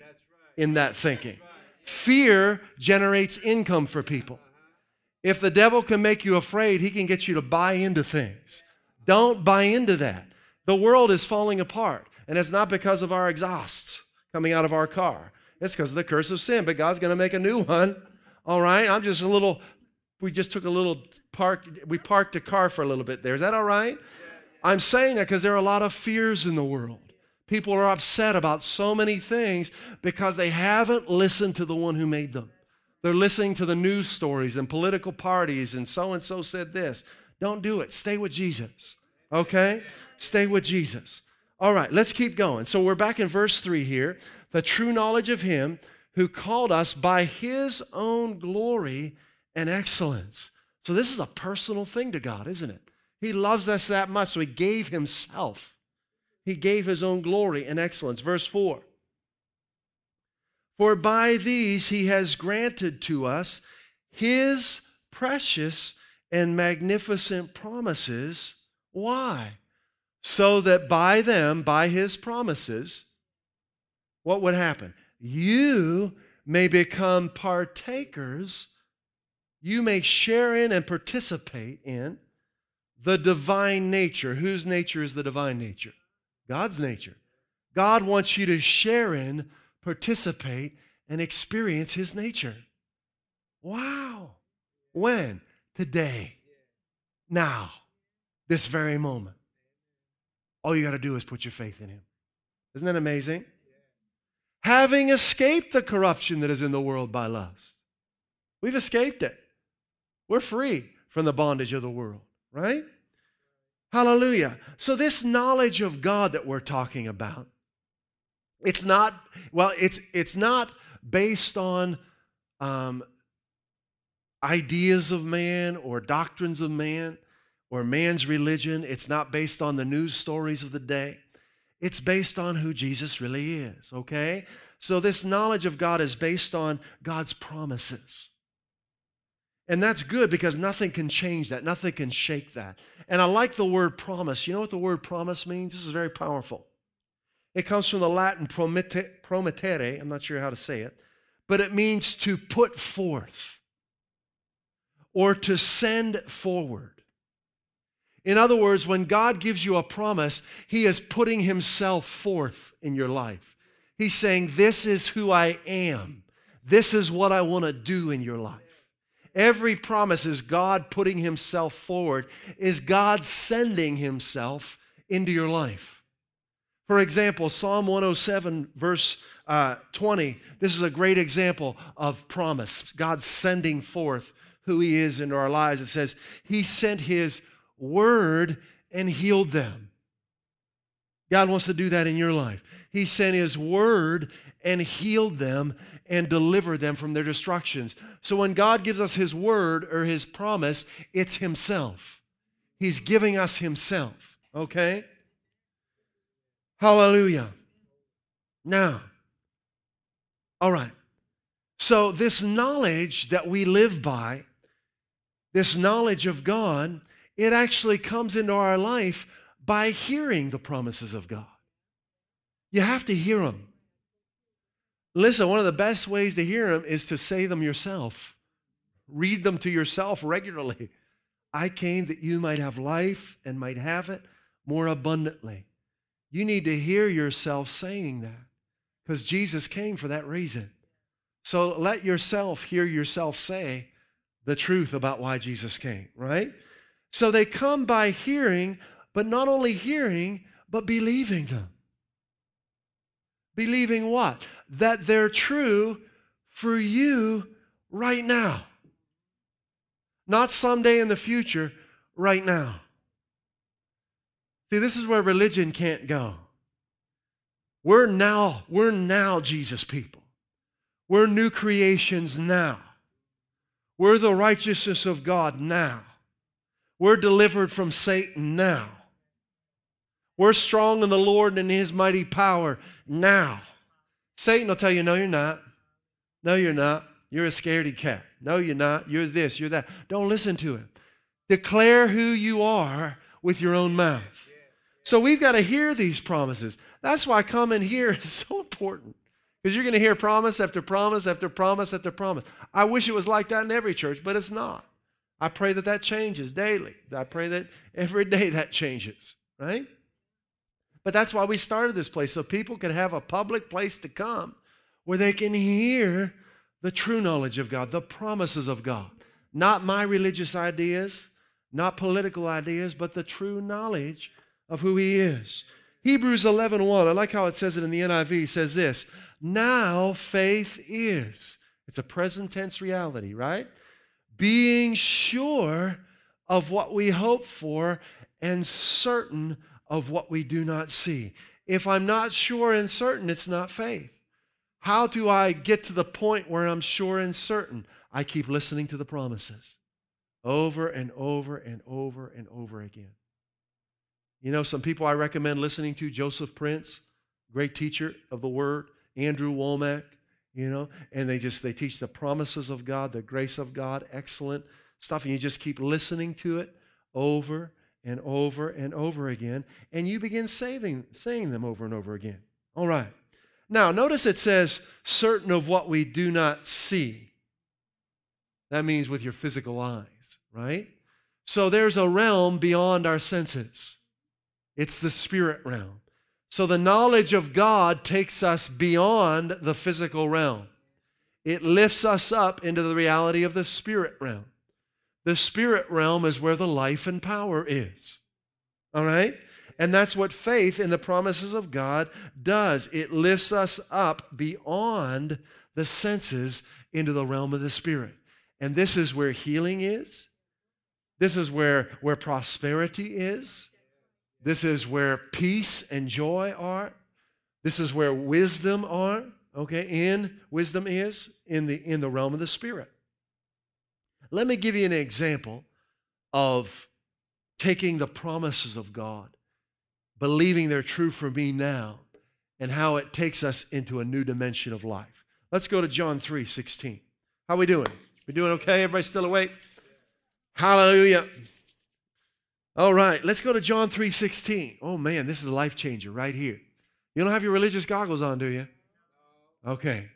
in 0.58 0.74
that 0.76 0.96
thinking. 0.96 1.38
Fear 1.86 2.62
generates 2.78 3.38
income 3.40 3.88
for 3.88 4.04
people. 4.04 4.40
If 5.24 5.42
the 5.42 5.50
devil 5.50 5.82
can 5.82 6.02
make 6.02 6.24
you 6.24 6.36
afraid, 6.36 6.82
he 6.82 6.92
can 6.92 7.06
get 7.06 7.28
you 7.28 7.34
to 7.36 7.42
buy 7.42 7.74
into 7.74 8.04
things. 8.04 8.64
Don't 9.06 9.44
buy 9.44 9.64
into 9.64 9.98
that. 9.98 10.28
The 10.66 10.76
world 10.76 11.10
is 11.12 11.26
falling 11.26 11.60
apart, 11.60 12.08
and 12.28 12.38
it's 12.38 12.52
not 12.52 12.70
because 12.70 13.02
of 13.02 13.12
our 13.12 13.28
exhausts 13.28 14.02
coming 14.32 14.54
out 14.54 14.66
of 14.66 14.72
our 14.72 14.86
car. 14.86 15.34
It's 15.60 15.76
because 15.76 15.90
of 15.90 15.96
the 15.96 16.04
curse 16.04 16.30
of 16.30 16.40
sin, 16.40 16.64
but 16.64 16.78
God's 16.78 17.00
going 17.00 17.10
to 17.10 17.16
make 17.16 17.34
a 17.34 17.40
new 17.40 17.60
one. 17.64 17.96
All 18.50 18.62
right? 18.62 18.90
I'm 18.90 19.04
just 19.04 19.22
a 19.22 19.28
little, 19.28 19.62
we 20.20 20.32
just 20.32 20.52
took 20.52 20.66
a 20.66 20.70
little 20.72 21.04
park, 21.32 21.68
we 21.86 22.00
parked 22.00 22.36
a 22.36 22.42
car 22.42 22.68
for 22.68 22.82
a 22.82 22.88
little 22.88 23.04
bit 23.04 23.22
there. 23.22 23.36
Is 23.36 23.42
that 23.42 23.54
all 23.54 23.64
right? 23.64 23.96
I'm 24.64 24.80
saying 24.80 25.18
that 25.18 25.28
because 25.28 25.44
there 25.44 25.54
are 25.54 25.58
a 25.58 25.62
lot 25.62 25.84
of 25.84 25.94
fears 25.94 26.48
in 26.48 26.56
the 26.56 26.64
world. 26.64 27.14
People 27.46 27.74
are 27.74 27.88
upset 27.88 28.36
about 28.36 28.64
so 28.64 28.96
many 28.96 29.18
things 29.18 29.70
because 30.02 30.36
they 30.36 30.50
haven't 30.50 31.12
listened 31.12 31.56
to 31.58 31.66
the 31.66 31.76
one 31.76 31.94
who 31.94 32.08
made 32.08 32.34
them. 32.34 32.50
They're 33.04 33.14
listening 33.14 33.54
to 33.54 33.68
the 33.68 33.76
news 33.76 34.10
stories 34.10 34.58
and 34.58 34.68
political 34.68 35.12
parties, 35.12 35.76
and 35.76 35.88
so 35.88 36.14
and 36.14 36.22
so 36.22 36.42
said 36.42 36.74
this. 36.74 37.04
Don't 37.40 37.62
do 37.62 37.82
it. 37.82 37.92
Stay 37.92 38.18
with 38.18 38.32
Jesus. 38.32 38.96
Okay? 39.32 39.84
Stay 40.18 40.48
with 40.48 40.64
Jesus. 40.64 41.22
All 41.60 41.76
right, 41.76 41.94
let's 41.94 42.14
keep 42.14 42.36
going. 42.36 42.66
So 42.66 42.82
we're 42.82 42.96
back 42.96 43.20
in 43.20 43.28
verse 43.28 43.60
3 43.60 43.84
here. 43.84 44.18
The 44.52 44.64
true 44.64 44.92
knowledge 44.92 45.30
of 45.30 45.44
Him 45.44 45.80
who 46.16 46.28
called 46.28 46.72
us 46.72 46.94
by 46.94 47.24
His 47.26 47.84
own 47.94 48.40
glory 48.40 49.16
and 49.56 49.70
excellence. 49.70 50.52
So 50.86 50.94
this 50.94 51.14
is 51.14 51.20
a 51.20 51.26
personal 51.26 51.86
thing 51.86 52.12
to 52.12 52.20
God, 52.20 52.48
isn't 52.48 52.70
it? 52.70 52.82
He 53.22 53.34
loves 53.34 53.68
us 53.68 53.88
that 53.88 54.10
much, 54.10 54.30
so 54.30 54.40
He 54.40 54.46
gave 54.46 54.90
Himself. 54.90 55.76
He 56.46 56.56
gave 56.56 56.86
His 56.86 57.04
own 57.04 57.22
glory 57.22 57.66
and 57.66 57.80
excellence. 57.80 58.22
Verse 58.22 58.46
4 58.46 58.82
For 60.78 60.96
by 60.96 61.38
these 61.38 61.90
He 61.90 62.08
has 62.08 62.36
granted 62.36 63.02
to 63.04 63.26
us 63.26 63.62
His 64.12 64.82
precious 65.12 65.94
and 66.32 66.56
magnificent 66.56 67.54
promises. 67.54 68.56
Why? 68.92 69.54
so 70.22 70.62
that 70.62 70.90
by 70.90 71.22
them, 71.22 71.62
by 71.62 71.88
his 71.88 72.18
promises, 72.18 73.06
what 74.24 74.42
would 74.42 74.54
happen? 74.54 74.94
You 75.20 76.14
may 76.46 76.68
become 76.68 77.30
partakers, 77.30 78.68
you 79.62 79.82
may 79.82 80.02
share 80.02 80.56
in 80.56 80.72
and 80.72 80.88
participate 80.88 81.80
in 81.84 82.18
the 83.02 83.18
divine 83.18 83.92
nature. 83.92 84.36
Whose 84.36 84.66
nature 84.66 85.04
is 85.04 85.14
the 85.14 85.24
divine 85.24 85.60
nature? 85.60 85.94
God's 86.48 86.80
nature. 86.80 87.18
God 87.76 88.04
wants 88.04 88.38
you 88.38 88.46
to 88.48 88.60
share 88.60 89.14
in, 89.14 89.50
participate, 89.84 90.78
and 91.08 91.22
experience 91.22 91.94
His 91.94 92.16
nature. 92.16 92.56
Wow. 93.62 94.32
When? 94.92 95.42
Today. 95.76 96.38
Now. 97.30 97.70
This 98.48 98.66
very 98.66 98.98
moment. 98.98 99.36
All 100.64 100.76
you 100.76 100.84
got 100.84 100.92
to 100.92 101.00
do 101.00 101.16
is 101.16 101.24
put 101.24 101.46
your 101.46 101.52
faith 101.52 101.80
in 101.82 101.90
Him. 101.90 102.02
Isn't 102.74 102.86
that 102.88 102.96
amazing? 102.96 103.46
Having 104.64 105.10
escaped 105.10 105.74
the 105.74 105.82
corruption 105.82 106.42
that 106.42 106.50
is 106.50 106.62
in 106.62 106.72
the 106.72 106.82
world 106.82 107.12
by 107.12 107.28
lust. 107.28 107.76
We've 108.62 108.76
escaped 108.76 109.24
it. 109.24 109.38
We're 110.28 110.42
free 110.42 110.90
from 111.08 111.26
the 111.26 111.34
bondage 111.34 111.74
of 111.74 111.82
the 111.82 111.90
world, 111.90 112.22
right? 112.52 112.84
Hallelujah. 113.92 114.58
So, 114.78 114.96
this 114.96 115.24
knowledge 115.24 115.82
of 115.82 116.02
God 116.02 116.34
that 116.34 116.46
we're 116.46 116.60
talking 116.60 117.08
about, 117.08 117.48
it's 118.62 118.86
not, 118.86 119.14
well, 119.52 119.72
it's, 119.80 120.00
it's 120.14 120.36
not 120.36 120.72
based 121.08 121.58
on 121.58 121.98
um, 122.60 123.04
ideas 124.44 125.12
of 125.12 125.24
man 125.24 125.78
or 125.78 126.00
doctrines 126.00 126.62
of 126.62 126.70
man 126.70 127.18
or 127.72 127.84
man's 127.84 128.26
religion. 128.26 128.84
It's 128.84 129.10
not 129.10 129.32
based 129.32 129.62
on 129.62 129.76
the 129.76 129.86
news 129.86 130.14
stories 130.14 130.62
of 130.62 130.72
the 130.72 130.80
day. 130.80 131.20
It's 131.82 132.00
based 132.00 132.38
on 132.38 132.58
who 132.58 132.74
Jesus 132.74 133.22
really 133.22 133.56
is, 133.56 133.90
okay? 133.94 134.46
So, 134.80 135.00
this 135.00 135.24
knowledge 135.24 135.66
of 135.66 135.78
God 135.78 136.02
is 136.02 136.16
based 136.16 136.56
on 136.56 136.80
God's 137.04 137.34
promises. 137.34 138.30
And 139.68 139.84
that's 139.84 140.04
good 140.04 140.30
because 140.30 140.56
nothing 140.56 140.92
can 140.92 141.10
change 141.10 141.50
that, 141.50 141.64
nothing 141.64 141.94
can 141.94 142.10
shake 142.10 142.54
that. 142.54 142.80
And 143.08 143.22
I 143.22 143.26
like 143.26 143.56
the 143.56 143.66
word 143.66 143.98
promise. 143.98 144.48
You 144.48 144.54
know 144.54 144.62
what 144.62 144.72
the 144.72 144.78
word 144.78 145.04
promise 145.04 145.46
means? 145.46 145.74
This 145.74 145.86
is 145.86 145.92
very 145.92 146.10
powerful. 146.10 146.66
It 147.54 147.66
comes 147.66 147.88
from 147.88 148.00
the 148.00 148.10
Latin 148.10 148.48
promettere, 148.48 150.02
I'm 150.02 150.10
not 150.10 150.24
sure 150.24 150.40
how 150.40 150.50
to 150.50 150.56
say 150.56 150.82
it, 150.82 150.96
but 151.48 151.62
it 151.62 151.74
means 151.74 152.16
to 152.16 152.38
put 152.38 152.80
forth 152.80 153.60
or 155.14 155.34
to 155.34 155.58
send 155.58 156.18
forward. 156.28 156.99
In 158.26 158.38
other 158.38 158.56
words, 158.56 158.86
when 158.86 159.06
God 159.06 159.40
gives 159.40 159.64
you 159.64 159.78
a 159.78 159.84
promise, 159.84 160.42
He 160.68 160.86
is 160.86 161.00
putting 161.00 161.42
Himself 161.42 162.06
forth 162.06 162.74
in 162.82 162.96
your 162.96 163.08
life. 163.08 163.56
He's 163.98 164.14
saying, 164.14 164.52
This 164.56 164.86
is 164.86 165.10
who 165.10 165.32
I 165.32 165.60
am. 165.66 166.24
This 166.66 166.94
is 166.94 167.12
what 167.12 167.32
I 167.32 167.42
want 167.42 167.66
to 167.66 167.74
do 167.74 168.12
in 168.12 168.22
your 168.22 168.38
life. 168.38 168.62
Every 169.36 169.76
promise 169.76 170.26
is 170.26 170.42
God 170.42 170.90
putting 170.90 171.18
Himself 171.18 171.74
forward, 171.74 172.28
is 172.58 172.80
God 172.80 173.24
sending 173.24 173.98
Himself 173.98 174.78
into 175.08 175.32
your 175.32 175.48
life. 175.48 176.04
For 176.88 177.00
example, 177.00 177.50
Psalm 177.50 177.86
107, 177.86 178.70
verse 178.76 179.18
uh, 179.48 179.76
20, 179.92 180.40
this 180.60 180.76
is 180.76 180.82
a 180.82 180.90
great 180.90 181.18
example 181.18 181.78
of 181.96 182.28
promise. 182.28 182.82
God 182.94 183.22
sending 183.22 183.82
forth 183.82 184.34
who 184.66 184.80
He 184.80 184.96
is 184.96 185.20
into 185.20 185.36
our 185.36 185.50
lives. 185.50 185.82
It 185.82 185.88
says, 185.88 186.16
He 186.44 186.64
sent 186.64 187.02
His 187.02 187.42
word 187.80 188.58
and 188.92 189.10
healed 189.10 189.52
them. 189.52 189.92
God 191.32 191.50
wants 191.50 191.66
to 191.66 191.74
do 191.74 191.90
that 191.90 192.08
in 192.08 192.18
your 192.18 192.34
life. 192.34 192.64
He 192.92 193.06
sent 193.06 193.36
His 193.36 193.58
word 193.58 194.32
and 194.64 194.82
healed 194.82 195.38
them 195.38 195.76
and 196.08 196.28
delivered 196.28 196.80
them 196.80 196.96
from 196.96 197.14
their 197.14 197.24
destructions. 197.24 197.96
So 198.22 198.36
when 198.36 198.54
God 198.54 198.84
gives 198.84 199.00
us 199.00 199.14
His 199.14 199.34
word 199.34 199.86
or 199.86 200.06
His 200.06 200.26
promise, 200.26 200.86
it's 201.14 201.38
Himself. 201.38 202.20
He's 202.80 203.00
giving 203.00 203.38
us 203.38 203.58
Himself, 203.58 204.38
okay? 204.56 205.06
Hallelujah. 206.78 207.50
Now, 208.66 209.02
all 210.62 210.72
right. 210.72 210.92
So, 211.78 212.12
this 212.12 212.42
knowledge 212.42 213.30
that 213.30 213.48
we 213.48 213.64
live 213.64 214.02
by, 214.02 214.44
this 215.54 215.78
knowledge 215.78 216.26
of 216.26 216.44
God, 216.44 217.00
it 217.40 217.54
actually 217.54 217.98
comes 217.98 218.36
into 218.36 218.52
our 218.52 218.78
life 218.78 219.26
by 219.66 219.92
hearing 219.92 220.50
the 220.50 220.60
promises 220.60 221.14
of 221.14 221.30
God. 221.30 221.46
You 222.70 222.82
have 222.82 223.06
to 223.06 223.16
hear 223.16 223.40
them. 223.40 223.70
Listen, 225.16 225.48
one 225.48 225.58
of 225.58 225.64
the 225.64 225.72
best 225.72 226.06
ways 226.06 226.36
to 226.36 226.44
hear 226.44 226.78
them 226.78 226.84
is 226.86 227.06
to 227.06 227.18
say 227.18 227.46
them 227.46 227.64
yourself. 227.64 228.36
Read 229.08 229.46
them 229.46 229.58
to 229.60 229.70
yourself 229.70 230.22
regularly. 230.22 230.90
I 231.54 231.70
came 231.70 232.08
that 232.08 232.20
you 232.20 232.42
might 232.42 232.60
have 232.60 232.78
life 232.78 233.38
and 233.46 233.58
might 233.58 233.78
have 233.78 234.10
it 234.10 234.22
more 234.66 234.88
abundantly. 234.88 235.66
You 236.32 236.44
need 236.44 236.66
to 236.66 236.78
hear 236.78 237.08
yourself 237.08 237.70
saying 237.70 238.20
that 238.20 238.48
because 239.06 239.24
Jesus 239.24 239.70
came 239.70 239.96
for 239.96 240.10
that 240.10 240.28
reason. 240.28 240.72
So 241.46 241.80
let 241.80 242.04
yourself 242.04 242.64
hear 242.64 242.84
yourself 242.84 243.38
say 243.38 243.88
the 244.44 244.58
truth 244.58 244.94
about 244.94 245.22
why 245.22 245.38
Jesus 245.38 245.78
came, 245.78 246.10
right? 246.18 246.52
So 247.12 247.32
they 247.32 247.46
come 247.46 247.86
by 247.86 248.12
hearing, 248.12 248.78
but 249.14 249.26
not 249.26 249.48
only 249.48 249.74
hearing, 249.74 250.46
but 250.70 250.86
believing 250.86 251.46
them. 251.46 251.70
Believing 253.56 254.10
what? 254.10 254.48
That 254.70 255.06
they're 255.06 255.30
true 255.30 256.02
for 256.50 256.78
you 256.78 257.48
right 257.92 258.24
now. 258.24 258.64
Not 260.28 260.52
someday 260.52 261.00
in 261.00 261.08
the 261.08 261.16
future, 261.16 261.74
right 262.16 262.44
now. 262.44 262.82
See, 264.72 264.78
this 264.78 264.96
is 264.96 265.08
where 265.08 265.24
religion 265.24 265.72
can't 265.72 266.06
go. 266.06 266.36
We're 267.84 268.06
now, 268.06 268.64
we're 268.70 268.92
now 268.92 269.40
Jesus 269.40 269.84
people. 269.84 270.22
We're 271.08 271.26
new 271.26 271.50
creations 271.50 272.38
now. 272.38 272.80
We're 273.98 274.20
the 274.20 274.36
righteousness 274.36 275.06
of 275.06 275.24
God 275.24 275.60
now. 275.60 276.04
We're 277.00 277.18
delivered 277.18 277.72
from 277.72 277.92
Satan 277.92 278.56
now. 278.56 278.90
We're 280.38 280.54
strong 280.54 281.02
in 281.02 281.10
the 281.10 281.18
Lord 281.18 281.58
and 281.58 281.72
in 281.72 281.78
his 281.78 281.92
mighty 281.92 282.26
power 282.26 282.78
now. 283.08 283.62
Satan 284.38 284.68
will 284.68 284.76
tell 284.76 284.92
you, 284.92 285.04
no, 285.04 285.16
you're 285.16 285.28
not. 285.28 285.62
No, 286.44 286.56
you're 286.56 286.74
not. 286.74 287.08
You're 287.30 287.46
a 287.46 287.50
scaredy 287.50 287.96
cat. 287.96 288.24
No, 288.42 288.58
you're 288.58 288.76
not. 288.76 289.10
You're 289.10 289.26
this, 289.26 289.60
you're 289.60 289.70
that. 289.70 289.88
Don't 290.08 290.30
listen 290.30 290.56
to 290.58 290.76
him. 290.76 290.90
Declare 291.50 292.10
who 292.10 292.22
you 292.22 292.62
are 292.62 293.18
with 293.42 293.62
your 293.62 293.76
own 293.76 293.96
mouth. 293.96 294.46
So 295.04 295.20
we've 295.20 295.40
got 295.40 295.54
to 295.54 295.62
hear 295.62 295.94
these 295.94 296.20
promises. 296.20 296.78
That's 297.02 297.26
why 297.26 297.42
coming 297.42 297.82
here 297.82 298.12
is 298.22 298.32
so 298.32 298.60
important. 298.60 299.16
Because 299.62 299.76
you're 299.76 299.84
going 299.84 299.94
to 299.94 300.00
hear 300.00 300.16
promise 300.16 300.60
after 300.60 300.82
promise 300.82 301.28
after 301.28 301.50
promise 301.50 301.94
after 301.94 302.12
promise. 302.12 302.46
I 302.74 302.86
wish 302.86 303.10
it 303.10 303.16
was 303.16 303.28
like 303.28 303.50
that 303.50 303.66
in 303.66 303.72
every 303.72 303.94
church, 303.94 304.22
but 304.24 304.36
it's 304.36 304.52
not. 304.52 304.86
I 305.42 305.50
pray 305.50 305.74
that 305.74 305.86
that 305.86 306.02
changes 306.02 306.52
daily. 306.52 306.96
I 307.16 307.24
pray 307.24 307.48
that 307.48 307.68
every 307.96 308.26
day 308.26 308.50
that 308.50 308.72
changes, 308.72 309.36
right? 309.58 309.86
But 311.04 311.14
that's 311.14 311.34
why 311.34 311.46
we 311.46 311.58
started 311.58 311.96
this 311.96 312.10
place, 312.10 312.34
so 312.34 312.44
people 312.44 312.78
could 312.78 312.92
have 312.92 313.14
a 313.14 313.22
public 313.22 313.70
place 313.70 313.98
to 314.00 314.10
come 314.10 314.56
where 315.06 315.18
they 315.18 315.34
can 315.34 315.54
hear 315.54 316.34
the 316.82 316.92
true 316.92 317.22
knowledge 317.22 317.58
of 317.58 317.70
God, 317.70 317.92
the 317.92 318.02
promises 318.02 318.68
of 318.68 318.84
God. 318.84 319.12
Not 319.54 319.84
my 319.84 320.04
religious 320.04 320.56
ideas, 320.56 321.30
not 321.72 321.98
political 321.98 322.48
ideas, 322.48 322.94
but 322.94 323.14
the 323.14 323.24
true 323.24 323.62
knowledge 323.62 324.32
of 324.68 324.82
who 324.82 324.98
He 324.98 325.16
is. 325.16 325.64
Hebrews 326.04 326.46
11 326.46 326.86
1, 326.86 327.08
I 327.08 327.12
like 327.12 327.32
how 327.32 327.46
it 327.46 327.56
says 327.56 327.78
it 327.78 327.84
in 327.84 327.90
the 327.90 328.02
NIV, 328.02 328.48
says 328.48 328.76
this 328.76 329.06
Now 329.42 330.14
faith 330.14 330.80
is. 330.88 331.58
It's 331.88 331.98
a 331.98 332.04
present 332.04 332.52
tense 332.52 332.82
reality, 332.82 333.34
right? 333.34 333.68
Being 334.40 334.96
sure 334.96 336.00
of 336.48 336.72
what 336.72 336.92
we 336.92 337.12
hope 337.12 337.46
for 337.46 338.00
and 338.42 338.66
certain 338.66 339.58
of 339.86 340.10
what 340.10 340.32
we 340.32 340.44
do 340.44 340.66
not 340.66 340.90
see. 340.90 341.34
If 341.68 341.86
I'm 341.86 342.08
not 342.08 342.32
sure 342.32 342.74
and 342.74 342.90
certain, 342.90 343.30
it's 343.30 343.48
not 343.48 343.70
faith. 343.70 344.10
How 344.80 345.06
do 345.06 345.30
I 345.30 345.52
get 345.52 345.84
to 345.84 345.94
the 345.94 346.06
point 346.06 346.50
where 346.50 346.66
I'm 346.66 346.82
sure 346.82 347.20
and 347.20 347.36
certain? 347.36 347.86
I 348.12 348.24
keep 348.24 348.48
listening 348.48 348.88
to 348.88 348.98
the 348.98 349.06
promises 349.06 349.76
over 350.44 350.88
and 350.88 351.12
over 351.16 351.58
and 351.58 351.82
over 351.86 352.32
and 352.36 352.48
over 352.50 352.82
again. 352.82 353.12
You 354.42 354.52
know, 354.52 354.64
some 354.64 354.82
people 354.82 355.06
I 355.06 355.14
recommend 355.14 355.60
listening 355.60 355.94
to 355.96 356.10
Joseph 356.10 356.56
Prince, 356.56 357.02
great 357.52 357.76
teacher 357.76 358.16
of 358.32 358.42
the 358.42 358.48
word, 358.48 358.88
Andrew 359.18 359.52
Wommack, 359.52 360.04
you 360.54 360.70
know, 360.70 360.90
and 361.12 361.30
they 361.30 361.40
just 361.40 361.64
they 361.64 361.74
teach 361.74 362.00
the 362.00 362.08
promises 362.08 362.70
of 362.70 362.86
God, 362.86 363.12
the 363.12 363.22
grace 363.22 363.58
of 363.58 363.74
God, 363.74 364.06
excellent 364.12 364.66
stuff, 365.00 365.24
and 365.24 365.32
you 365.32 365.38
just 365.38 365.60
keep 365.60 365.80
listening 365.80 366.34
to 366.36 366.60
it 366.60 366.76
over 367.14 367.72
and 368.04 368.20
over 368.22 368.70
and 368.70 368.94
over 368.94 369.30
again, 369.30 369.66
and 369.92 370.08
you 370.08 370.20
begin 370.20 370.48
saying, 370.48 371.06
saying 371.14 371.52
them 371.52 371.66
over 371.66 371.86
and 371.86 371.94
over 371.94 372.14
again. 372.14 372.40
All 372.76 372.88
right. 372.88 373.14
Now, 373.70 373.92
notice 373.92 374.26
it 374.26 374.38
says, 374.38 374.82
certain 375.04 375.52
of 375.52 375.68
what 375.68 375.88
we 375.88 376.06
do 376.06 376.32
not 376.32 376.66
see. 376.66 377.34
That 378.72 378.86
means 378.86 379.10
with 379.10 379.22
your 379.22 379.34
physical 379.34 379.80
eyes, 379.80 380.38
right? 380.54 380.88
So 381.46 381.70
there's 381.70 381.98
a 381.98 382.08
realm 382.08 382.58
beyond 382.58 383.06
our 383.06 383.20
senses. 383.20 383.98
It's 384.76 385.00
the 385.00 385.10
spirit 385.10 385.62
realm. 385.66 386.02
So 386.60 386.66
the 386.66 386.78
knowledge 386.78 387.32
of 387.32 387.54
God 387.54 388.04
takes 388.04 388.44
us 388.44 388.68
beyond 388.68 389.52
the 389.62 389.74
physical 389.74 390.28
realm. 390.28 390.68
It 391.46 391.64
lifts 391.64 392.04
us 392.04 392.34
up 392.34 392.66
into 392.66 392.82
the 392.82 392.96
reality 392.96 393.44
of 393.44 393.54
the 393.54 393.64
spirit 393.64 394.16
realm. 394.20 394.44
The 395.24 395.38
spirit 395.38 395.90
realm 395.90 396.26
is 396.26 396.42
where 396.42 396.58
the 396.58 396.68
life 396.68 397.08
and 397.08 397.22
power 397.22 397.66
is. 397.66 398.20
All 398.94 399.06
right? 399.06 399.38
And 399.80 399.94
that's 399.94 400.18
what 400.18 400.34
faith 400.34 400.82
in 400.82 400.90
the 400.90 400.98
promises 400.98 401.54
of 401.54 401.72
God 401.72 402.10
does. 402.44 402.90
It 402.92 403.14
lifts 403.14 403.54
us 403.54 403.80
up 403.90 404.36
beyond 404.36 405.40
the 405.76 405.86
senses 405.86 406.62
into 406.92 407.14
the 407.14 407.26
realm 407.26 407.54
of 407.54 407.62
the 407.62 407.70
spirit. 407.70 408.16
And 408.60 408.76
this 408.76 408.98
is 408.98 409.16
where 409.16 409.32
healing 409.32 409.80
is. 409.80 410.28
This 411.20 411.38
is 411.38 411.50
where, 411.50 411.98
where 412.02 412.18
prosperity 412.18 413.16
is. 413.16 413.69
This 414.42 414.64
is 414.64 414.88
where 414.88 415.18
peace 415.18 415.82
and 415.92 416.08
joy 416.08 416.54
are. 416.58 416.94
This 417.64 417.80
is 417.80 417.94
where 417.94 418.14
wisdom 418.14 418.86
are. 418.86 419.24
Okay, 419.56 419.88
in 419.90 420.40
wisdom 420.52 420.86
is 420.88 421.32
in 421.46 421.66
the 421.66 421.76
in 421.76 422.02
the 422.02 422.10
realm 422.10 422.34
of 422.34 422.40
the 422.40 422.48
spirit. 422.48 422.90
Let 424.32 424.48
me 424.48 424.56
give 424.56 424.76
you 424.76 424.86
an 424.86 424.94
example 424.94 425.66
of 426.32 426.88
taking 427.58 427.98
the 427.98 428.08
promises 428.08 428.78
of 428.78 428.94
God 428.94 429.30
believing 430.20 430.70
they're 430.70 430.84
true 430.84 431.12
for 431.12 431.32
me 431.32 431.52
now, 431.52 432.02
and 432.60 432.72
how 432.72 432.98
it 432.98 433.14
takes 433.14 433.42
us 433.42 433.64
into 433.70 434.02
a 434.02 434.06
new 434.06 434.24
dimension 434.26 434.74
of 434.74 434.84
life. 434.84 435.24
Let's 435.52 435.68
go 435.68 435.82
to 435.82 435.88
John 435.88 436.20
3 436.20 436.46
16. 436.46 437.00
How 437.48 437.56
we 437.56 437.66
doing? 437.66 437.88
We 438.28 438.34
doing 438.34 438.52
okay? 438.54 438.84
Everybody 438.84 439.04
still 439.04 439.26
awake? 439.26 439.52
Hallelujah. 440.56 441.26
All 442.76 442.94
right, 442.94 443.24
let's 443.26 443.42
go 443.42 443.52
to 443.52 443.62
John 443.62 443.90
3 443.90 444.10
16. 444.10 444.78
Oh 444.82 444.98
man, 444.98 445.28
this 445.28 445.42
is 445.42 445.48
a 445.48 445.54
life 445.54 445.76
changer 445.76 446.12
right 446.12 446.36
here. 446.36 446.62
You 447.16 447.24
don't 447.24 447.34
have 447.34 447.44
your 447.44 447.52
religious 447.52 447.86
goggles 447.86 448.22
on, 448.22 448.38
do 448.38 448.46
you? 448.46 448.68
Okay. 449.68 450.10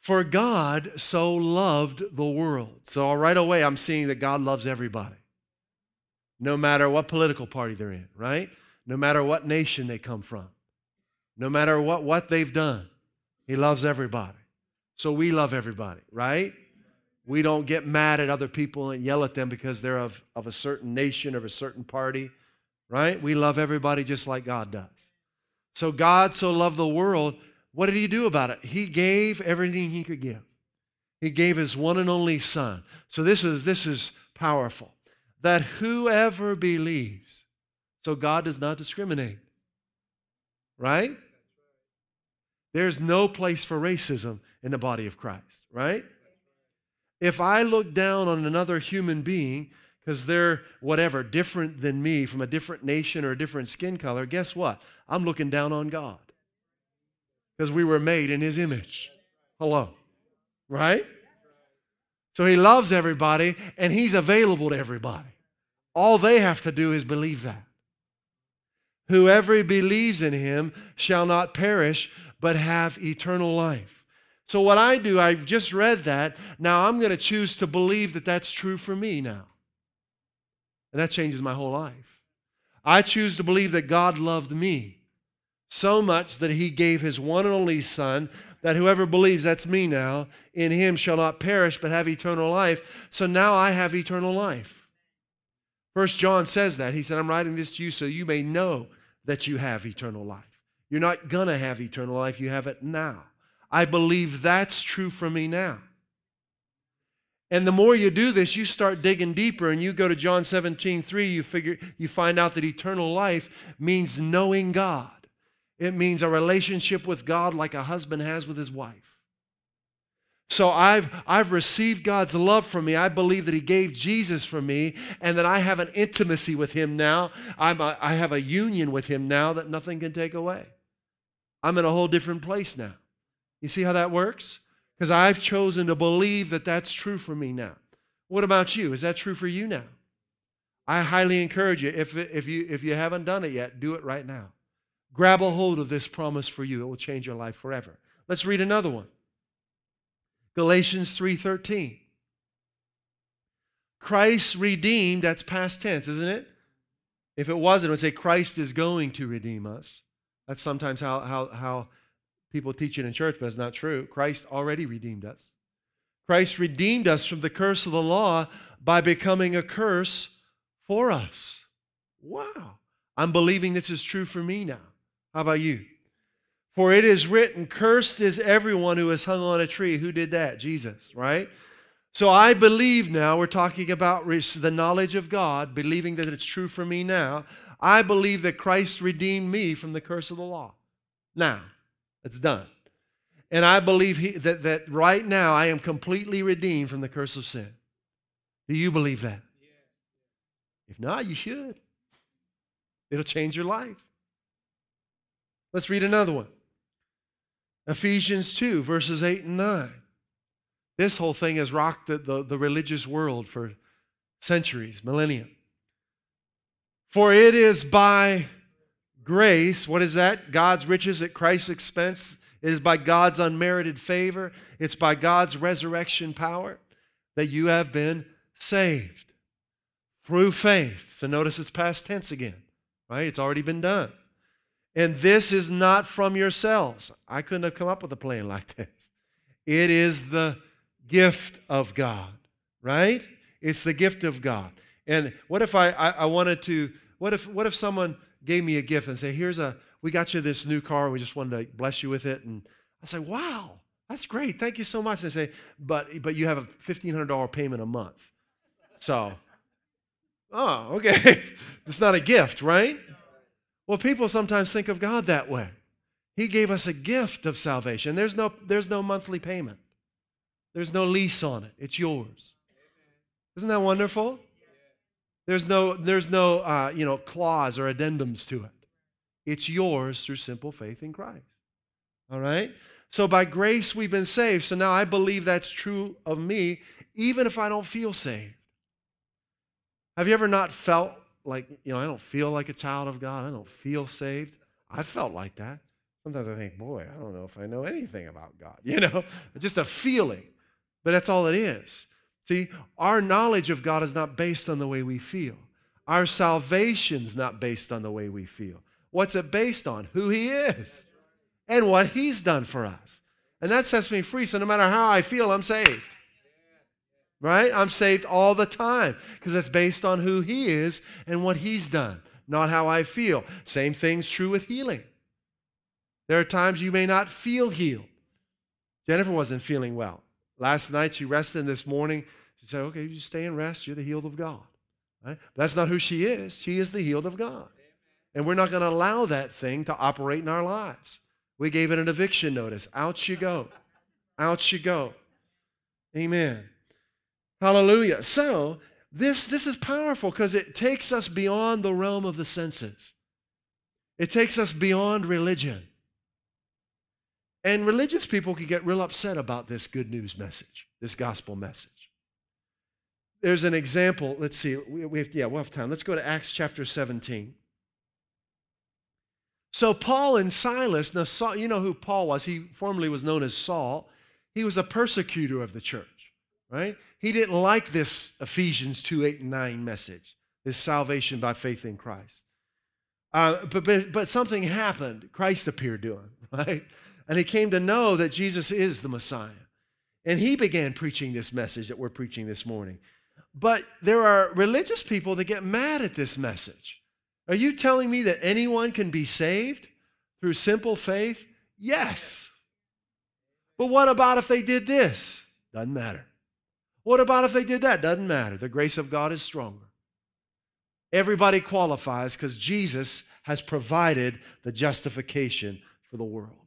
For 0.00 0.24
God 0.24 0.92
so 0.96 1.34
loved 1.34 2.02
the 2.16 2.24
world. 2.24 2.80
So 2.88 3.12
right 3.12 3.36
away, 3.36 3.62
I'm 3.62 3.76
seeing 3.76 4.08
that 4.08 4.16
God 4.16 4.40
loves 4.40 4.66
everybody 4.66 5.16
no 6.42 6.56
matter 6.56 6.90
what 6.90 7.06
political 7.06 7.46
party 7.46 7.74
they're 7.74 7.92
in, 7.92 8.08
right? 8.16 8.50
No 8.84 8.96
matter 8.96 9.22
what 9.22 9.46
nation 9.46 9.86
they 9.86 9.98
come 9.98 10.22
from, 10.22 10.48
no 11.36 11.48
matter 11.48 11.80
what, 11.80 12.02
what 12.02 12.28
they've 12.28 12.52
done. 12.52 12.88
He 13.46 13.54
loves 13.54 13.84
everybody. 13.84 14.38
So 14.96 15.12
we 15.12 15.30
love 15.30 15.54
everybody, 15.54 16.00
right? 16.10 16.52
We 17.26 17.42
don't 17.42 17.66
get 17.66 17.86
mad 17.86 18.20
at 18.20 18.30
other 18.30 18.48
people 18.48 18.90
and 18.90 19.04
yell 19.04 19.24
at 19.24 19.34
them 19.34 19.48
because 19.48 19.80
they're 19.80 19.98
of, 19.98 20.22
of 20.34 20.46
a 20.46 20.52
certain 20.52 20.92
nation 20.94 21.36
or 21.36 21.44
a 21.44 21.50
certain 21.50 21.84
party, 21.84 22.30
right? 22.88 23.20
We 23.22 23.34
love 23.34 23.58
everybody 23.58 24.02
just 24.02 24.26
like 24.26 24.44
God 24.44 24.70
does. 24.72 24.88
So 25.74 25.92
God 25.92 26.34
so 26.34 26.50
loved 26.50 26.76
the 26.76 26.86
world. 26.86 27.36
What 27.72 27.86
did 27.86 27.94
he 27.94 28.06
do 28.06 28.26
about 28.26 28.50
it? 28.50 28.64
He 28.64 28.86
gave 28.86 29.40
everything 29.40 29.90
he 29.90 30.04
could 30.04 30.20
give. 30.20 30.42
He 31.20 31.30
gave 31.30 31.56
his 31.56 31.76
one 31.76 31.98
and 31.98 32.10
only 32.10 32.40
son. 32.40 32.82
So 33.08 33.22
this 33.22 33.44
is 33.44 33.64
this 33.64 33.86
is 33.86 34.10
powerful 34.34 34.92
that 35.42 35.62
whoever 35.62 36.56
believes, 36.56 37.44
so 38.04 38.14
God 38.14 38.44
does 38.44 38.60
not 38.60 38.76
discriminate, 38.76 39.38
right? 40.78 41.16
There's 42.74 43.00
no 43.00 43.28
place 43.28 43.64
for 43.64 43.78
racism 43.78 44.40
in 44.62 44.72
the 44.72 44.78
body 44.78 45.06
of 45.06 45.16
Christ, 45.16 45.62
right? 45.70 46.04
If 47.22 47.40
I 47.40 47.62
look 47.62 47.94
down 47.94 48.26
on 48.26 48.44
another 48.44 48.80
human 48.80 49.22
being 49.22 49.70
because 50.04 50.26
they're 50.26 50.62
whatever, 50.80 51.22
different 51.22 51.80
than 51.80 52.02
me 52.02 52.26
from 52.26 52.40
a 52.40 52.48
different 52.48 52.82
nation 52.82 53.24
or 53.24 53.30
a 53.30 53.38
different 53.38 53.68
skin 53.68 53.96
color, 53.96 54.26
guess 54.26 54.56
what? 54.56 54.82
I'm 55.08 55.22
looking 55.22 55.48
down 55.48 55.72
on 55.72 55.86
God 55.86 56.18
because 57.56 57.70
we 57.70 57.84
were 57.84 58.00
made 58.00 58.28
in 58.28 58.40
His 58.40 58.58
image. 58.58 59.12
Hello, 59.60 59.90
right? 60.68 61.06
So 62.34 62.44
He 62.44 62.56
loves 62.56 62.90
everybody 62.90 63.54
and 63.78 63.92
He's 63.92 64.14
available 64.14 64.70
to 64.70 64.76
everybody. 64.76 65.28
All 65.94 66.18
they 66.18 66.40
have 66.40 66.60
to 66.62 66.72
do 66.72 66.92
is 66.92 67.04
believe 67.04 67.44
that. 67.44 67.62
Whoever 69.06 69.62
believes 69.62 70.22
in 70.22 70.32
him 70.32 70.72
shall 70.96 71.26
not 71.26 71.54
perish, 71.54 72.10
but 72.40 72.56
have 72.56 72.98
eternal 73.00 73.54
life. 73.54 74.01
So, 74.52 74.60
what 74.60 74.76
I 74.76 74.98
do, 74.98 75.18
I've 75.18 75.46
just 75.46 75.72
read 75.72 76.04
that. 76.04 76.36
Now 76.58 76.84
I'm 76.84 76.98
going 76.98 77.08
to 77.08 77.16
choose 77.16 77.56
to 77.56 77.66
believe 77.66 78.12
that 78.12 78.26
that's 78.26 78.52
true 78.52 78.76
for 78.76 78.94
me 78.94 79.22
now. 79.22 79.46
And 80.92 81.00
that 81.00 81.10
changes 81.10 81.40
my 81.40 81.54
whole 81.54 81.70
life. 81.70 82.20
I 82.84 83.00
choose 83.00 83.38
to 83.38 83.44
believe 83.44 83.72
that 83.72 83.86
God 83.86 84.18
loved 84.18 84.50
me 84.50 84.98
so 85.70 86.02
much 86.02 86.36
that 86.36 86.50
he 86.50 86.68
gave 86.68 87.00
his 87.00 87.18
one 87.18 87.46
and 87.46 87.54
only 87.54 87.80
Son, 87.80 88.28
that 88.60 88.76
whoever 88.76 89.06
believes, 89.06 89.42
that's 89.42 89.64
me 89.64 89.86
now, 89.86 90.26
in 90.52 90.70
him 90.70 90.96
shall 90.96 91.16
not 91.16 91.40
perish, 91.40 91.80
but 91.80 91.90
have 91.90 92.06
eternal 92.06 92.50
life. 92.50 93.08
So 93.10 93.26
now 93.26 93.54
I 93.54 93.70
have 93.70 93.94
eternal 93.94 94.34
life. 94.34 94.86
First 95.94 96.18
John 96.18 96.44
says 96.44 96.76
that. 96.76 96.92
He 96.92 97.02
said, 97.02 97.16
I'm 97.16 97.30
writing 97.30 97.56
this 97.56 97.74
to 97.76 97.82
you 97.82 97.90
so 97.90 98.04
you 98.04 98.26
may 98.26 98.42
know 98.42 98.88
that 99.24 99.46
you 99.46 99.56
have 99.56 99.86
eternal 99.86 100.26
life. 100.26 100.60
You're 100.90 101.00
not 101.00 101.28
going 101.28 101.48
to 101.48 101.56
have 101.56 101.80
eternal 101.80 102.16
life, 102.16 102.38
you 102.38 102.50
have 102.50 102.66
it 102.66 102.82
now. 102.82 103.22
I 103.72 103.86
believe 103.86 104.42
that's 104.42 104.82
true 104.82 105.10
for 105.10 105.30
me 105.30 105.48
now. 105.48 105.78
And 107.50 107.66
the 107.66 107.72
more 107.72 107.94
you 107.94 108.10
do 108.10 108.30
this, 108.32 108.54
you 108.54 108.64
start 108.64 109.02
digging 109.02 109.32
deeper 109.32 109.70
and 109.70 109.82
you 109.82 109.92
go 109.92 110.08
to 110.08 110.14
John 110.14 110.44
17, 110.44 111.02
3, 111.02 111.26
you 111.26 111.42
figure 111.42 111.78
you 111.98 112.08
find 112.08 112.38
out 112.38 112.54
that 112.54 112.64
eternal 112.64 113.12
life 113.12 113.74
means 113.78 114.20
knowing 114.20 114.72
God. 114.72 115.10
It 115.78 115.94
means 115.94 116.22
a 116.22 116.28
relationship 116.28 117.06
with 117.06 117.24
God 117.24 117.54
like 117.54 117.74
a 117.74 117.82
husband 117.82 118.22
has 118.22 118.46
with 118.46 118.56
his 118.56 118.70
wife. 118.70 119.18
So 120.52 120.68
I've, 120.68 121.22
I've 121.26 121.50
received 121.50 122.04
God's 122.04 122.34
love 122.34 122.66
for 122.66 122.82
me. 122.82 122.94
I 122.94 123.08
believe 123.08 123.46
that 123.46 123.54
He 123.54 123.62
gave 123.62 123.94
Jesus 123.94 124.44
for 124.44 124.60
me 124.60 124.94
and 125.18 125.38
that 125.38 125.46
I 125.46 125.60
have 125.60 125.80
an 125.80 125.88
intimacy 125.94 126.54
with 126.54 126.74
Him 126.74 126.94
now. 126.94 127.30
I'm 127.58 127.80
a, 127.80 127.96
I 128.02 128.14
have 128.14 128.32
a 128.32 128.40
union 128.40 128.92
with 128.92 129.08
Him 129.08 129.28
now 129.28 129.54
that 129.54 129.70
nothing 129.70 129.98
can 129.98 130.12
take 130.12 130.34
away. 130.34 130.66
I'm 131.62 131.78
in 131.78 131.86
a 131.86 131.90
whole 131.90 132.06
different 132.06 132.42
place 132.42 132.76
now. 132.76 132.92
You 133.62 133.68
see 133.68 133.84
how 133.84 133.94
that 133.94 134.10
works? 134.10 134.58
Because 134.98 135.10
I've 135.10 135.40
chosen 135.40 135.86
to 135.86 135.94
believe 135.94 136.50
that 136.50 136.66
that's 136.66 136.92
true 136.92 137.16
for 137.16 137.34
me 137.34 137.52
now. 137.52 137.76
What 138.28 138.44
about 138.44 138.76
you? 138.76 138.92
Is 138.92 139.00
that 139.00 139.16
true 139.16 139.34
for 139.34 139.46
you 139.46 139.66
now? 139.66 139.84
I 140.86 141.02
highly 141.02 141.42
encourage 141.42 141.82
you, 141.82 141.90
if, 141.90 142.16
if, 142.16 142.46
you, 142.46 142.66
if 142.68 142.82
you 142.82 142.94
haven't 142.94 143.24
done 143.24 143.44
it 143.44 143.52
yet, 143.52 143.80
do 143.80 143.94
it 143.94 144.04
right 144.04 144.26
now. 144.26 144.48
Grab 145.14 145.40
a 145.40 145.50
hold 145.50 145.78
of 145.78 145.88
this 145.88 146.08
promise 146.08 146.48
for 146.48 146.64
you. 146.64 146.82
It 146.82 146.86
will 146.86 146.96
change 146.96 147.26
your 147.26 147.36
life 147.36 147.56
forever. 147.56 147.98
Let's 148.28 148.44
read 148.44 148.60
another 148.60 148.90
one. 148.90 149.06
Galatians 150.54 151.16
3:13. 151.18 151.98
Christ 153.98 154.56
redeemed, 154.56 155.22
that's 155.22 155.42
past 155.42 155.82
tense, 155.82 156.08
isn't 156.08 156.28
it? 156.28 156.48
If 157.36 157.48
it 157.48 157.58
wasn't, 157.58 157.90
it 157.90 157.92
would 157.92 158.00
say 158.00 158.10
Christ 158.10 158.58
is 158.58 158.72
going 158.72 159.12
to 159.12 159.28
redeem 159.28 159.64
us. 159.64 160.02
That's 160.48 160.60
sometimes 160.60 161.00
how, 161.00 161.20
how, 161.20 161.46
how 161.48 161.88
people 162.52 162.72
teach 162.72 162.98
it 162.98 163.04
in 163.04 163.12
church, 163.12 163.36
but 163.40 163.46
it's 163.46 163.56
not 163.56 163.72
true. 163.72 164.06
Christ 164.06 164.46
already 164.50 164.86
redeemed 164.86 165.24
us. 165.24 165.50
Christ 166.26 166.58
redeemed 166.58 167.08
us 167.08 167.26
from 167.26 167.40
the 167.40 167.50
curse 167.50 167.86
of 167.86 167.92
the 167.92 168.02
law 168.02 168.46
by 168.82 169.00
becoming 169.00 169.56
a 169.56 169.62
curse 169.62 170.28
for 170.86 171.10
us. 171.10 171.60
Wow. 172.20 172.78
I'm 173.16 173.32
believing 173.32 173.74
this 173.74 173.90
is 173.90 174.02
true 174.02 174.24
for 174.24 174.42
me 174.42 174.64
now. 174.64 174.78
How 175.34 175.40
about 175.40 175.60
you? 175.60 175.84
For 176.74 176.92
it 176.92 177.04
is 177.04 177.26
written, 177.26 177.66
Cursed 177.66 178.20
is 178.20 178.38
everyone 178.38 178.96
who 178.96 179.10
is 179.10 179.24
hung 179.24 179.40
on 179.40 179.60
a 179.60 179.66
tree. 179.66 179.98
Who 179.98 180.12
did 180.12 180.30
that? 180.30 180.58
Jesus, 180.58 181.14
right? 181.14 181.48
So 182.14 182.28
I 182.28 182.54
believe 182.54 183.10
now, 183.10 183.38
we're 183.38 183.46
talking 183.46 183.90
about 183.90 184.26
the 184.26 184.70
knowledge 184.70 185.14
of 185.14 185.28
God, 185.28 185.74
believing 185.74 186.16
that 186.16 186.28
it's 186.28 186.44
true 186.44 186.68
for 186.68 186.84
me 186.84 187.04
now. 187.04 187.44
I 187.80 188.02
believe 188.02 188.42
that 188.42 188.58
Christ 188.58 189.00
redeemed 189.00 189.50
me 189.50 189.74
from 189.74 189.92
the 189.92 190.00
curse 190.00 190.30
of 190.30 190.36
the 190.36 190.42
law. 190.42 190.74
Now, 191.34 191.62
it's 192.24 192.38
done. 192.38 192.66
And 193.50 193.64
I 193.64 193.80
believe 193.80 194.16
he, 194.16 194.30
that, 194.32 194.62
that 194.62 194.90
right 194.90 195.24
now 195.24 195.54
I 195.54 195.66
am 195.66 195.78
completely 195.78 196.42
redeemed 196.42 196.88
from 196.88 197.02
the 197.02 197.08
curse 197.08 197.36
of 197.36 197.46
sin. 197.46 197.74
Do 198.68 198.74
you 198.74 198.90
believe 198.90 199.20
that? 199.22 199.42
If 200.88 200.98
not, 200.98 201.26
you 201.26 201.34
should. 201.34 201.76
It'll 203.10 203.24
change 203.24 203.56
your 203.56 203.66
life. 203.66 203.96
Let's 205.72 205.90
read 205.90 206.02
another 206.02 206.32
one. 206.32 206.48
Ephesians 207.86 208.54
2, 208.54 208.82
verses 208.82 209.22
8 209.22 209.44
and 209.44 209.56
9. 209.56 209.92
This 210.98 211.16
whole 211.16 211.34
thing 211.34 211.56
has 211.56 211.72
rocked 211.72 212.06
the, 212.06 212.18
the, 212.18 212.44
the 212.44 212.58
religious 212.58 213.06
world 213.06 213.48
for 213.48 213.72
centuries, 214.40 215.02
millennia. 215.02 215.46
For 217.10 217.32
it 217.32 217.54
is 217.54 217.84
by 217.84 218.46
Grace, 219.24 219.86
what 219.86 220.02
is 220.02 220.14
that? 220.14 220.50
God's 220.50 220.86
riches 220.86 221.22
at 221.22 221.34
Christ's 221.34 221.68
expense. 221.68 222.36
It 222.60 222.70
is 222.70 222.80
by 222.80 222.96
God's 222.96 223.40
unmerited 223.40 223.98
favor, 223.98 224.52
it's 224.78 224.94
by 224.94 225.14
God's 225.14 225.56
resurrection 225.56 226.32
power 226.32 226.78
that 227.34 227.46
you 227.46 227.66
have 227.66 227.92
been 227.92 228.26
saved 228.58 229.32
through 230.24 230.52
faith. 230.52 231.16
So 231.16 231.26
notice 231.26 231.58
it's 231.58 231.70
past 231.70 232.06
tense 232.06 232.30
again, 232.30 232.62
right? 233.08 233.26
It's 233.26 233.38
already 233.38 233.62
been 233.62 233.80
done. 233.80 234.12
And 234.94 235.16
this 235.16 235.52
is 235.52 235.70
not 235.70 236.06
from 236.06 236.36
yourselves. 236.36 237.10
I 237.26 237.42
couldn't 237.42 237.62
have 237.64 237.74
come 237.74 237.88
up 237.88 238.02
with 238.02 238.12
a 238.12 238.16
plan 238.16 238.46
like 238.48 238.74
this. 238.76 238.88
It 239.66 239.90
is 239.90 240.30
the 240.30 240.58
gift 241.08 241.60
of 241.68 241.94
God, 241.94 242.32
right? 242.82 243.22
It's 243.60 243.84
the 243.84 243.94
gift 243.94 244.24
of 244.24 244.42
God. 244.42 244.72
And 245.06 245.32
what 245.48 245.62
if 245.62 245.74
I, 245.74 245.90
I, 245.90 246.10
I, 246.10 246.24
wanted 246.26 246.62
to, 246.62 246.92
what 247.18 247.32
if, 247.32 247.48
what 247.48 247.66
if 247.66 247.74
someone 247.74 248.16
gave 248.44 248.64
me 248.64 248.76
a 248.76 248.82
gift 248.82 249.08
and 249.08 249.18
say, 249.18 249.32
here's 249.32 249.58
a, 249.58 249.76
we 250.02 250.10
got 250.10 250.34
you 250.34 250.40
this 250.40 250.66
new 250.66 250.80
car 250.80 251.04
and 251.04 251.12
we 251.12 251.18
just 251.18 251.36
wanted 251.36 251.56
to 251.56 251.76
bless 251.76 252.02
you 252.02 252.08
with 252.08 252.26
it. 252.26 252.44
And 252.44 252.62
I 253.02 253.06
say, 253.06 253.18
wow, 253.18 253.80
that's 254.08 254.26
great. 254.26 254.58
Thank 254.58 254.78
you 254.78 254.84
so 254.84 255.02
much. 255.02 255.22
And 255.22 255.30
they 255.30 255.46
say, 255.46 255.52
but, 255.78 256.08
but 256.22 256.34
you 256.34 256.46
have 256.46 256.58
a 256.58 256.68
$1,500 256.86 257.52
payment 257.52 257.82
a 257.82 257.86
month. 257.86 258.16
So, 258.98 259.32
oh, 260.52 260.88
okay. 260.96 261.42
it's 261.86 262.00
not 262.00 262.14
a 262.14 262.20
gift, 262.20 262.62
right? 262.62 262.98
Well, 263.86 263.98
people 263.98 264.28
sometimes 264.28 264.72
think 264.72 264.88
of 264.88 264.98
God 264.98 265.26
that 265.26 265.50
way. 265.50 265.70
He 266.36 266.48
gave 266.48 266.70
us 266.70 266.86
a 266.86 266.92
gift 266.92 267.46
of 267.46 267.58
salvation. 267.58 268.14
There's 268.14 268.34
no, 268.34 268.52
there's 268.66 268.88
no 268.88 269.02
monthly 269.02 269.38
payment. 269.38 269.78
There's 270.74 270.92
no 270.92 271.04
lease 271.04 271.42
on 271.42 271.64
it. 271.64 271.72
It's 271.78 271.98
yours. 271.98 272.54
Isn't 273.56 273.68
that 273.68 273.80
wonderful? 273.80 274.38
There's 275.46 275.66
no, 275.66 275.94
there's 275.94 276.30
no 276.30 276.60
uh, 276.60 276.92
you 276.94 277.04
know, 277.04 277.18
clause 277.18 277.78
or 277.78 277.92
addendums 277.92 278.46
to 278.48 278.64
it. 278.64 278.70
It's 279.44 279.68
yours 279.68 280.24
through 280.24 280.36
simple 280.36 280.72
faith 280.72 281.02
in 281.02 281.12
Christ. 281.12 281.46
All 282.30 282.40
right? 282.40 282.70
So 283.10 283.28
by 283.28 283.44
grace 283.44 283.94
we've 283.94 284.10
been 284.10 284.24
saved. 284.24 284.64
So 284.64 284.76
now 284.76 284.90
I 284.90 285.04
believe 285.04 285.44
that's 285.44 285.70
true 285.70 286.16
of 286.24 286.38
me, 286.38 286.80
even 287.14 287.46
if 287.46 287.58
I 287.58 287.68
don't 287.68 287.86
feel 287.86 288.12
saved. 288.12 288.54
Have 290.16 290.28
you 290.28 290.34
ever 290.34 290.48
not 290.48 290.72
felt 290.72 291.12
like, 291.44 291.68
you 291.84 291.92
know, 291.92 291.98
I 291.98 292.04
don't 292.04 292.20
feel 292.20 292.50
like 292.50 292.68
a 292.68 292.72
child 292.72 293.08
of 293.08 293.20
God. 293.20 293.46
I 293.46 293.50
don't 293.50 293.68
feel 293.68 294.06
saved. 294.06 294.56
I 294.90 295.02
felt 295.02 295.32
like 295.32 295.56
that. 295.56 295.80
Sometimes 296.22 296.48
I 296.48 296.54
think, 296.54 296.78
boy, 296.78 297.02
I 297.02 297.20
don't 297.20 297.34
know 297.34 297.44
if 297.44 297.58
I 297.58 297.66
know 297.66 297.84
anything 297.84 298.28
about 298.28 298.58
God. 298.60 298.78
You 298.84 299.00
know, 299.00 299.24
just 299.58 299.78
a 299.78 299.84
feeling. 299.84 300.44
But 301.04 301.12
that's 301.12 301.28
all 301.28 301.46
it 301.46 301.56
is. 301.56 302.06
See, 302.48 302.68
our 302.98 303.20
knowledge 303.20 303.70
of 303.70 303.82
God 303.82 304.02
is 304.02 304.14
not 304.14 304.36
based 304.36 304.68
on 304.68 304.78
the 304.78 304.88
way 304.88 305.02
we 305.02 305.18
feel. 305.18 305.56
Our 306.06 306.26
salvation's 306.26 307.36
not 307.36 307.60
based 307.60 307.92
on 307.92 308.02
the 308.02 308.10
way 308.10 308.28
we 308.28 308.44
feel. 308.44 308.82
What's 309.10 309.36
it 309.36 309.50
based 309.50 309.86
on? 309.86 310.08
Who 310.12 310.28
He 310.28 310.48
is 310.48 311.04
and 311.68 311.88
what 311.88 312.08
He's 312.08 312.42
done 312.42 312.64
for 312.64 312.84
us. 312.84 313.20
And 313.60 313.70
that 313.70 313.86
sets 313.86 314.10
me 314.10 314.22
free. 314.22 314.46
So 314.46 314.58
no 314.58 314.66
matter 314.66 314.82
how 314.82 315.10
I 315.10 315.22
feel, 315.22 315.52
I'm 315.52 315.62
saved. 315.62 316.08
Right? 317.40 317.72
I'm 317.72 317.90
saved 317.90 318.24
all 318.24 318.54
the 318.54 318.66
time 318.66 319.16
because 319.34 319.54
it's 319.54 319.68
based 319.68 320.04
on 320.04 320.20
who 320.20 320.40
He 320.40 320.66
is 320.66 321.02
and 321.26 321.44
what 321.44 321.58
He's 321.58 321.88
done, 321.88 322.22
not 322.48 322.70
how 322.70 322.88
I 322.88 323.04
feel. 323.04 323.44
Same 323.64 323.94
thing's 323.94 324.28
true 324.28 324.48
with 324.48 324.64
healing. 324.64 325.02
There 326.28 326.38
are 326.38 326.44
times 326.44 326.82
you 326.82 326.92
may 326.92 327.06
not 327.06 327.28
feel 327.28 327.70
healed. 327.70 328.06
Jennifer 329.08 329.32
wasn't 329.32 329.62
feeling 329.62 329.96
well. 329.96 330.21
Last 330.62 330.92
night 330.92 331.12
she 331.12 331.24
rested, 331.24 331.58
and 331.58 331.68
this 331.68 331.88
morning 331.88 332.24
she 332.60 332.68
said, 332.68 332.82
Okay, 332.82 333.02
you 333.02 333.18
stay 333.18 333.46
and 333.46 333.56
rest. 333.56 333.88
You're 333.88 333.96
the 333.96 334.02
healed 334.04 334.24
of 334.24 334.36
God. 334.36 334.60
Right? 335.24 335.36
That's 335.56 335.74
not 335.74 335.88
who 335.88 335.98
she 335.98 336.24
is. 336.24 336.56
She 336.56 336.78
is 336.78 336.92
the 336.92 337.00
healed 337.00 337.26
of 337.26 337.36
God. 337.36 337.66
And 338.32 338.46
we're 338.46 338.54
not 338.54 338.70
going 338.70 338.82
to 338.82 338.88
allow 338.88 339.26
that 339.26 339.50
thing 339.50 339.84
to 339.86 339.96
operate 339.96 340.38
in 340.38 340.48
our 340.48 340.62
lives. 340.62 341.18
We 341.58 341.68
gave 341.68 341.90
it 341.90 341.98
an 341.98 342.06
eviction 342.06 342.54
notice. 342.54 342.86
Out 342.94 343.28
you 343.28 343.34
go. 343.34 343.70
Out 344.38 344.70
you 344.70 344.78
go. 344.78 345.14
Amen. 346.16 346.62
Hallelujah. 347.60 348.22
So, 348.22 348.78
this, 349.10 349.46
this 349.46 349.66
is 349.66 349.74
powerful 349.74 350.30
because 350.30 350.54
it 350.54 350.76
takes 350.76 351.10
us 351.10 351.26
beyond 351.26 351.82
the 351.82 351.92
realm 351.92 352.24
of 352.24 352.36
the 352.36 352.44
senses. 352.44 353.14
It 354.16 354.30
takes 354.30 354.58
us 354.58 354.72
beyond 354.72 355.26
religion. 355.26 355.88
And 357.64 357.86
religious 357.86 358.26
people 358.26 358.54
can 358.54 358.66
get 358.66 358.84
real 358.84 359.02
upset 359.02 359.36
about 359.36 359.68
this 359.68 359.86
good 359.86 360.10
news 360.10 360.36
message, 360.36 360.88
this 361.00 361.14
gospel 361.14 361.54
message. 361.54 362.10
There's 363.40 363.64
an 363.64 363.74
example. 363.74 364.36
Let's 364.38 364.56
see. 364.56 364.76
We 364.76 365.18
have, 365.18 365.34
yeah, 365.34 365.46
we'll 365.46 365.62
have 365.62 365.70
time. 365.70 365.90
Let's 365.90 366.02
go 366.02 366.14
to 366.14 366.26
Acts 366.26 366.52
chapter 366.52 366.84
17. 366.84 367.54
So 369.72 369.94
Paul 369.94 370.36
and 370.36 370.52
Silas, 370.52 371.14
now 371.14 371.24
Saul, 371.24 371.56
you 371.56 371.66
know 371.66 371.80
who 371.80 371.94
Paul 371.94 372.28
was. 372.28 372.44
He 372.44 372.60
formerly 372.60 373.08
was 373.08 373.24
known 373.24 373.42
as 373.42 373.56
Saul. 373.56 374.08
He 374.54 374.64
was 374.64 374.76
a 374.76 374.84
persecutor 374.84 375.62
of 375.62 375.72
the 375.72 375.80
church, 375.80 376.32
right? 376.70 376.96
He 377.18 377.32
didn't 377.32 377.54
like 377.54 377.90
this 377.90 378.34
Ephesians 378.40 379.02
2, 379.02 379.24
8, 379.24 379.40
and 379.40 379.50
9 379.50 379.84
message, 379.84 380.36
this 380.64 380.76
salvation 380.76 381.40
by 381.40 381.54
faith 381.54 381.84
in 381.84 381.96
Christ. 381.96 382.44
Uh, 383.32 383.64
but, 383.64 383.84
but, 383.84 384.12
but 384.12 384.28
something 384.28 384.62
happened. 384.62 385.30
Christ 385.32 385.66
appeared 385.66 386.02
to 386.02 386.12
him, 386.12 386.30
right? 386.52 386.84
And 387.28 387.38
he 387.38 387.44
came 387.44 387.70
to 387.70 387.80
know 387.80 388.16
that 388.16 388.30
Jesus 388.30 388.70
is 388.70 389.02
the 389.02 389.08
Messiah. 389.08 389.50
And 390.24 390.38
he 390.38 390.56
began 390.56 390.92
preaching 390.92 391.32
this 391.32 391.52
message 391.52 391.88
that 391.88 391.98
we're 391.98 392.08
preaching 392.08 392.46
this 392.46 392.64
morning. 392.64 392.98
But 393.54 393.84
there 394.00 394.22
are 394.22 394.52
religious 394.54 395.02
people 395.02 395.34
that 395.36 395.44
get 395.44 395.64
mad 395.64 396.02
at 396.02 396.14
this 396.14 396.38
message. 396.38 397.00
Are 397.48 397.54
you 397.54 397.76
telling 397.76 398.10
me 398.10 398.22
that 398.22 398.38
anyone 398.40 398.92
can 398.92 399.10
be 399.10 399.24
saved 399.24 399.88
through 400.40 400.54
simple 400.54 400.96
faith? 400.96 401.44
Yes. 401.78 402.48
But 403.78 403.86
what 403.86 404.08
about 404.08 404.38
if 404.38 404.48
they 404.48 404.62
did 404.62 404.86
this? 404.86 405.42
Doesn't 405.74 405.92
matter. 405.92 406.24
What 407.02 407.20
about 407.20 407.44
if 407.44 407.52
they 407.52 407.64
did 407.64 407.82
that? 407.82 408.00
Doesn't 408.00 408.28
matter. 408.28 408.56
The 408.56 408.68
grace 408.68 408.96
of 408.96 409.10
God 409.10 409.32
is 409.32 409.42
stronger. 409.42 409.86
Everybody 411.12 411.60
qualifies 411.60 412.36
because 412.36 412.56
Jesus 412.56 413.24
has 413.42 413.60
provided 413.60 414.38
the 414.62 414.72
justification 414.72 415.82
for 416.10 416.16
the 416.16 416.24
world. 416.24 416.61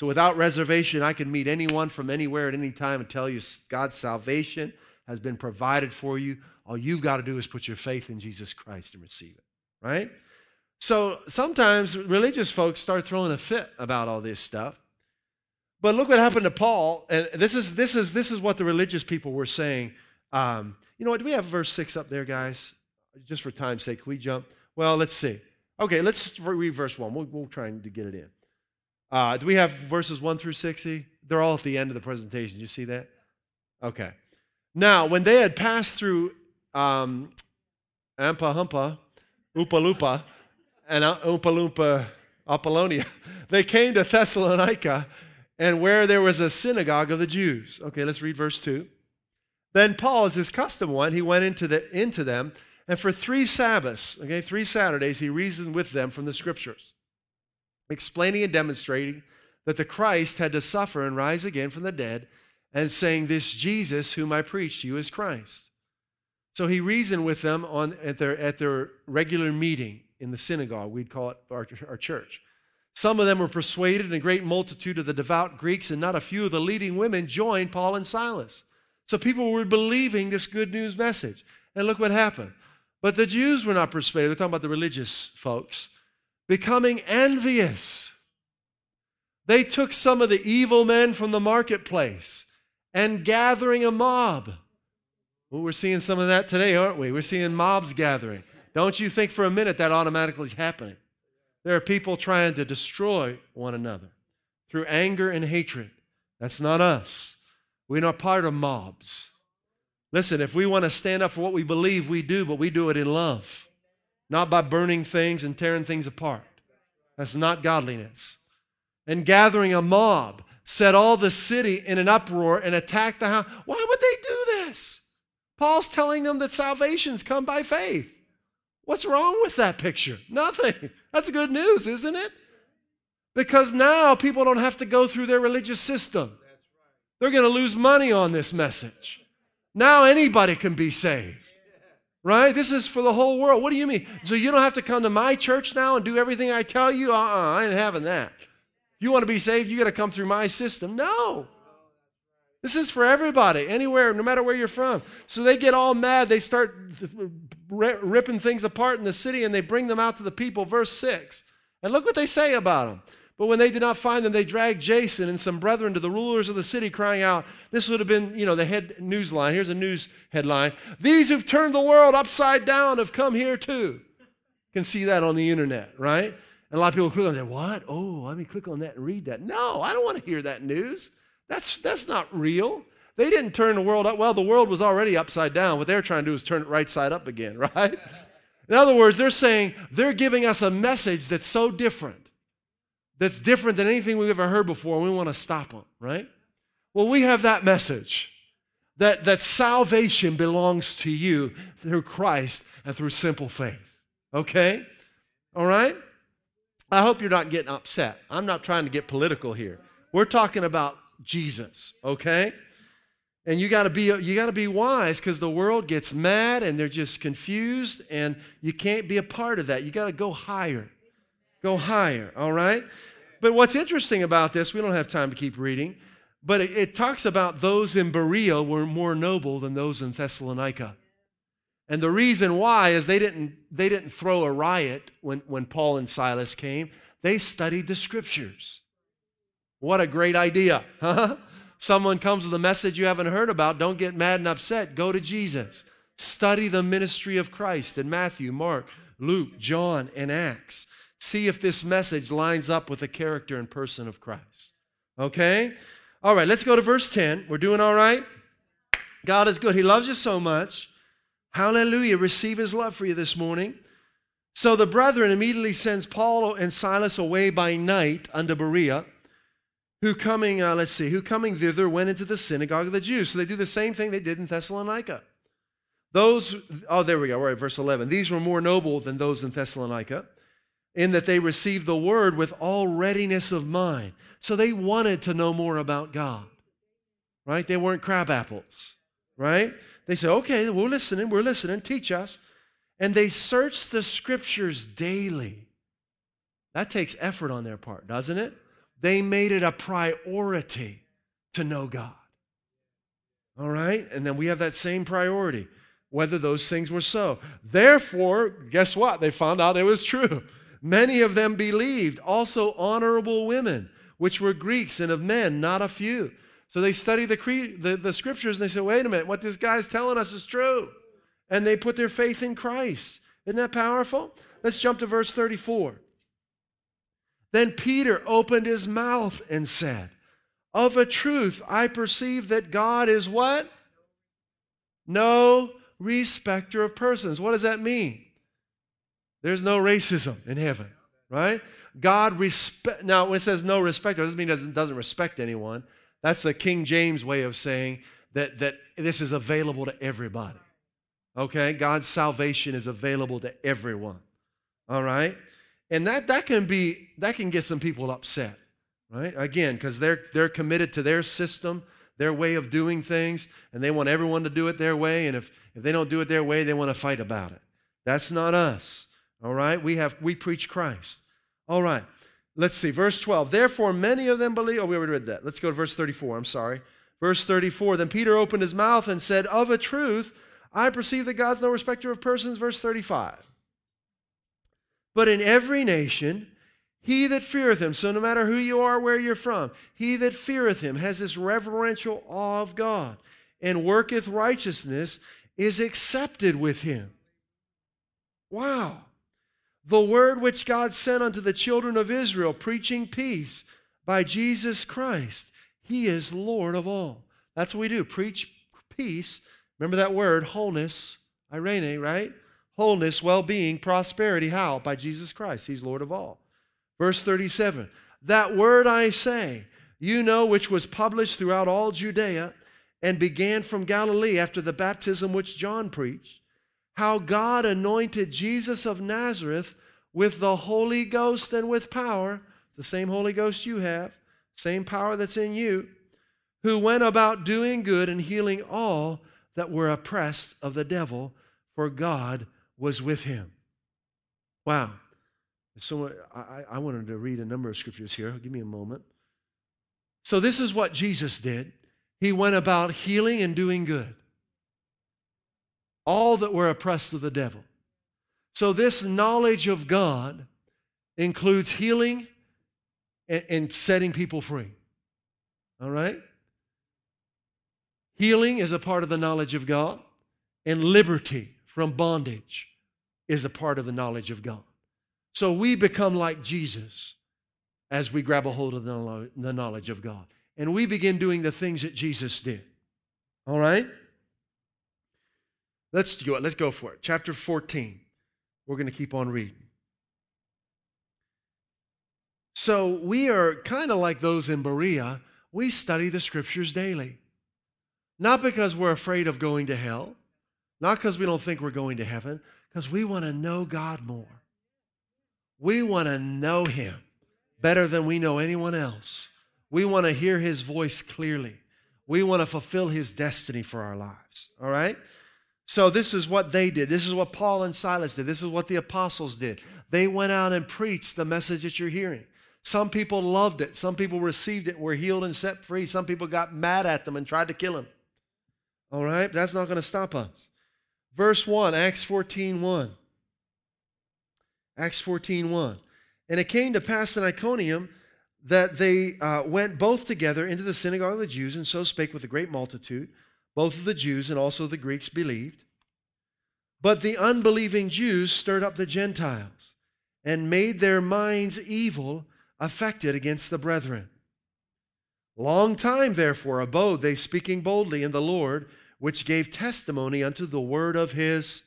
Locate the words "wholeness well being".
412.76-413.78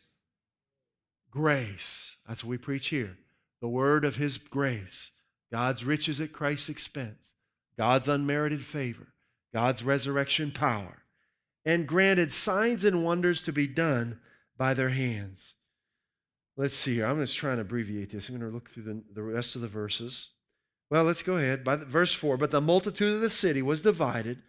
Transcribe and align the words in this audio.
grace. 1.29 2.15
That's 2.27 2.43
what 2.43 2.49
we 2.49 2.57
preach 2.57 2.87
here. 2.87 3.19
The 3.61 3.69
word 3.69 4.03
of 4.03 4.15
his 4.15 4.39
grace. 4.39 5.11
God's 5.51 5.85
riches 5.85 6.19
at 6.19 6.33
Christ's 6.33 6.69
expense, 6.69 7.33
God's 7.77 8.07
unmerited 8.07 8.65
favor, 8.65 9.09
God's 9.53 9.83
resurrection 9.83 10.49
power, 10.49 11.02
and 11.65 11.87
granted 11.87 12.31
signs 12.31 12.83
and 12.83 13.03
wonders 13.03 13.41
to 13.43 13.53
be 13.53 13.67
done 13.67 14.19
by 14.57 14.73
their 14.73 14.89
hands. 14.89 15.55
Let's 16.55 16.75
see 16.75 16.95
here. 16.95 17.05
I'm 17.05 17.19
just 17.19 17.37
trying 17.37 17.57
to 17.57 17.61
abbreviate 17.61 18.11
this. 18.11 18.29
I'm 18.29 18.37
going 18.37 18.49
to 18.49 18.53
look 18.53 18.69
through 18.69 18.83
the, 18.83 19.03
the 19.13 19.23
rest 19.23 19.55
of 19.55 19.61
the 19.61 19.67
verses. 19.67 20.29
Well, 20.89 21.03
let's 21.03 21.23
go 21.23 21.37
ahead. 21.37 21.63
By 21.63 21.77
the, 21.77 21.85
verse 21.85 22.13
4 22.13 22.37
But 22.37 22.51
the 22.51 22.61
multitude 22.61 23.15
of 23.15 23.21
the 23.21 23.29
city 23.29 23.61
was 23.61 23.81
divided 23.81 24.39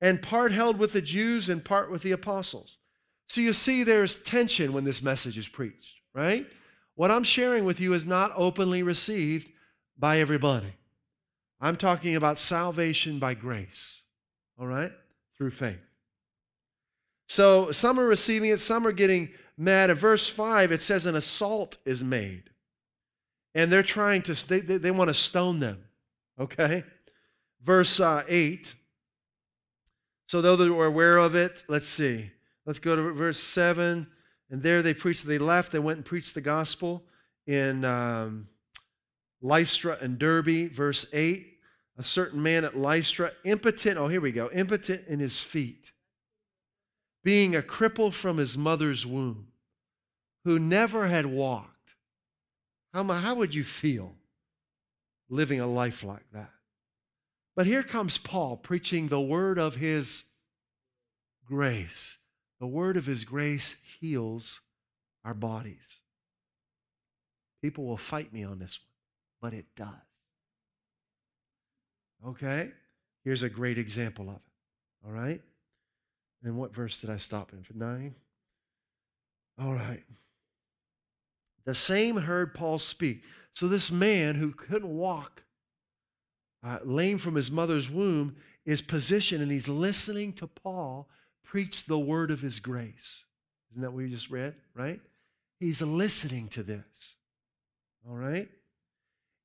and 0.00 0.22
part 0.22 0.52
held 0.52 0.78
with 0.78 0.92
the 0.92 1.02
Jews 1.02 1.48
and 1.48 1.64
part 1.64 1.90
with 1.90 2.02
the 2.02 2.12
apostles. 2.12 2.78
So 3.26 3.40
you 3.40 3.52
see, 3.52 3.82
there's 3.82 4.18
tension 4.18 4.72
when 4.72 4.84
this 4.84 5.02
message 5.02 5.38
is 5.38 5.48
preached, 5.48 6.00
right? 6.14 6.46
What 6.94 7.10
I'm 7.10 7.24
sharing 7.24 7.64
with 7.64 7.80
you 7.80 7.94
is 7.94 8.04
not 8.04 8.32
openly 8.36 8.82
received 8.82 9.48
by 9.98 10.18
everybody. 10.18 10.74
I'm 11.60 11.76
talking 11.76 12.16
about 12.16 12.38
salvation 12.38 13.18
by 13.18 13.34
grace, 13.34 14.02
all 14.58 14.66
right? 14.66 14.92
Through 15.38 15.52
faith. 15.52 15.78
So 17.32 17.70
some 17.72 17.98
are 17.98 18.06
receiving 18.06 18.50
it, 18.50 18.60
some 18.60 18.86
are 18.86 18.92
getting 18.92 19.30
mad. 19.56 19.90
Verse 19.96 20.28
5, 20.28 20.72
it 20.72 20.80
says 20.80 21.06
an 21.06 21.14
assault 21.14 21.78
is 21.84 22.02
made. 22.02 22.44
And 23.54 23.72
they're 23.72 23.82
trying 23.82 24.22
to, 24.22 24.46
they, 24.46 24.60
they, 24.60 24.78
they 24.78 24.90
want 24.90 25.08
to 25.08 25.14
stone 25.14 25.60
them, 25.60 25.84
okay? 26.38 26.84
Verse 27.62 28.00
uh, 28.00 28.22
8 28.28 28.74
so, 30.32 30.40
though 30.40 30.56
they 30.56 30.70
were 30.70 30.86
aware 30.86 31.18
of 31.18 31.34
it, 31.34 31.62
let's 31.68 31.86
see. 31.86 32.30
Let's 32.64 32.78
go 32.78 32.96
to 32.96 33.12
verse 33.12 33.38
7. 33.38 34.06
And 34.48 34.62
there 34.62 34.80
they 34.80 34.94
preached, 34.94 35.26
they 35.26 35.36
left, 35.36 35.72
they 35.72 35.78
went 35.78 35.98
and 35.98 36.06
preached 36.06 36.34
the 36.34 36.40
gospel 36.40 37.02
in 37.46 37.84
um, 37.84 38.48
Lystra 39.42 39.98
and 40.00 40.18
Derbe, 40.18 40.72
verse 40.72 41.04
8. 41.12 41.48
A 41.98 42.02
certain 42.02 42.42
man 42.42 42.64
at 42.64 42.74
Lystra, 42.74 43.32
impotent, 43.44 43.98
oh, 43.98 44.08
here 44.08 44.22
we 44.22 44.32
go, 44.32 44.48
impotent 44.54 45.06
in 45.06 45.18
his 45.18 45.42
feet, 45.42 45.91
being 47.22 47.54
a 47.54 47.62
cripple 47.62 48.12
from 48.12 48.38
his 48.38 48.58
mother's 48.58 49.06
womb, 49.06 49.48
who 50.44 50.58
never 50.58 51.06
had 51.06 51.26
walked. 51.26 51.68
How, 52.92 53.04
how 53.04 53.34
would 53.36 53.54
you 53.54 53.64
feel 53.64 54.14
living 55.28 55.60
a 55.60 55.66
life 55.66 56.02
like 56.02 56.30
that? 56.32 56.50
But 57.54 57.66
here 57.66 57.82
comes 57.82 58.18
Paul 58.18 58.56
preaching 58.56 59.08
the 59.08 59.20
word 59.20 59.58
of 59.58 59.76
his 59.76 60.24
grace. 61.46 62.16
The 62.60 62.66
word 62.66 62.96
of 62.96 63.06
his 63.06 63.24
grace 63.24 63.76
heals 64.00 64.60
our 65.24 65.34
bodies. 65.34 66.00
People 67.60 67.84
will 67.84 67.96
fight 67.96 68.32
me 68.32 68.42
on 68.42 68.58
this 68.58 68.78
one, 68.80 69.50
but 69.50 69.56
it 69.56 69.66
does. 69.76 69.88
Okay? 72.26 72.70
Here's 73.24 73.42
a 73.42 73.48
great 73.48 73.78
example 73.78 74.28
of 74.28 74.36
it. 74.36 75.06
All 75.06 75.12
right? 75.12 75.40
And 76.42 76.56
what 76.56 76.74
verse 76.74 77.00
did 77.00 77.10
I 77.10 77.18
stop 77.18 77.52
in? 77.52 77.62
For 77.62 77.74
nine? 77.74 78.14
All 79.60 79.74
right. 79.74 80.02
The 81.64 81.74
same 81.74 82.16
heard 82.16 82.54
Paul 82.54 82.78
speak. 82.78 83.22
So 83.54 83.68
this 83.68 83.90
man 83.90 84.34
who 84.34 84.50
couldn't 84.52 84.88
walk 84.88 85.42
uh, 86.64 86.78
lame 86.84 87.18
from 87.18 87.34
his 87.34 87.50
mother's 87.50 87.90
womb, 87.90 88.36
is 88.64 88.80
positioned 88.80 89.42
and 89.42 89.50
he's 89.50 89.68
listening 89.68 90.32
to 90.34 90.46
Paul 90.46 91.08
preach 91.44 91.86
the 91.86 91.98
word 91.98 92.30
of 92.30 92.40
his 92.40 92.60
grace. 92.60 93.24
Isn't 93.72 93.82
that 93.82 93.92
what 93.92 94.00
you 94.00 94.08
just 94.08 94.30
read? 94.30 94.54
Right? 94.74 95.00
He's 95.58 95.82
listening 95.82 96.48
to 96.48 96.62
this. 96.62 97.16
All 98.08 98.16
right? 98.16 98.48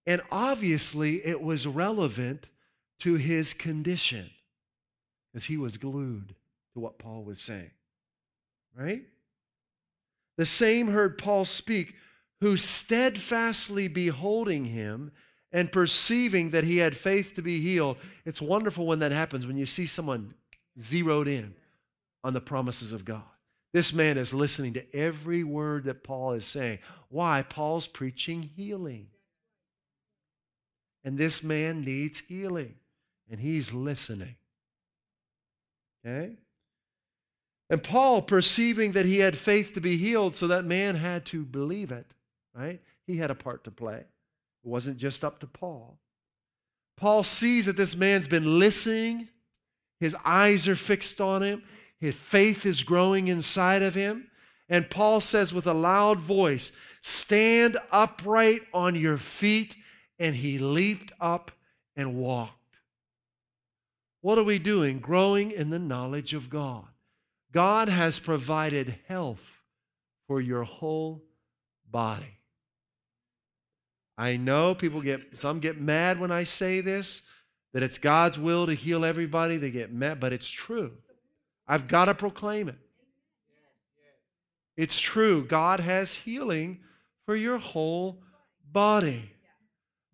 And 0.06 0.22
obviously, 0.32 1.26
it 1.26 1.41
was 1.41 1.68
relevant 1.68 2.48
to 3.00 3.16
his 3.16 3.54
condition 3.54 4.30
because 5.32 5.45
he 5.45 5.58
was 5.58 5.78
glued 5.78 6.36
to 6.78 6.82
what 6.82 7.00
Paul 7.00 7.24
was 7.24 7.42
saying. 7.42 7.72
Right? 8.78 9.02
The 10.38 10.46
same 10.46 10.90
heard 10.90 11.18
Paul 11.18 11.44
speak, 11.44 11.96
who 12.40 12.56
steadfastly 12.56 13.88
beholding 13.88 14.66
him 14.66 15.12
and 15.52 15.72
perceiving 15.72 16.52
that 16.52 16.66
he 16.66 16.78
had 16.78 16.96
faith 16.96 17.34
to 17.34 17.42
be 17.42 17.60
healed. 17.60 17.98
It's 18.26 18.40
wonderful 18.40 18.86
when 18.86 19.00
that 19.00 19.12
happens, 19.12 19.48
when 19.48 19.58
you 19.58 19.66
see 19.66 19.88
someone 19.88 20.36
zeroed 20.80 21.28
in 21.28 21.56
on 22.24 22.36
the 22.36 22.42
promises 22.42 22.94
of 22.94 23.04
God. 23.04 23.24
This 23.74 23.92
man 23.92 24.16
is 24.20 24.32
listening 24.32 24.74
to 24.74 24.96
every 24.96 25.44
word 25.44 25.86
that 25.86 26.04
Paul 26.04 26.34
is 26.34 26.46
saying. 26.46 26.78
Why? 27.10 27.42
Paul's 27.42 27.88
preaching 27.88 28.44
healing. 28.56 29.08
And 31.04 31.18
this 31.18 31.42
man 31.42 31.82
needs 31.82 32.20
healing, 32.20 32.76
and 33.32 33.40
he's 33.40 33.74
listening. 33.74 34.36
Okay? 36.06 36.34
And 37.70 37.84
Paul, 37.84 38.22
perceiving 38.22 38.93
that 38.93 39.05
he 39.05 39.20
had 39.20 39.38
faith 39.38 39.74
to 39.74 39.82
be 39.82 39.97
healed, 39.97 40.36
so 40.36 40.47
that 40.47 40.65
man 40.65 40.95
had 40.95 41.26
to 41.28 41.43
believe 41.43 41.91
it, 41.91 42.13
right? 42.55 42.82
He 43.05 43.18
had 43.18 43.32
a 43.32 43.36
part 43.36 43.63
to 43.65 43.72
play. 43.72 43.97
It 43.97 44.07
wasn't 44.63 44.97
just 44.97 45.24
up 45.24 45.39
to 45.39 45.47
Paul. 45.47 45.99
Paul 46.95 47.24
sees 47.24 47.65
that 47.65 47.78
this 47.78 47.95
man's 47.95 48.28
been 48.28 48.59
listening, 48.59 49.28
his 49.99 50.15
eyes 50.24 50.68
are 50.68 50.76
fixed 50.76 51.20
on 51.20 51.41
him, 51.41 51.63
his 51.99 52.15
faith 52.15 52.65
is 52.65 52.84
growing 52.84 53.28
inside 53.28 53.84
of 53.84 53.95
him. 53.95 54.30
And 54.70 54.89
Paul 54.89 55.20
says 55.20 55.53
with 55.53 55.65
a 55.65 55.74
loud 55.74 56.20
voice, 56.20 56.72
Stand 57.01 57.78
upright 57.91 58.61
on 58.74 58.95
your 58.95 59.18
feet. 59.18 59.76
And 60.20 60.36
he 60.36 60.57
leaped 60.57 61.11
up 61.22 61.51
and 61.95 62.15
walked. 62.15 62.53
What 64.22 64.38
are 64.39 64.43
we 64.43 64.57
doing? 64.57 64.99
Growing 64.99 65.51
in 65.51 65.70
the 65.70 65.80
knowledge 65.80 66.34
of 66.34 66.49
God. 66.49 66.88
God 67.58 67.89
has 67.89 68.20
provided 68.20 68.99
health 69.08 69.41
for 70.28 70.39
your 70.39 70.62
whole 70.62 71.24
body. 71.89 72.38
I 74.16 74.38
know 74.38 74.76
people 74.76 75.01
get, 75.01 75.41
some 75.41 75.58
get 75.58 75.82
mad 75.82 76.20
when 76.20 76.32
I 76.32 76.43
say 76.43 76.82
this, 76.82 77.24
that 77.74 77.82
it's 77.82 77.97
God's 77.97 78.38
will 78.38 78.68
to 78.68 78.76
heal 78.76 79.03
everybody. 79.03 79.58
They 79.58 79.72
get 79.72 79.91
mad, 79.91 80.20
but 80.20 80.34
it's 80.34 80.47
true. 80.47 80.91
I've 81.68 81.88
got 81.88 82.05
to 82.05 82.14
proclaim 82.14 82.70
it. 82.70 82.78
It's 84.76 84.99
true. 84.99 85.43
God 85.43 85.80
has 85.80 86.14
healing 86.14 86.82
for 87.26 87.36
your 87.36 87.58
whole 87.58 88.22
body. 88.72 89.32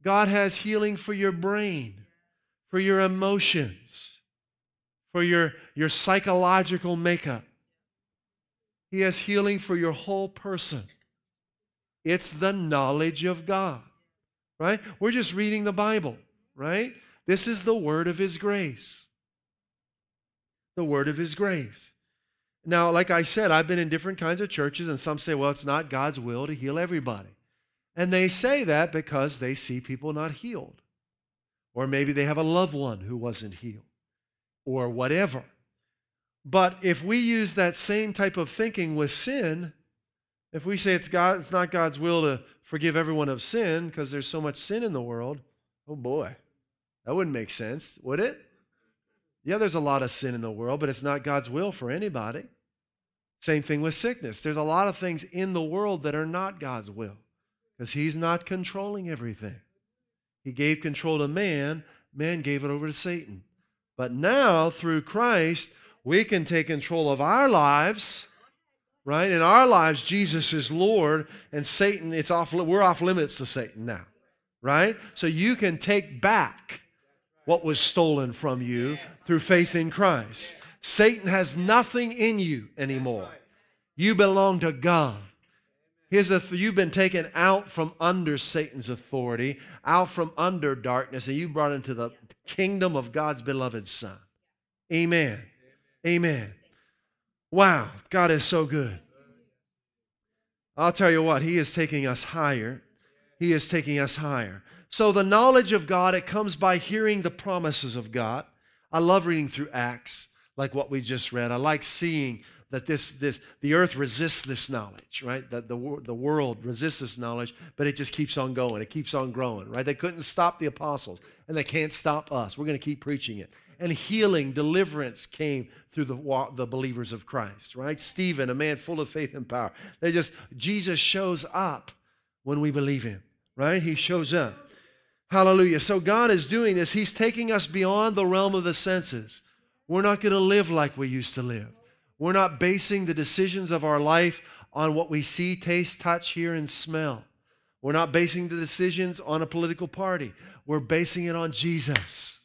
God 0.01 0.29
has 0.29 0.55
healing 0.55 0.95
for 0.95 1.11
your 1.11 1.33
brain, 1.33 2.05
for 2.69 2.79
your 2.79 3.01
emotions, 3.01 4.12
for 5.13 5.23
your, 5.23 5.53
your 5.73 5.87
psychological 5.87 6.97
makeup. 6.97 7.45
He 8.91 8.99
has 9.01 9.19
healing 9.19 9.57
for 9.57 9.77
your 9.77 9.93
whole 9.93 10.27
person. 10.27 10.83
It's 12.03 12.33
the 12.33 12.51
knowledge 12.51 13.23
of 13.23 13.45
God, 13.45 13.81
right? 14.59 14.81
We're 14.99 15.11
just 15.11 15.33
reading 15.33 15.63
the 15.63 15.71
Bible, 15.71 16.17
right? 16.53 16.93
This 17.25 17.47
is 17.47 17.63
the 17.63 17.73
word 17.73 18.09
of 18.09 18.17
His 18.17 18.37
grace 18.37 19.07
the 20.75 20.83
word 20.83 21.07
of 21.07 21.17
his 21.17 21.35
grace. 21.35 21.91
Now, 22.65 22.91
like 22.91 23.11
I 23.11 23.23
said, 23.23 23.51
I've 23.51 23.67
been 23.67 23.79
in 23.79 23.89
different 23.89 24.17
kinds 24.17 24.41
of 24.41 24.49
churches, 24.49 24.87
and 24.87 24.99
some 24.99 25.19
say, 25.19 25.35
well, 25.35 25.51
it's 25.51 25.65
not 25.65 25.89
God's 25.89 26.19
will 26.19 26.47
to 26.47 26.53
heal 26.53 26.79
everybody. 26.79 27.35
And 27.95 28.11
they 28.11 28.27
say 28.27 28.63
that 28.63 28.91
because 28.91 29.39
they 29.39 29.53
see 29.53 29.79
people 29.79 30.13
not 30.13 30.31
healed. 30.31 30.81
Or 31.73 31.87
maybe 31.87 32.11
they 32.11 32.25
have 32.25 32.37
a 32.37 32.43
loved 32.43 32.73
one 32.73 33.01
who 33.01 33.17
wasn't 33.17 33.55
healed, 33.55 33.83
or 34.65 34.89
whatever. 34.89 35.43
But 36.45 36.77
if 36.81 37.03
we 37.03 37.17
use 37.17 37.53
that 37.53 37.75
same 37.75 38.13
type 38.13 38.37
of 38.37 38.49
thinking 38.49 38.95
with 38.95 39.11
sin, 39.11 39.73
if 40.51 40.65
we 40.65 40.77
say 40.77 40.93
it's, 40.93 41.07
God, 41.07 41.39
it's 41.39 41.51
not 41.51 41.71
God's 41.71 41.99
will 41.99 42.21
to 42.21 42.41
forgive 42.61 42.95
everyone 42.95 43.29
of 43.29 43.41
sin 43.41 43.87
because 43.87 44.11
there's 44.11 44.27
so 44.27 44.41
much 44.41 44.57
sin 44.57 44.83
in 44.83 44.93
the 44.93 45.01
world, 45.01 45.39
oh 45.87 45.95
boy, 45.95 46.35
that 47.05 47.15
wouldn't 47.15 47.33
make 47.33 47.49
sense, 47.49 47.97
would 48.01 48.19
it? 48.19 48.39
Yeah, 49.43 49.57
there's 49.57 49.75
a 49.75 49.79
lot 49.79 50.01
of 50.01 50.11
sin 50.11 50.35
in 50.35 50.41
the 50.41 50.51
world, 50.51 50.79
but 50.79 50.89
it's 50.89 51.03
not 51.03 51.23
God's 51.23 51.49
will 51.49 51.71
for 51.71 51.91
anybody. 51.91 52.45
Same 53.41 53.61
thing 53.61 53.81
with 53.81 53.93
sickness. 53.93 54.41
There's 54.41 54.55
a 54.55 54.63
lot 54.63 54.87
of 54.87 54.95
things 54.95 55.25
in 55.25 55.51
the 55.51 55.61
world 55.61 56.03
that 56.03 56.15
are 56.15 56.25
not 56.25 56.61
God's 56.61 56.89
will 56.89 57.17
because 57.77 57.91
He's 57.91 58.15
not 58.15 58.45
controlling 58.45 59.09
everything. 59.09 59.55
He 60.43 60.51
gave 60.51 60.79
control 60.79 61.17
to 61.19 61.27
man, 61.27 61.83
man 62.13 62.41
gave 62.41 62.63
it 62.63 62.69
over 62.69 62.87
to 62.87 62.93
Satan. 62.93 63.43
But 63.97 64.11
now, 64.11 64.69
through 64.69 65.01
Christ, 65.01 65.71
we 66.03 66.23
can 66.23 66.45
take 66.45 66.67
control 66.67 67.11
of 67.11 67.21
our 67.21 67.47
lives, 67.47 68.27
right? 69.05 69.31
In 69.31 69.41
our 69.41 69.67
lives, 69.67 70.03
Jesus 70.03 70.53
is 70.53 70.71
Lord, 70.71 71.27
and 71.51 71.65
Satan, 71.65 72.13
it's 72.13 72.31
off, 72.31 72.53
we're 72.53 72.81
off 72.81 73.01
limits 73.01 73.37
to 73.37 73.45
Satan 73.45 73.85
now, 73.85 74.05
right? 74.61 74.97
So 75.13 75.27
you 75.27 75.55
can 75.55 75.77
take 75.77 76.21
back 76.21 76.81
what 77.45 77.63
was 77.63 77.79
stolen 77.79 78.33
from 78.33 78.61
you 78.61 78.97
through 79.25 79.39
faith 79.39 79.75
in 79.75 79.89
Christ. 79.91 80.55
Satan 80.81 81.27
has 81.27 81.55
nothing 81.55 82.11
in 82.11 82.39
you 82.39 82.69
anymore. 82.77 83.29
You 83.95 84.15
belong 84.15 84.59
to 84.59 84.71
God. 84.71 85.17
His, 86.09 86.29
you've 86.51 86.75
been 86.75 86.91
taken 86.91 87.29
out 87.33 87.69
from 87.69 87.93
under 87.99 88.37
Satan's 88.37 88.87
authority, 88.87 89.59
out 89.83 90.09
from 90.09 90.31
under 90.37 90.75
darkness, 90.75 91.27
and 91.27 91.35
you 91.35 91.49
brought 91.49 91.71
into 91.71 91.93
the 91.93 92.11
kingdom 92.45 92.95
of 92.95 93.11
God's 93.11 93.41
beloved 93.41 93.87
Son. 93.87 94.17
Amen. 94.93 95.41
Amen. 96.05 96.53
Wow, 97.51 97.89
God 98.09 98.31
is 98.31 98.43
so 98.43 98.65
good. 98.65 98.99
I'll 100.75 100.91
tell 100.91 101.11
you 101.11 101.21
what, 101.21 101.41
He 101.41 101.57
is 101.57 101.71
taking 101.73 102.05
us 102.05 102.23
higher. 102.23 102.81
He 103.39 103.53
is 103.53 103.67
taking 103.67 103.99
us 103.99 104.15
higher. 104.17 104.63
So, 104.89 105.11
the 105.11 105.23
knowledge 105.23 105.71
of 105.71 105.87
God, 105.87 106.15
it 106.15 106.25
comes 106.25 106.55
by 106.55 106.77
hearing 106.77 107.21
the 107.21 107.31
promises 107.31 107.95
of 107.95 108.11
God. 108.11 108.45
I 108.91 108.99
love 108.99 109.25
reading 109.25 109.49
through 109.49 109.69
Acts, 109.71 110.27
like 110.55 110.75
what 110.75 110.91
we 110.91 111.01
just 111.01 111.31
read. 111.31 111.51
I 111.51 111.55
like 111.55 111.83
seeing 111.83 112.43
that 112.73 112.87
this, 112.87 113.11
this, 113.11 113.39
the 113.61 113.75
earth 113.75 113.95
resists 113.95 114.41
this 114.41 114.67
knowledge, 114.67 115.21
right? 115.23 115.47
That 115.51 115.67
the, 115.67 116.01
the 116.03 116.13
world 116.13 116.65
resists 116.65 117.01
this 117.01 117.19
knowledge, 117.19 117.53
but 117.75 117.85
it 117.85 117.95
just 117.95 118.11
keeps 118.11 118.35
on 118.35 118.55
going. 118.55 118.81
It 118.81 118.89
keeps 118.89 119.13
on 119.13 119.31
growing, 119.31 119.69
right? 119.69 119.85
They 119.85 119.93
couldn't 119.93 120.23
stop 120.23 120.57
the 120.57 120.65
apostles, 120.65 121.21
and 121.47 121.55
they 121.55 121.63
can't 121.63 121.91
stop 121.91 122.31
us. 122.31 122.57
We're 122.57 122.65
going 122.65 122.79
to 122.79 122.83
keep 122.83 122.99
preaching 122.99 123.37
it. 123.37 123.53
And 123.79 123.91
healing, 123.91 124.53
deliverance 124.53 125.27
came 125.27 125.67
through 125.91 126.05
the, 126.05 126.49
the 126.55 126.65
believers 126.65 127.13
of 127.13 127.27
Christ, 127.27 127.75
right? 127.75 127.99
Stephen, 127.99 128.49
a 128.49 128.55
man 128.55 128.77
full 128.77 128.99
of 128.99 129.07
faith 129.07 129.35
and 129.35 129.47
power. 129.47 129.71
They 129.99 130.11
just, 130.11 130.31
Jesus 130.57 130.99
shows 130.99 131.45
up 131.53 131.91
when 132.41 132.59
we 132.59 132.71
believe 132.71 133.03
him, 133.03 133.21
right? 133.55 133.83
He 133.83 133.93
shows 133.93 134.33
up. 134.33 134.67
Hallelujah. 135.29 135.79
So 135.79 135.99
God 135.99 136.31
is 136.31 136.47
doing 136.47 136.75
this. 136.75 136.93
He's 136.93 137.13
taking 137.13 137.51
us 137.51 137.67
beyond 137.67 138.15
the 138.15 138.25
realm 138.25 138.55
of 138.55 138.63
the 138.63 138.73
senses. 138.73 139.43
We're 139.87 140.01
not 140.01 140.21
going 140.21 140.33
to 140.33 140.39
live 140.39 140.71
like 140.71 140.97
we 140.97 141.07
used 141.07 141.35
to 141.35 141.43
live. 141.43 141.69
We're 142.23 142.31
not 142.31 142.57
basing 142.57 143.03
the 143.03 143.13
decisions 143.13 143.69
of 143.69 143.83
our 143.83 143.99
life 143.99 144.41
on 144.71 144.95
what 144.95 145.09
we 145.09 145.21
see, 145.21 145.57
taste, 145.57 145.99
touch, 145.99 146.29
hear, 146.29 146.53
and 146.53 146.69
smell. 146.69 147.25
We're 147.81 147.91
not 147.91 148.13
basing 148.13 148.47
the 148.47 148.55
decisions 148.55 149.19
on 149.19 149.41
a 149.41 149.45
political 149.45 149.89
party. 149.89 150.31
We're 150.65 150.79
basing 150.79 151.25
it 151.25 151.35
on 151.35 151.51
Jesus. 151.51 152.39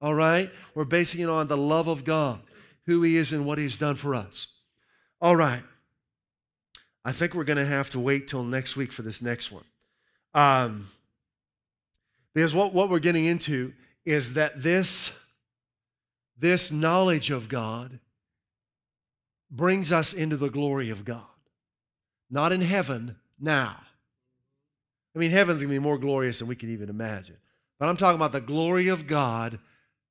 All 0.00 0.14
right? 0.14 0.48
We're 0.76 0.84
basing 0.84 1.22
it 1.22 1.28
on 1.28 1.48
the 1.48 1.56
love 1.56 1.88
of 1.88 2.04
God, 2.04 2.38
who 2.84 3.02
He 3.02 3.16
is, 3.16 3.32
and 3.32 3.44
what 3.44 3.58
He's 3.58 3.76
done 3.76 3.96
for 3.96 4.14
us. 4.14 4.46
All 5.20 5.34
right. 5.34 5.64
I 7.04 7.10
think 7.10 7.34
we're 7.34 7.42
going 7.42 7.58
to 7.58 7.66
have 7.66 7.90
to 7.90 7.98
wait 7.98 8.28
till 8.28 8.44
next 8.44 8.76
week 8.76 8.92
for 8.92 9.02
this 9.02 9.20
next 9.20 9.50
one. 9.50 9.64
Um, 10.34 10.86
because 12.32 12.54
what, 12.54 12.72
what 12.72 12.90
we're 12.90 13.00
getting 13.00 13.24
into 13.24 13.72
is 14.04 14.34
that 14.34 14.62
this, 14.62 15.10
this 16.38 16.70
knowledge 16.70 17.32
of 17.32 17.48
God 17.48 17.98
brings 19.50 19.92
us 19.92 20.12
into 20.12 20.36
the 20.36 20.50
glory 20.50 20.90
of 20.90 21.04
God. 21.04 21.22
Not 22.30 22.52
in 22.52 22.60
heaven, 22.60 23.16
now. 23.38 23.76
I 25.14 25.18
mean, 25.18 25.30
heaven's 25.30 25.60
going 25.62 25.72
to 25.72 25.80
be 25.80 25.82
more 25.82 25.98
glorious 25.98 26.40
than 26.40 26.48
we 26.48 26.56
can 26.56 26.70
even 26.70 26.88
imagine. 26.88 27.36
But 27.78 27.88
I'm 27.88 27.96
talking 27.96 28.16
about 28.16 28.32
the 28.32 28.40
glory 28.40 28.88
of 28.88 29.06
God 29.06 29.58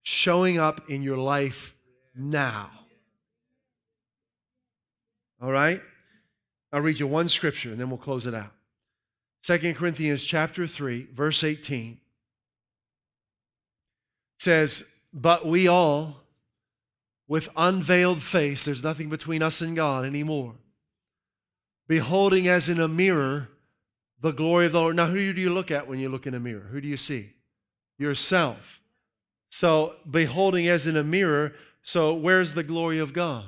showing 0.02 0.60
up 0.60 0.90
in 0.90 1.04
your 1.04 1.18
life 1.18 1.76
now. 2.16 2.72
All 5.42 5.52
right? 5.52 5.82
I'll 6.72 6.82
read 6.82 7.00
you 7.00 7.08
one 7.08 7.30
scripture 7.30 7.72
and 7.72 7.80
then 7.80 7.90
we'll 7.90 7.98
close 7.98 8.26
it 8.26 8.34
out. 8.34 8.52
2 9.44 9.74
Corinthians 9.76 10.24
chapter 10.24 10.66
3, 10.66 11.08
verse 11.14 11.44
18 11.44 12.00
says, 14.40 14.84
But 15.14 15.46
we 15.46 15.68
all, 15.68 16.25
with 17.28 17.50
unveiled 17.56 18.22
face, 18.22 18.66
there's 18.66 18.84
nothing 18.84 19.10
between 19.10 19.42
us 19.42 19.62
and 19.62 19.76
God 19.76 20.06
anymore, 20.06 20.56
beholding 21.88 22.48
as 22.48 22.70
in 22.70 22.80
a 22.80 22.88
mirror 22.88 23.50
the 24.22 24.32
glory 24.32 24.68
of 24.68 24.72
the 24.72 24.80
Lord. 24.80 24.96
Now, 24.96 25.08
who 25.08 25.34
do 25.34 25.42
you 25.42 25.50
look 25.50 25.72
at 25.72 25.88
when 25.88 26.00
you 26.00 26.10
look 26.10 26.28
in 26.28 26.34
a 26.34 26.40
mirror? 26.40 26.68
Who 26.72 26.82
do 26.82 26.88
you 26.88 26.98
see? 26.98 27.34
Yourself. 27.98 28.80
So, 29.50 29.96
beholding 30.10 30.68
as 30.68 30.86
in 30.88 30.98
a 30.98 31.04
mirror, 31.04 31.54
so 31.82 32.14
where's 32.14 32.54
the 32.54 32.64
glory 32.64 33.00
of 33.00 33.14
God? 33.14 33.46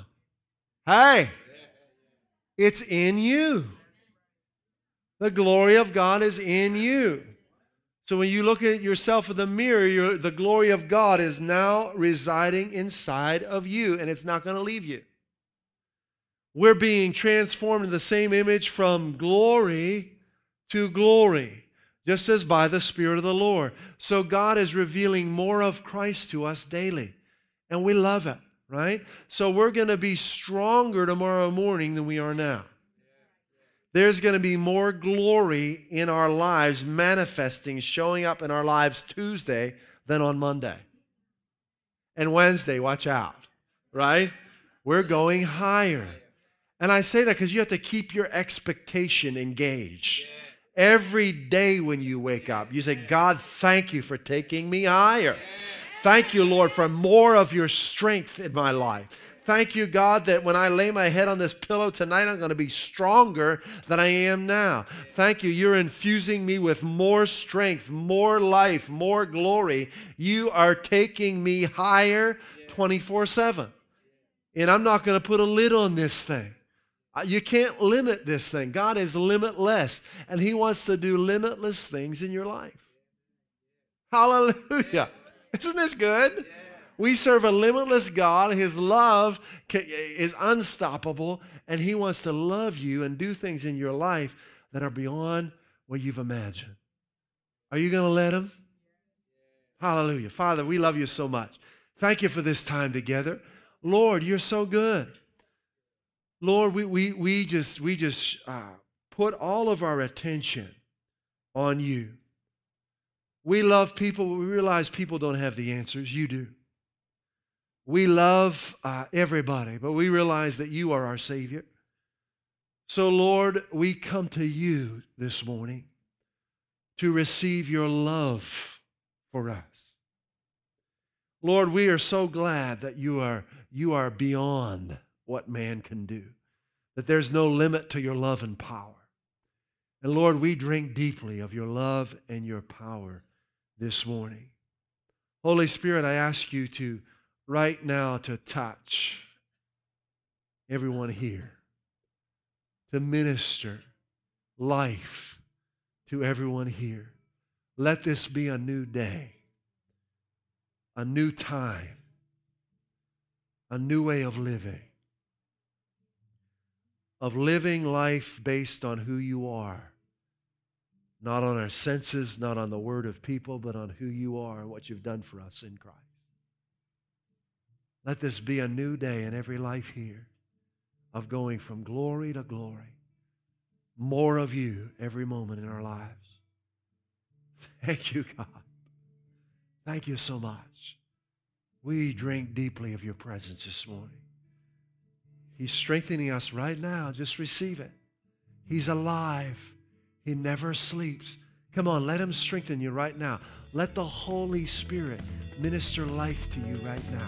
Hey, 0.86 1.32
it's 2.57 2.82
in 2.82 3.17
you. 3.17 3.65
The 5.19 5.32
glory 5.32 5.75
of 5.75 5.93
God 5.93 6.21
is 6.21 6.39
in 6.39 6.75
you. 6.75 7.23
So 8.08 8.16
when 8.16 8.30
you 8.30 8.41
look 8.41 8.64
at 8.64 8.82
yourself 8.82 9.30
in 9.30 9.36
the 9.36 9.45
mirror, 9.45 10.18
the 10.18 10.32
glory 10.32 10.70
of 10.70 10.88
God 10.88 11.20
is 11.20 11.41
now 11.41 11.91
residing 11.91 12.72
inside 12.72 13.43
of 13.43 13.68
you, 13.68 13.99
and 13.99 14.10
it's 14.10 14.24
not 14.24 14.45
going 14.45 14.55
to 14.55 14.62
leave 14.62 14.86
you. 14.86 15.01
We're 16.55 16.74
being 16.74 17.12
transformed 17.12 17.84
in 17.84 17.91
the 17.91 17.99
same 17.99 18.32
image 18.32 18.70
from 18.70 19.18
glory 19.18 20.14
to 20.70 20.88
glory, 20.88 21.66
just 22.08 22.30
as 22.30 22.45
by 22.45 22.70
the 22.70 22.80
Spirit 22.80 23.18
of 23.18 23.26
the 23.26 23.34
Lord. 23.34 23.74
So 23.97 24.24
God 24.24 24.58
is 24.58 24.74
revealing 24.74 25.30
more 25.30 25.62
of 25.62 25.84
Christ 25.84 26.32
to 26.32 26.45
us 26.45 26.64
daily, 26.64 27.14
and 27.70 27.84
we 27.84 27.93
love 27.93 28.26
it, 28.26 28.38
right? 28.70 29.01
So 29.28 29.51
we're 29.51 29.72
going 29.72 29.89
to 29.89 29.97
be 29.97 30.16
stronger 30.16 31.05
tomorrow 31.05 31.51
morning 31.51 31.95
than 31.95 32.05
we 32.05 32.20
are 32.20 32.34
now 32.34 32.64
there's 33.97 34.19
going 34.19 34.33
to 34.33 34.39
be 34.39 34.57
more 34.57 34.91
glory 34.91 35.87
in 35.89 36.07
our 36.07 36.29
lives 36.29 36.85
manifesting, 36.85 37.79
showing 37.79 38.25
up 38.25 38.41
in 38.43 38.51
our 38.51 38.63
lives 38.63 39.01
Tuesday 39.01 39.73
than 40.05 40.21
on 40.21 40.37
Monday. 40.37 40.77
And 42.15 42.31
Wednesday, 42.31 42.79
watch 42.79 43.07
out, 43.07 43.47
right? 43.91 44.31
We're 44.83 45.03
going 45.03 45.43
higher. 45.43 46.07
And 46.79 46.91
I 46.91 47.01
say 47.01 47.23
that 47.23 47.35
because 47.35 47.53
you 47.53 47.59
have 47.59 47.69
to 47.69 47.77
keep 47.77 48.13
your 48.13 48.29
expectation 48.31 49.35
engaged. 49.35 50.27
Every 50.75 51.31
day 51.31 51.79
when 51.79 52.01
you 52.01 52.19
wake 52.19 52.49
up, 52.49 52.71
you 52.71 52.83
say, 52.83 52.95
God, 52.95 53.39
thank 53.39 53.93
you 53.93 54.03
for 54.03 54.17
taking 54.17 54.69
me 54.69 54.83
higher. 54.83 55.35
Thank 56.03 56.35
you, 56.35 56.45
Lord, 56.45 56.71
for 56.71 56.87
more 56.87 57.35
of 57.35 57.51
your 57.51 57.67
strength 57.67 58.39
in 58.39 58.53
my 58.53 58.69
life. 58.69 59.19
Thank 59.47 59.75
you, 59.75 59.87
God, 59.87 60.25
that 60.25 60.43
when 60.43 60.57
I 60.57 60.67
lay 60.67 60.91
my 60.91 61.07
head 61.07 61.29
on 61.29 61.37
this 61.37 61.53
pillow 61.53 61.89
tonight, 61.89 62.27
I'm 62.27 62.37
going 62.37 62.49
to 62.49 62.55
be 62.55 62.67
stronger 62.67 63.63
than 63.87 63.97
I 63.97 64.07
am 64.07 64.45
now. 64.45 64.83
Thank 65.15 65.41
you. 65.41 65.49
You're 65.49 65.77
infusing 65.77 66.45
me 66.45 66.59
with 66.59 66.83
more 66.83 67.25
strength, 67.25 67.89
more 67.89 68.41
life, 68.41 68.89
more 68.89 69.25
glory. 69.25 69.89
You 70.17 70.51
are 70.51 70.75
taking 70.75 71.41
me 71.41 71.63
higher 71.63 72.37
24 72.67 73.25
7. 73.25 73.71
And 74.53 74.69
I'm 74.69 74.83
not 74.83 75.05
going 75.05 75.17
to 75.17 75.25
put 75.25 75.39
a 75.39 75.45
lid 75.45 75.71
on 75.71 75.95
this 75.95 76.21
thing. 76.21 76.53
Uh, 77.15 77.21
you 77.21 77.39
can't 77.39 77.79
limit 77.79 78.25
this 78.25 78.49
thing. 78.49 78.73
God 78.73 78.97
is 78.97 79.15
limitless, 79.15 80.01
and 80.27 80.41
He 80.41 80.53
wants 80.53 80.83
to 80.87 80.97
do 80.97 81.17
limitless 81.17 81.87
things 81.87 82.21
in 82.21 82.31
your 82.31 82.45
life. 82.45 82.85
Hallelujah. 84.11 85.09
Isn't 85.57 85.77
this 85.77 85.93
good? 85.93 86.45
We 86.97 87.15
serve 87.15 87.43
a 87.43 87.51
limitless 87.51 88.09
God. 88.09 88.55
His 88.57 88.77
love 88.77 89.39
is 89.71 90.33
unstoppable, 90.39 91.41
and 91.67 91.79
He 91.79 91.93
wants 91.93 92.23
to 92.23 92.31
love 92.31 92.77
you 92.77 93.03
and 93.03 93.17
do 93.17 93.33
things 93.33 93.65
in 93.65 93.77
your 93.77 93.93
life 93.93 94.35
that 94.73 94.83
are 94.83 94.89
beyond 94.89 95.51
what 95.85 96.01
you've 96.01 96.17
imagined. 96.17 96.75
Are 97.71 97.77
you 97.77 97.89
going 97.89 98.03
to 98.03 98.09
let 98.09 98.33
Him? 98.33 98.51
Hallelujah. 99.79 100.29
Father, 100.29 100.65
we 100.65 100.79
love 100.79 100.97
you 100.97 101.05
so 101.05 101.27
much. 101.27 101.59
Thank 101.99 102.21
you 102.21 102.29
for 102.29 102.41
this 102.41 102.63
time 102.63 102.93
together. 102.93 103.41
Lord, 103.83 104.23
you're 104.23 104.39
so 104.39 104.65
good. 104.65 105.11
Lord, 106.41 106.73
we, 106.73 106.85
we, 106.85 107.13
we 107.13 107.45
just, 107.45 107.79
we 107.79 107.95
just 107.95 108.37
uh, 108.47 108.73
put 109.11 109.33
all 109.35 109.69
of 109.69 109.83
our 109.83 110.01
attention 110.01 110.69
on 111.55 111.79
you. 111.79 112.13
We 113.43 113.63
love 113.63 113.95
people, 113.95 114.35
we 114.35 114.45
realize 114.45 114.89
people 114.89 115.19
don't 115.19 115.35
have 115.35 115.55
the 115.55 115.71
answers. 115.71 116.13
You 116.13 116.27
do. 116.27 116.47
We 117.88 118.05
love 118.05 118.77
uh, 118.83 119.05
everybody, 119.13 119.77
but 119.77 119.93
we 119.93 120.09
realize 120.09 120.57
that 120.57 120.67
you 120.69 120.91
are 120.91 121.05
our 121.05 121.17
Savior. 121.17 121.63
So, 122.89 123.07
Lord, 123.07 123.63
we 123.71 123.93
come 123.93 124.27
to 124.29 124.45
you 124.45 125.03
this 125.17 125.45
morning 125.45 125.85
to 126.97 127.13
receive 127.13 127.69
your 127.69 127.88
love 127.88 128.81
for 129.31 129.49
us. 129.49 129.93
Lord, 131.41 131.71
we 131.71 131.88
are 131.88 131.97
so 131.97 132.27
glad 132.27 132.81
that 132.81 132.97
you 132.97 133.21
are, 133.21 133.45
you 133.71 133.93
are 133.93 134.09
beyond 134.09 134.97
what 135.25 135.47
man 135.47 135.79
can 135.81 136.05
do, 136.05 136.23
that 136.97 137.07
there's 137.07 137.31
no 137.31 137.47
limit 137.47 137.89
to 137.91 138.01
your 138.01 138.15
love 138.15 138.43
and 138.43 138.59
power. 138.59 138.95
And 140.03 140.13
Lord, 140.13 140.41
we 140.41 140.55
drink 140.55 140.93
deeply 140.93 141.39
of 141.39 141.53
your 141.53 141.67
love 141.67 142.17
and 142.27 142.45
your 142.45 142.61
power 142.61 143.23
this 143.79 144.05
morning. 144.05 144.49
Holy 145.41 145.67
Spirit, 145.67 146.03
I 146.03 146.13
ask 146.15 146.51
you 146.51 146.67
to 146.67 146.99
right 147.47 147.83
now 147.83 148.17
to 148.17 148.37
touch 148.37 149.23
everyone 150.69 151.09
here, 151.09 151.53
to 152.91 152.99
minister 152.99 153.81
life 154.57 155.39
to 156.09 156.23
everyone 156.23 156.67
here. 156.67 157.11
Let 157.77 158.03
this 158.03 158.27
be 158.27 158.47
a 158.47 158.57
new 158.57 158.85
day, 158.85 159.31
a 160.95 161.05
new 161.05 161.31
time, 161.31 161.97
a 163.69 163.77
new 163.77 164.03
way 164.03 164.23
of 164.23 164.37
living, 164.37 164.81
of 167.21 167.35
living 167.35 167.85
life 167.85 168.39
based 168.43 168.83
on 168.83 168.99
who 168.99 169.17
you 169.17 169.47
are. 169.47 169.91
Not 171.19 171.43
on 171.43 171.57
our 171.57 171.69
senses, 171.69 172.37
not 172.37 172.57
on 172.59 172.69
the 172.69 172.77
word 172.77 173.07
of 173.07 173.23
people, 173.23 173.57
but 173.57 173.75
on 173.75 173.89
who 173.89 174.05
you 174.05 174.37
are 174.37 174.61
and 174.61 174.69
what 174.69 174.87
you've 174.87 175.01
done 175.01 175.23
for 175.23 175.39
us 175.39 175.63
in 175.63 175.77
Christ. 175.77 176.07
Let 178.08 178.22
this 178.22 178.39
be 178.39 178.60
a 178.60 178.70
new 178.70 178.95
day 178.95 179.24
in 179.24 179.36
every 179.36 179.58
life 179.58 179.91
here 179.93 180.28
of 181.14 181.28
going 181.28 181.60
from 181.60 181.84
glory 181.84 182.32
to 182.32 182.41
glory. 182.41 182.93
More 183.97 184.38
of 184.38 184.53
you 184.53 184.91
every 184.97 185.26
moment 185.26 185.60
in 185.60 185.68
our 185.68 185.82
lives. 185.82 186.39
Thank 187.86 188.14
you, 188.14 188.24
God. 188.38 188.47
Thank 189.86 190.08
you 190.08 190.16
so 190.16 190.39
much. 190.39 190.97
We 191.84 192.14
drink 192.14 192.53
deeply 192.53 192.93
of 192.93 193.03
your 193.03 193.14
presence 193.14 193.66
this 193.66 193.86
morning. 193.86 194.22
He's 195.58 195.74
strengthening 195.74 196.32
us 196.32 196.53
right 196.53 196.80
now. 196.80 197.12
Just 197.12 197.39
receive 197.39 197.82
it. 197.82 197.91
He's 198.70 198.88
alive. 198.88 199.60
He 200.24 200.34
never 200.34 200.74
sleeps. 200.74 201.38
Come 201.74 201.89
on, 201.89 202.05
let 202.05 202.22
him 202.22 202.32
strengthen 202.32 202.80
you 202.80 202.91
right 202.91 203.18
now. 203.18 203.41
Let 203.74 203.95
the 203.95 204.05
Holy 204.05 204.66
Spirit 204.66 205.20
minister 205.60 206.05
life 206.05 206.49
to 206.53 206.60
you 206.62 206.76
right 206.76 207.12
now. 207.12 207.28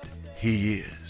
he 0.41 0.79
is. 0.79 1.00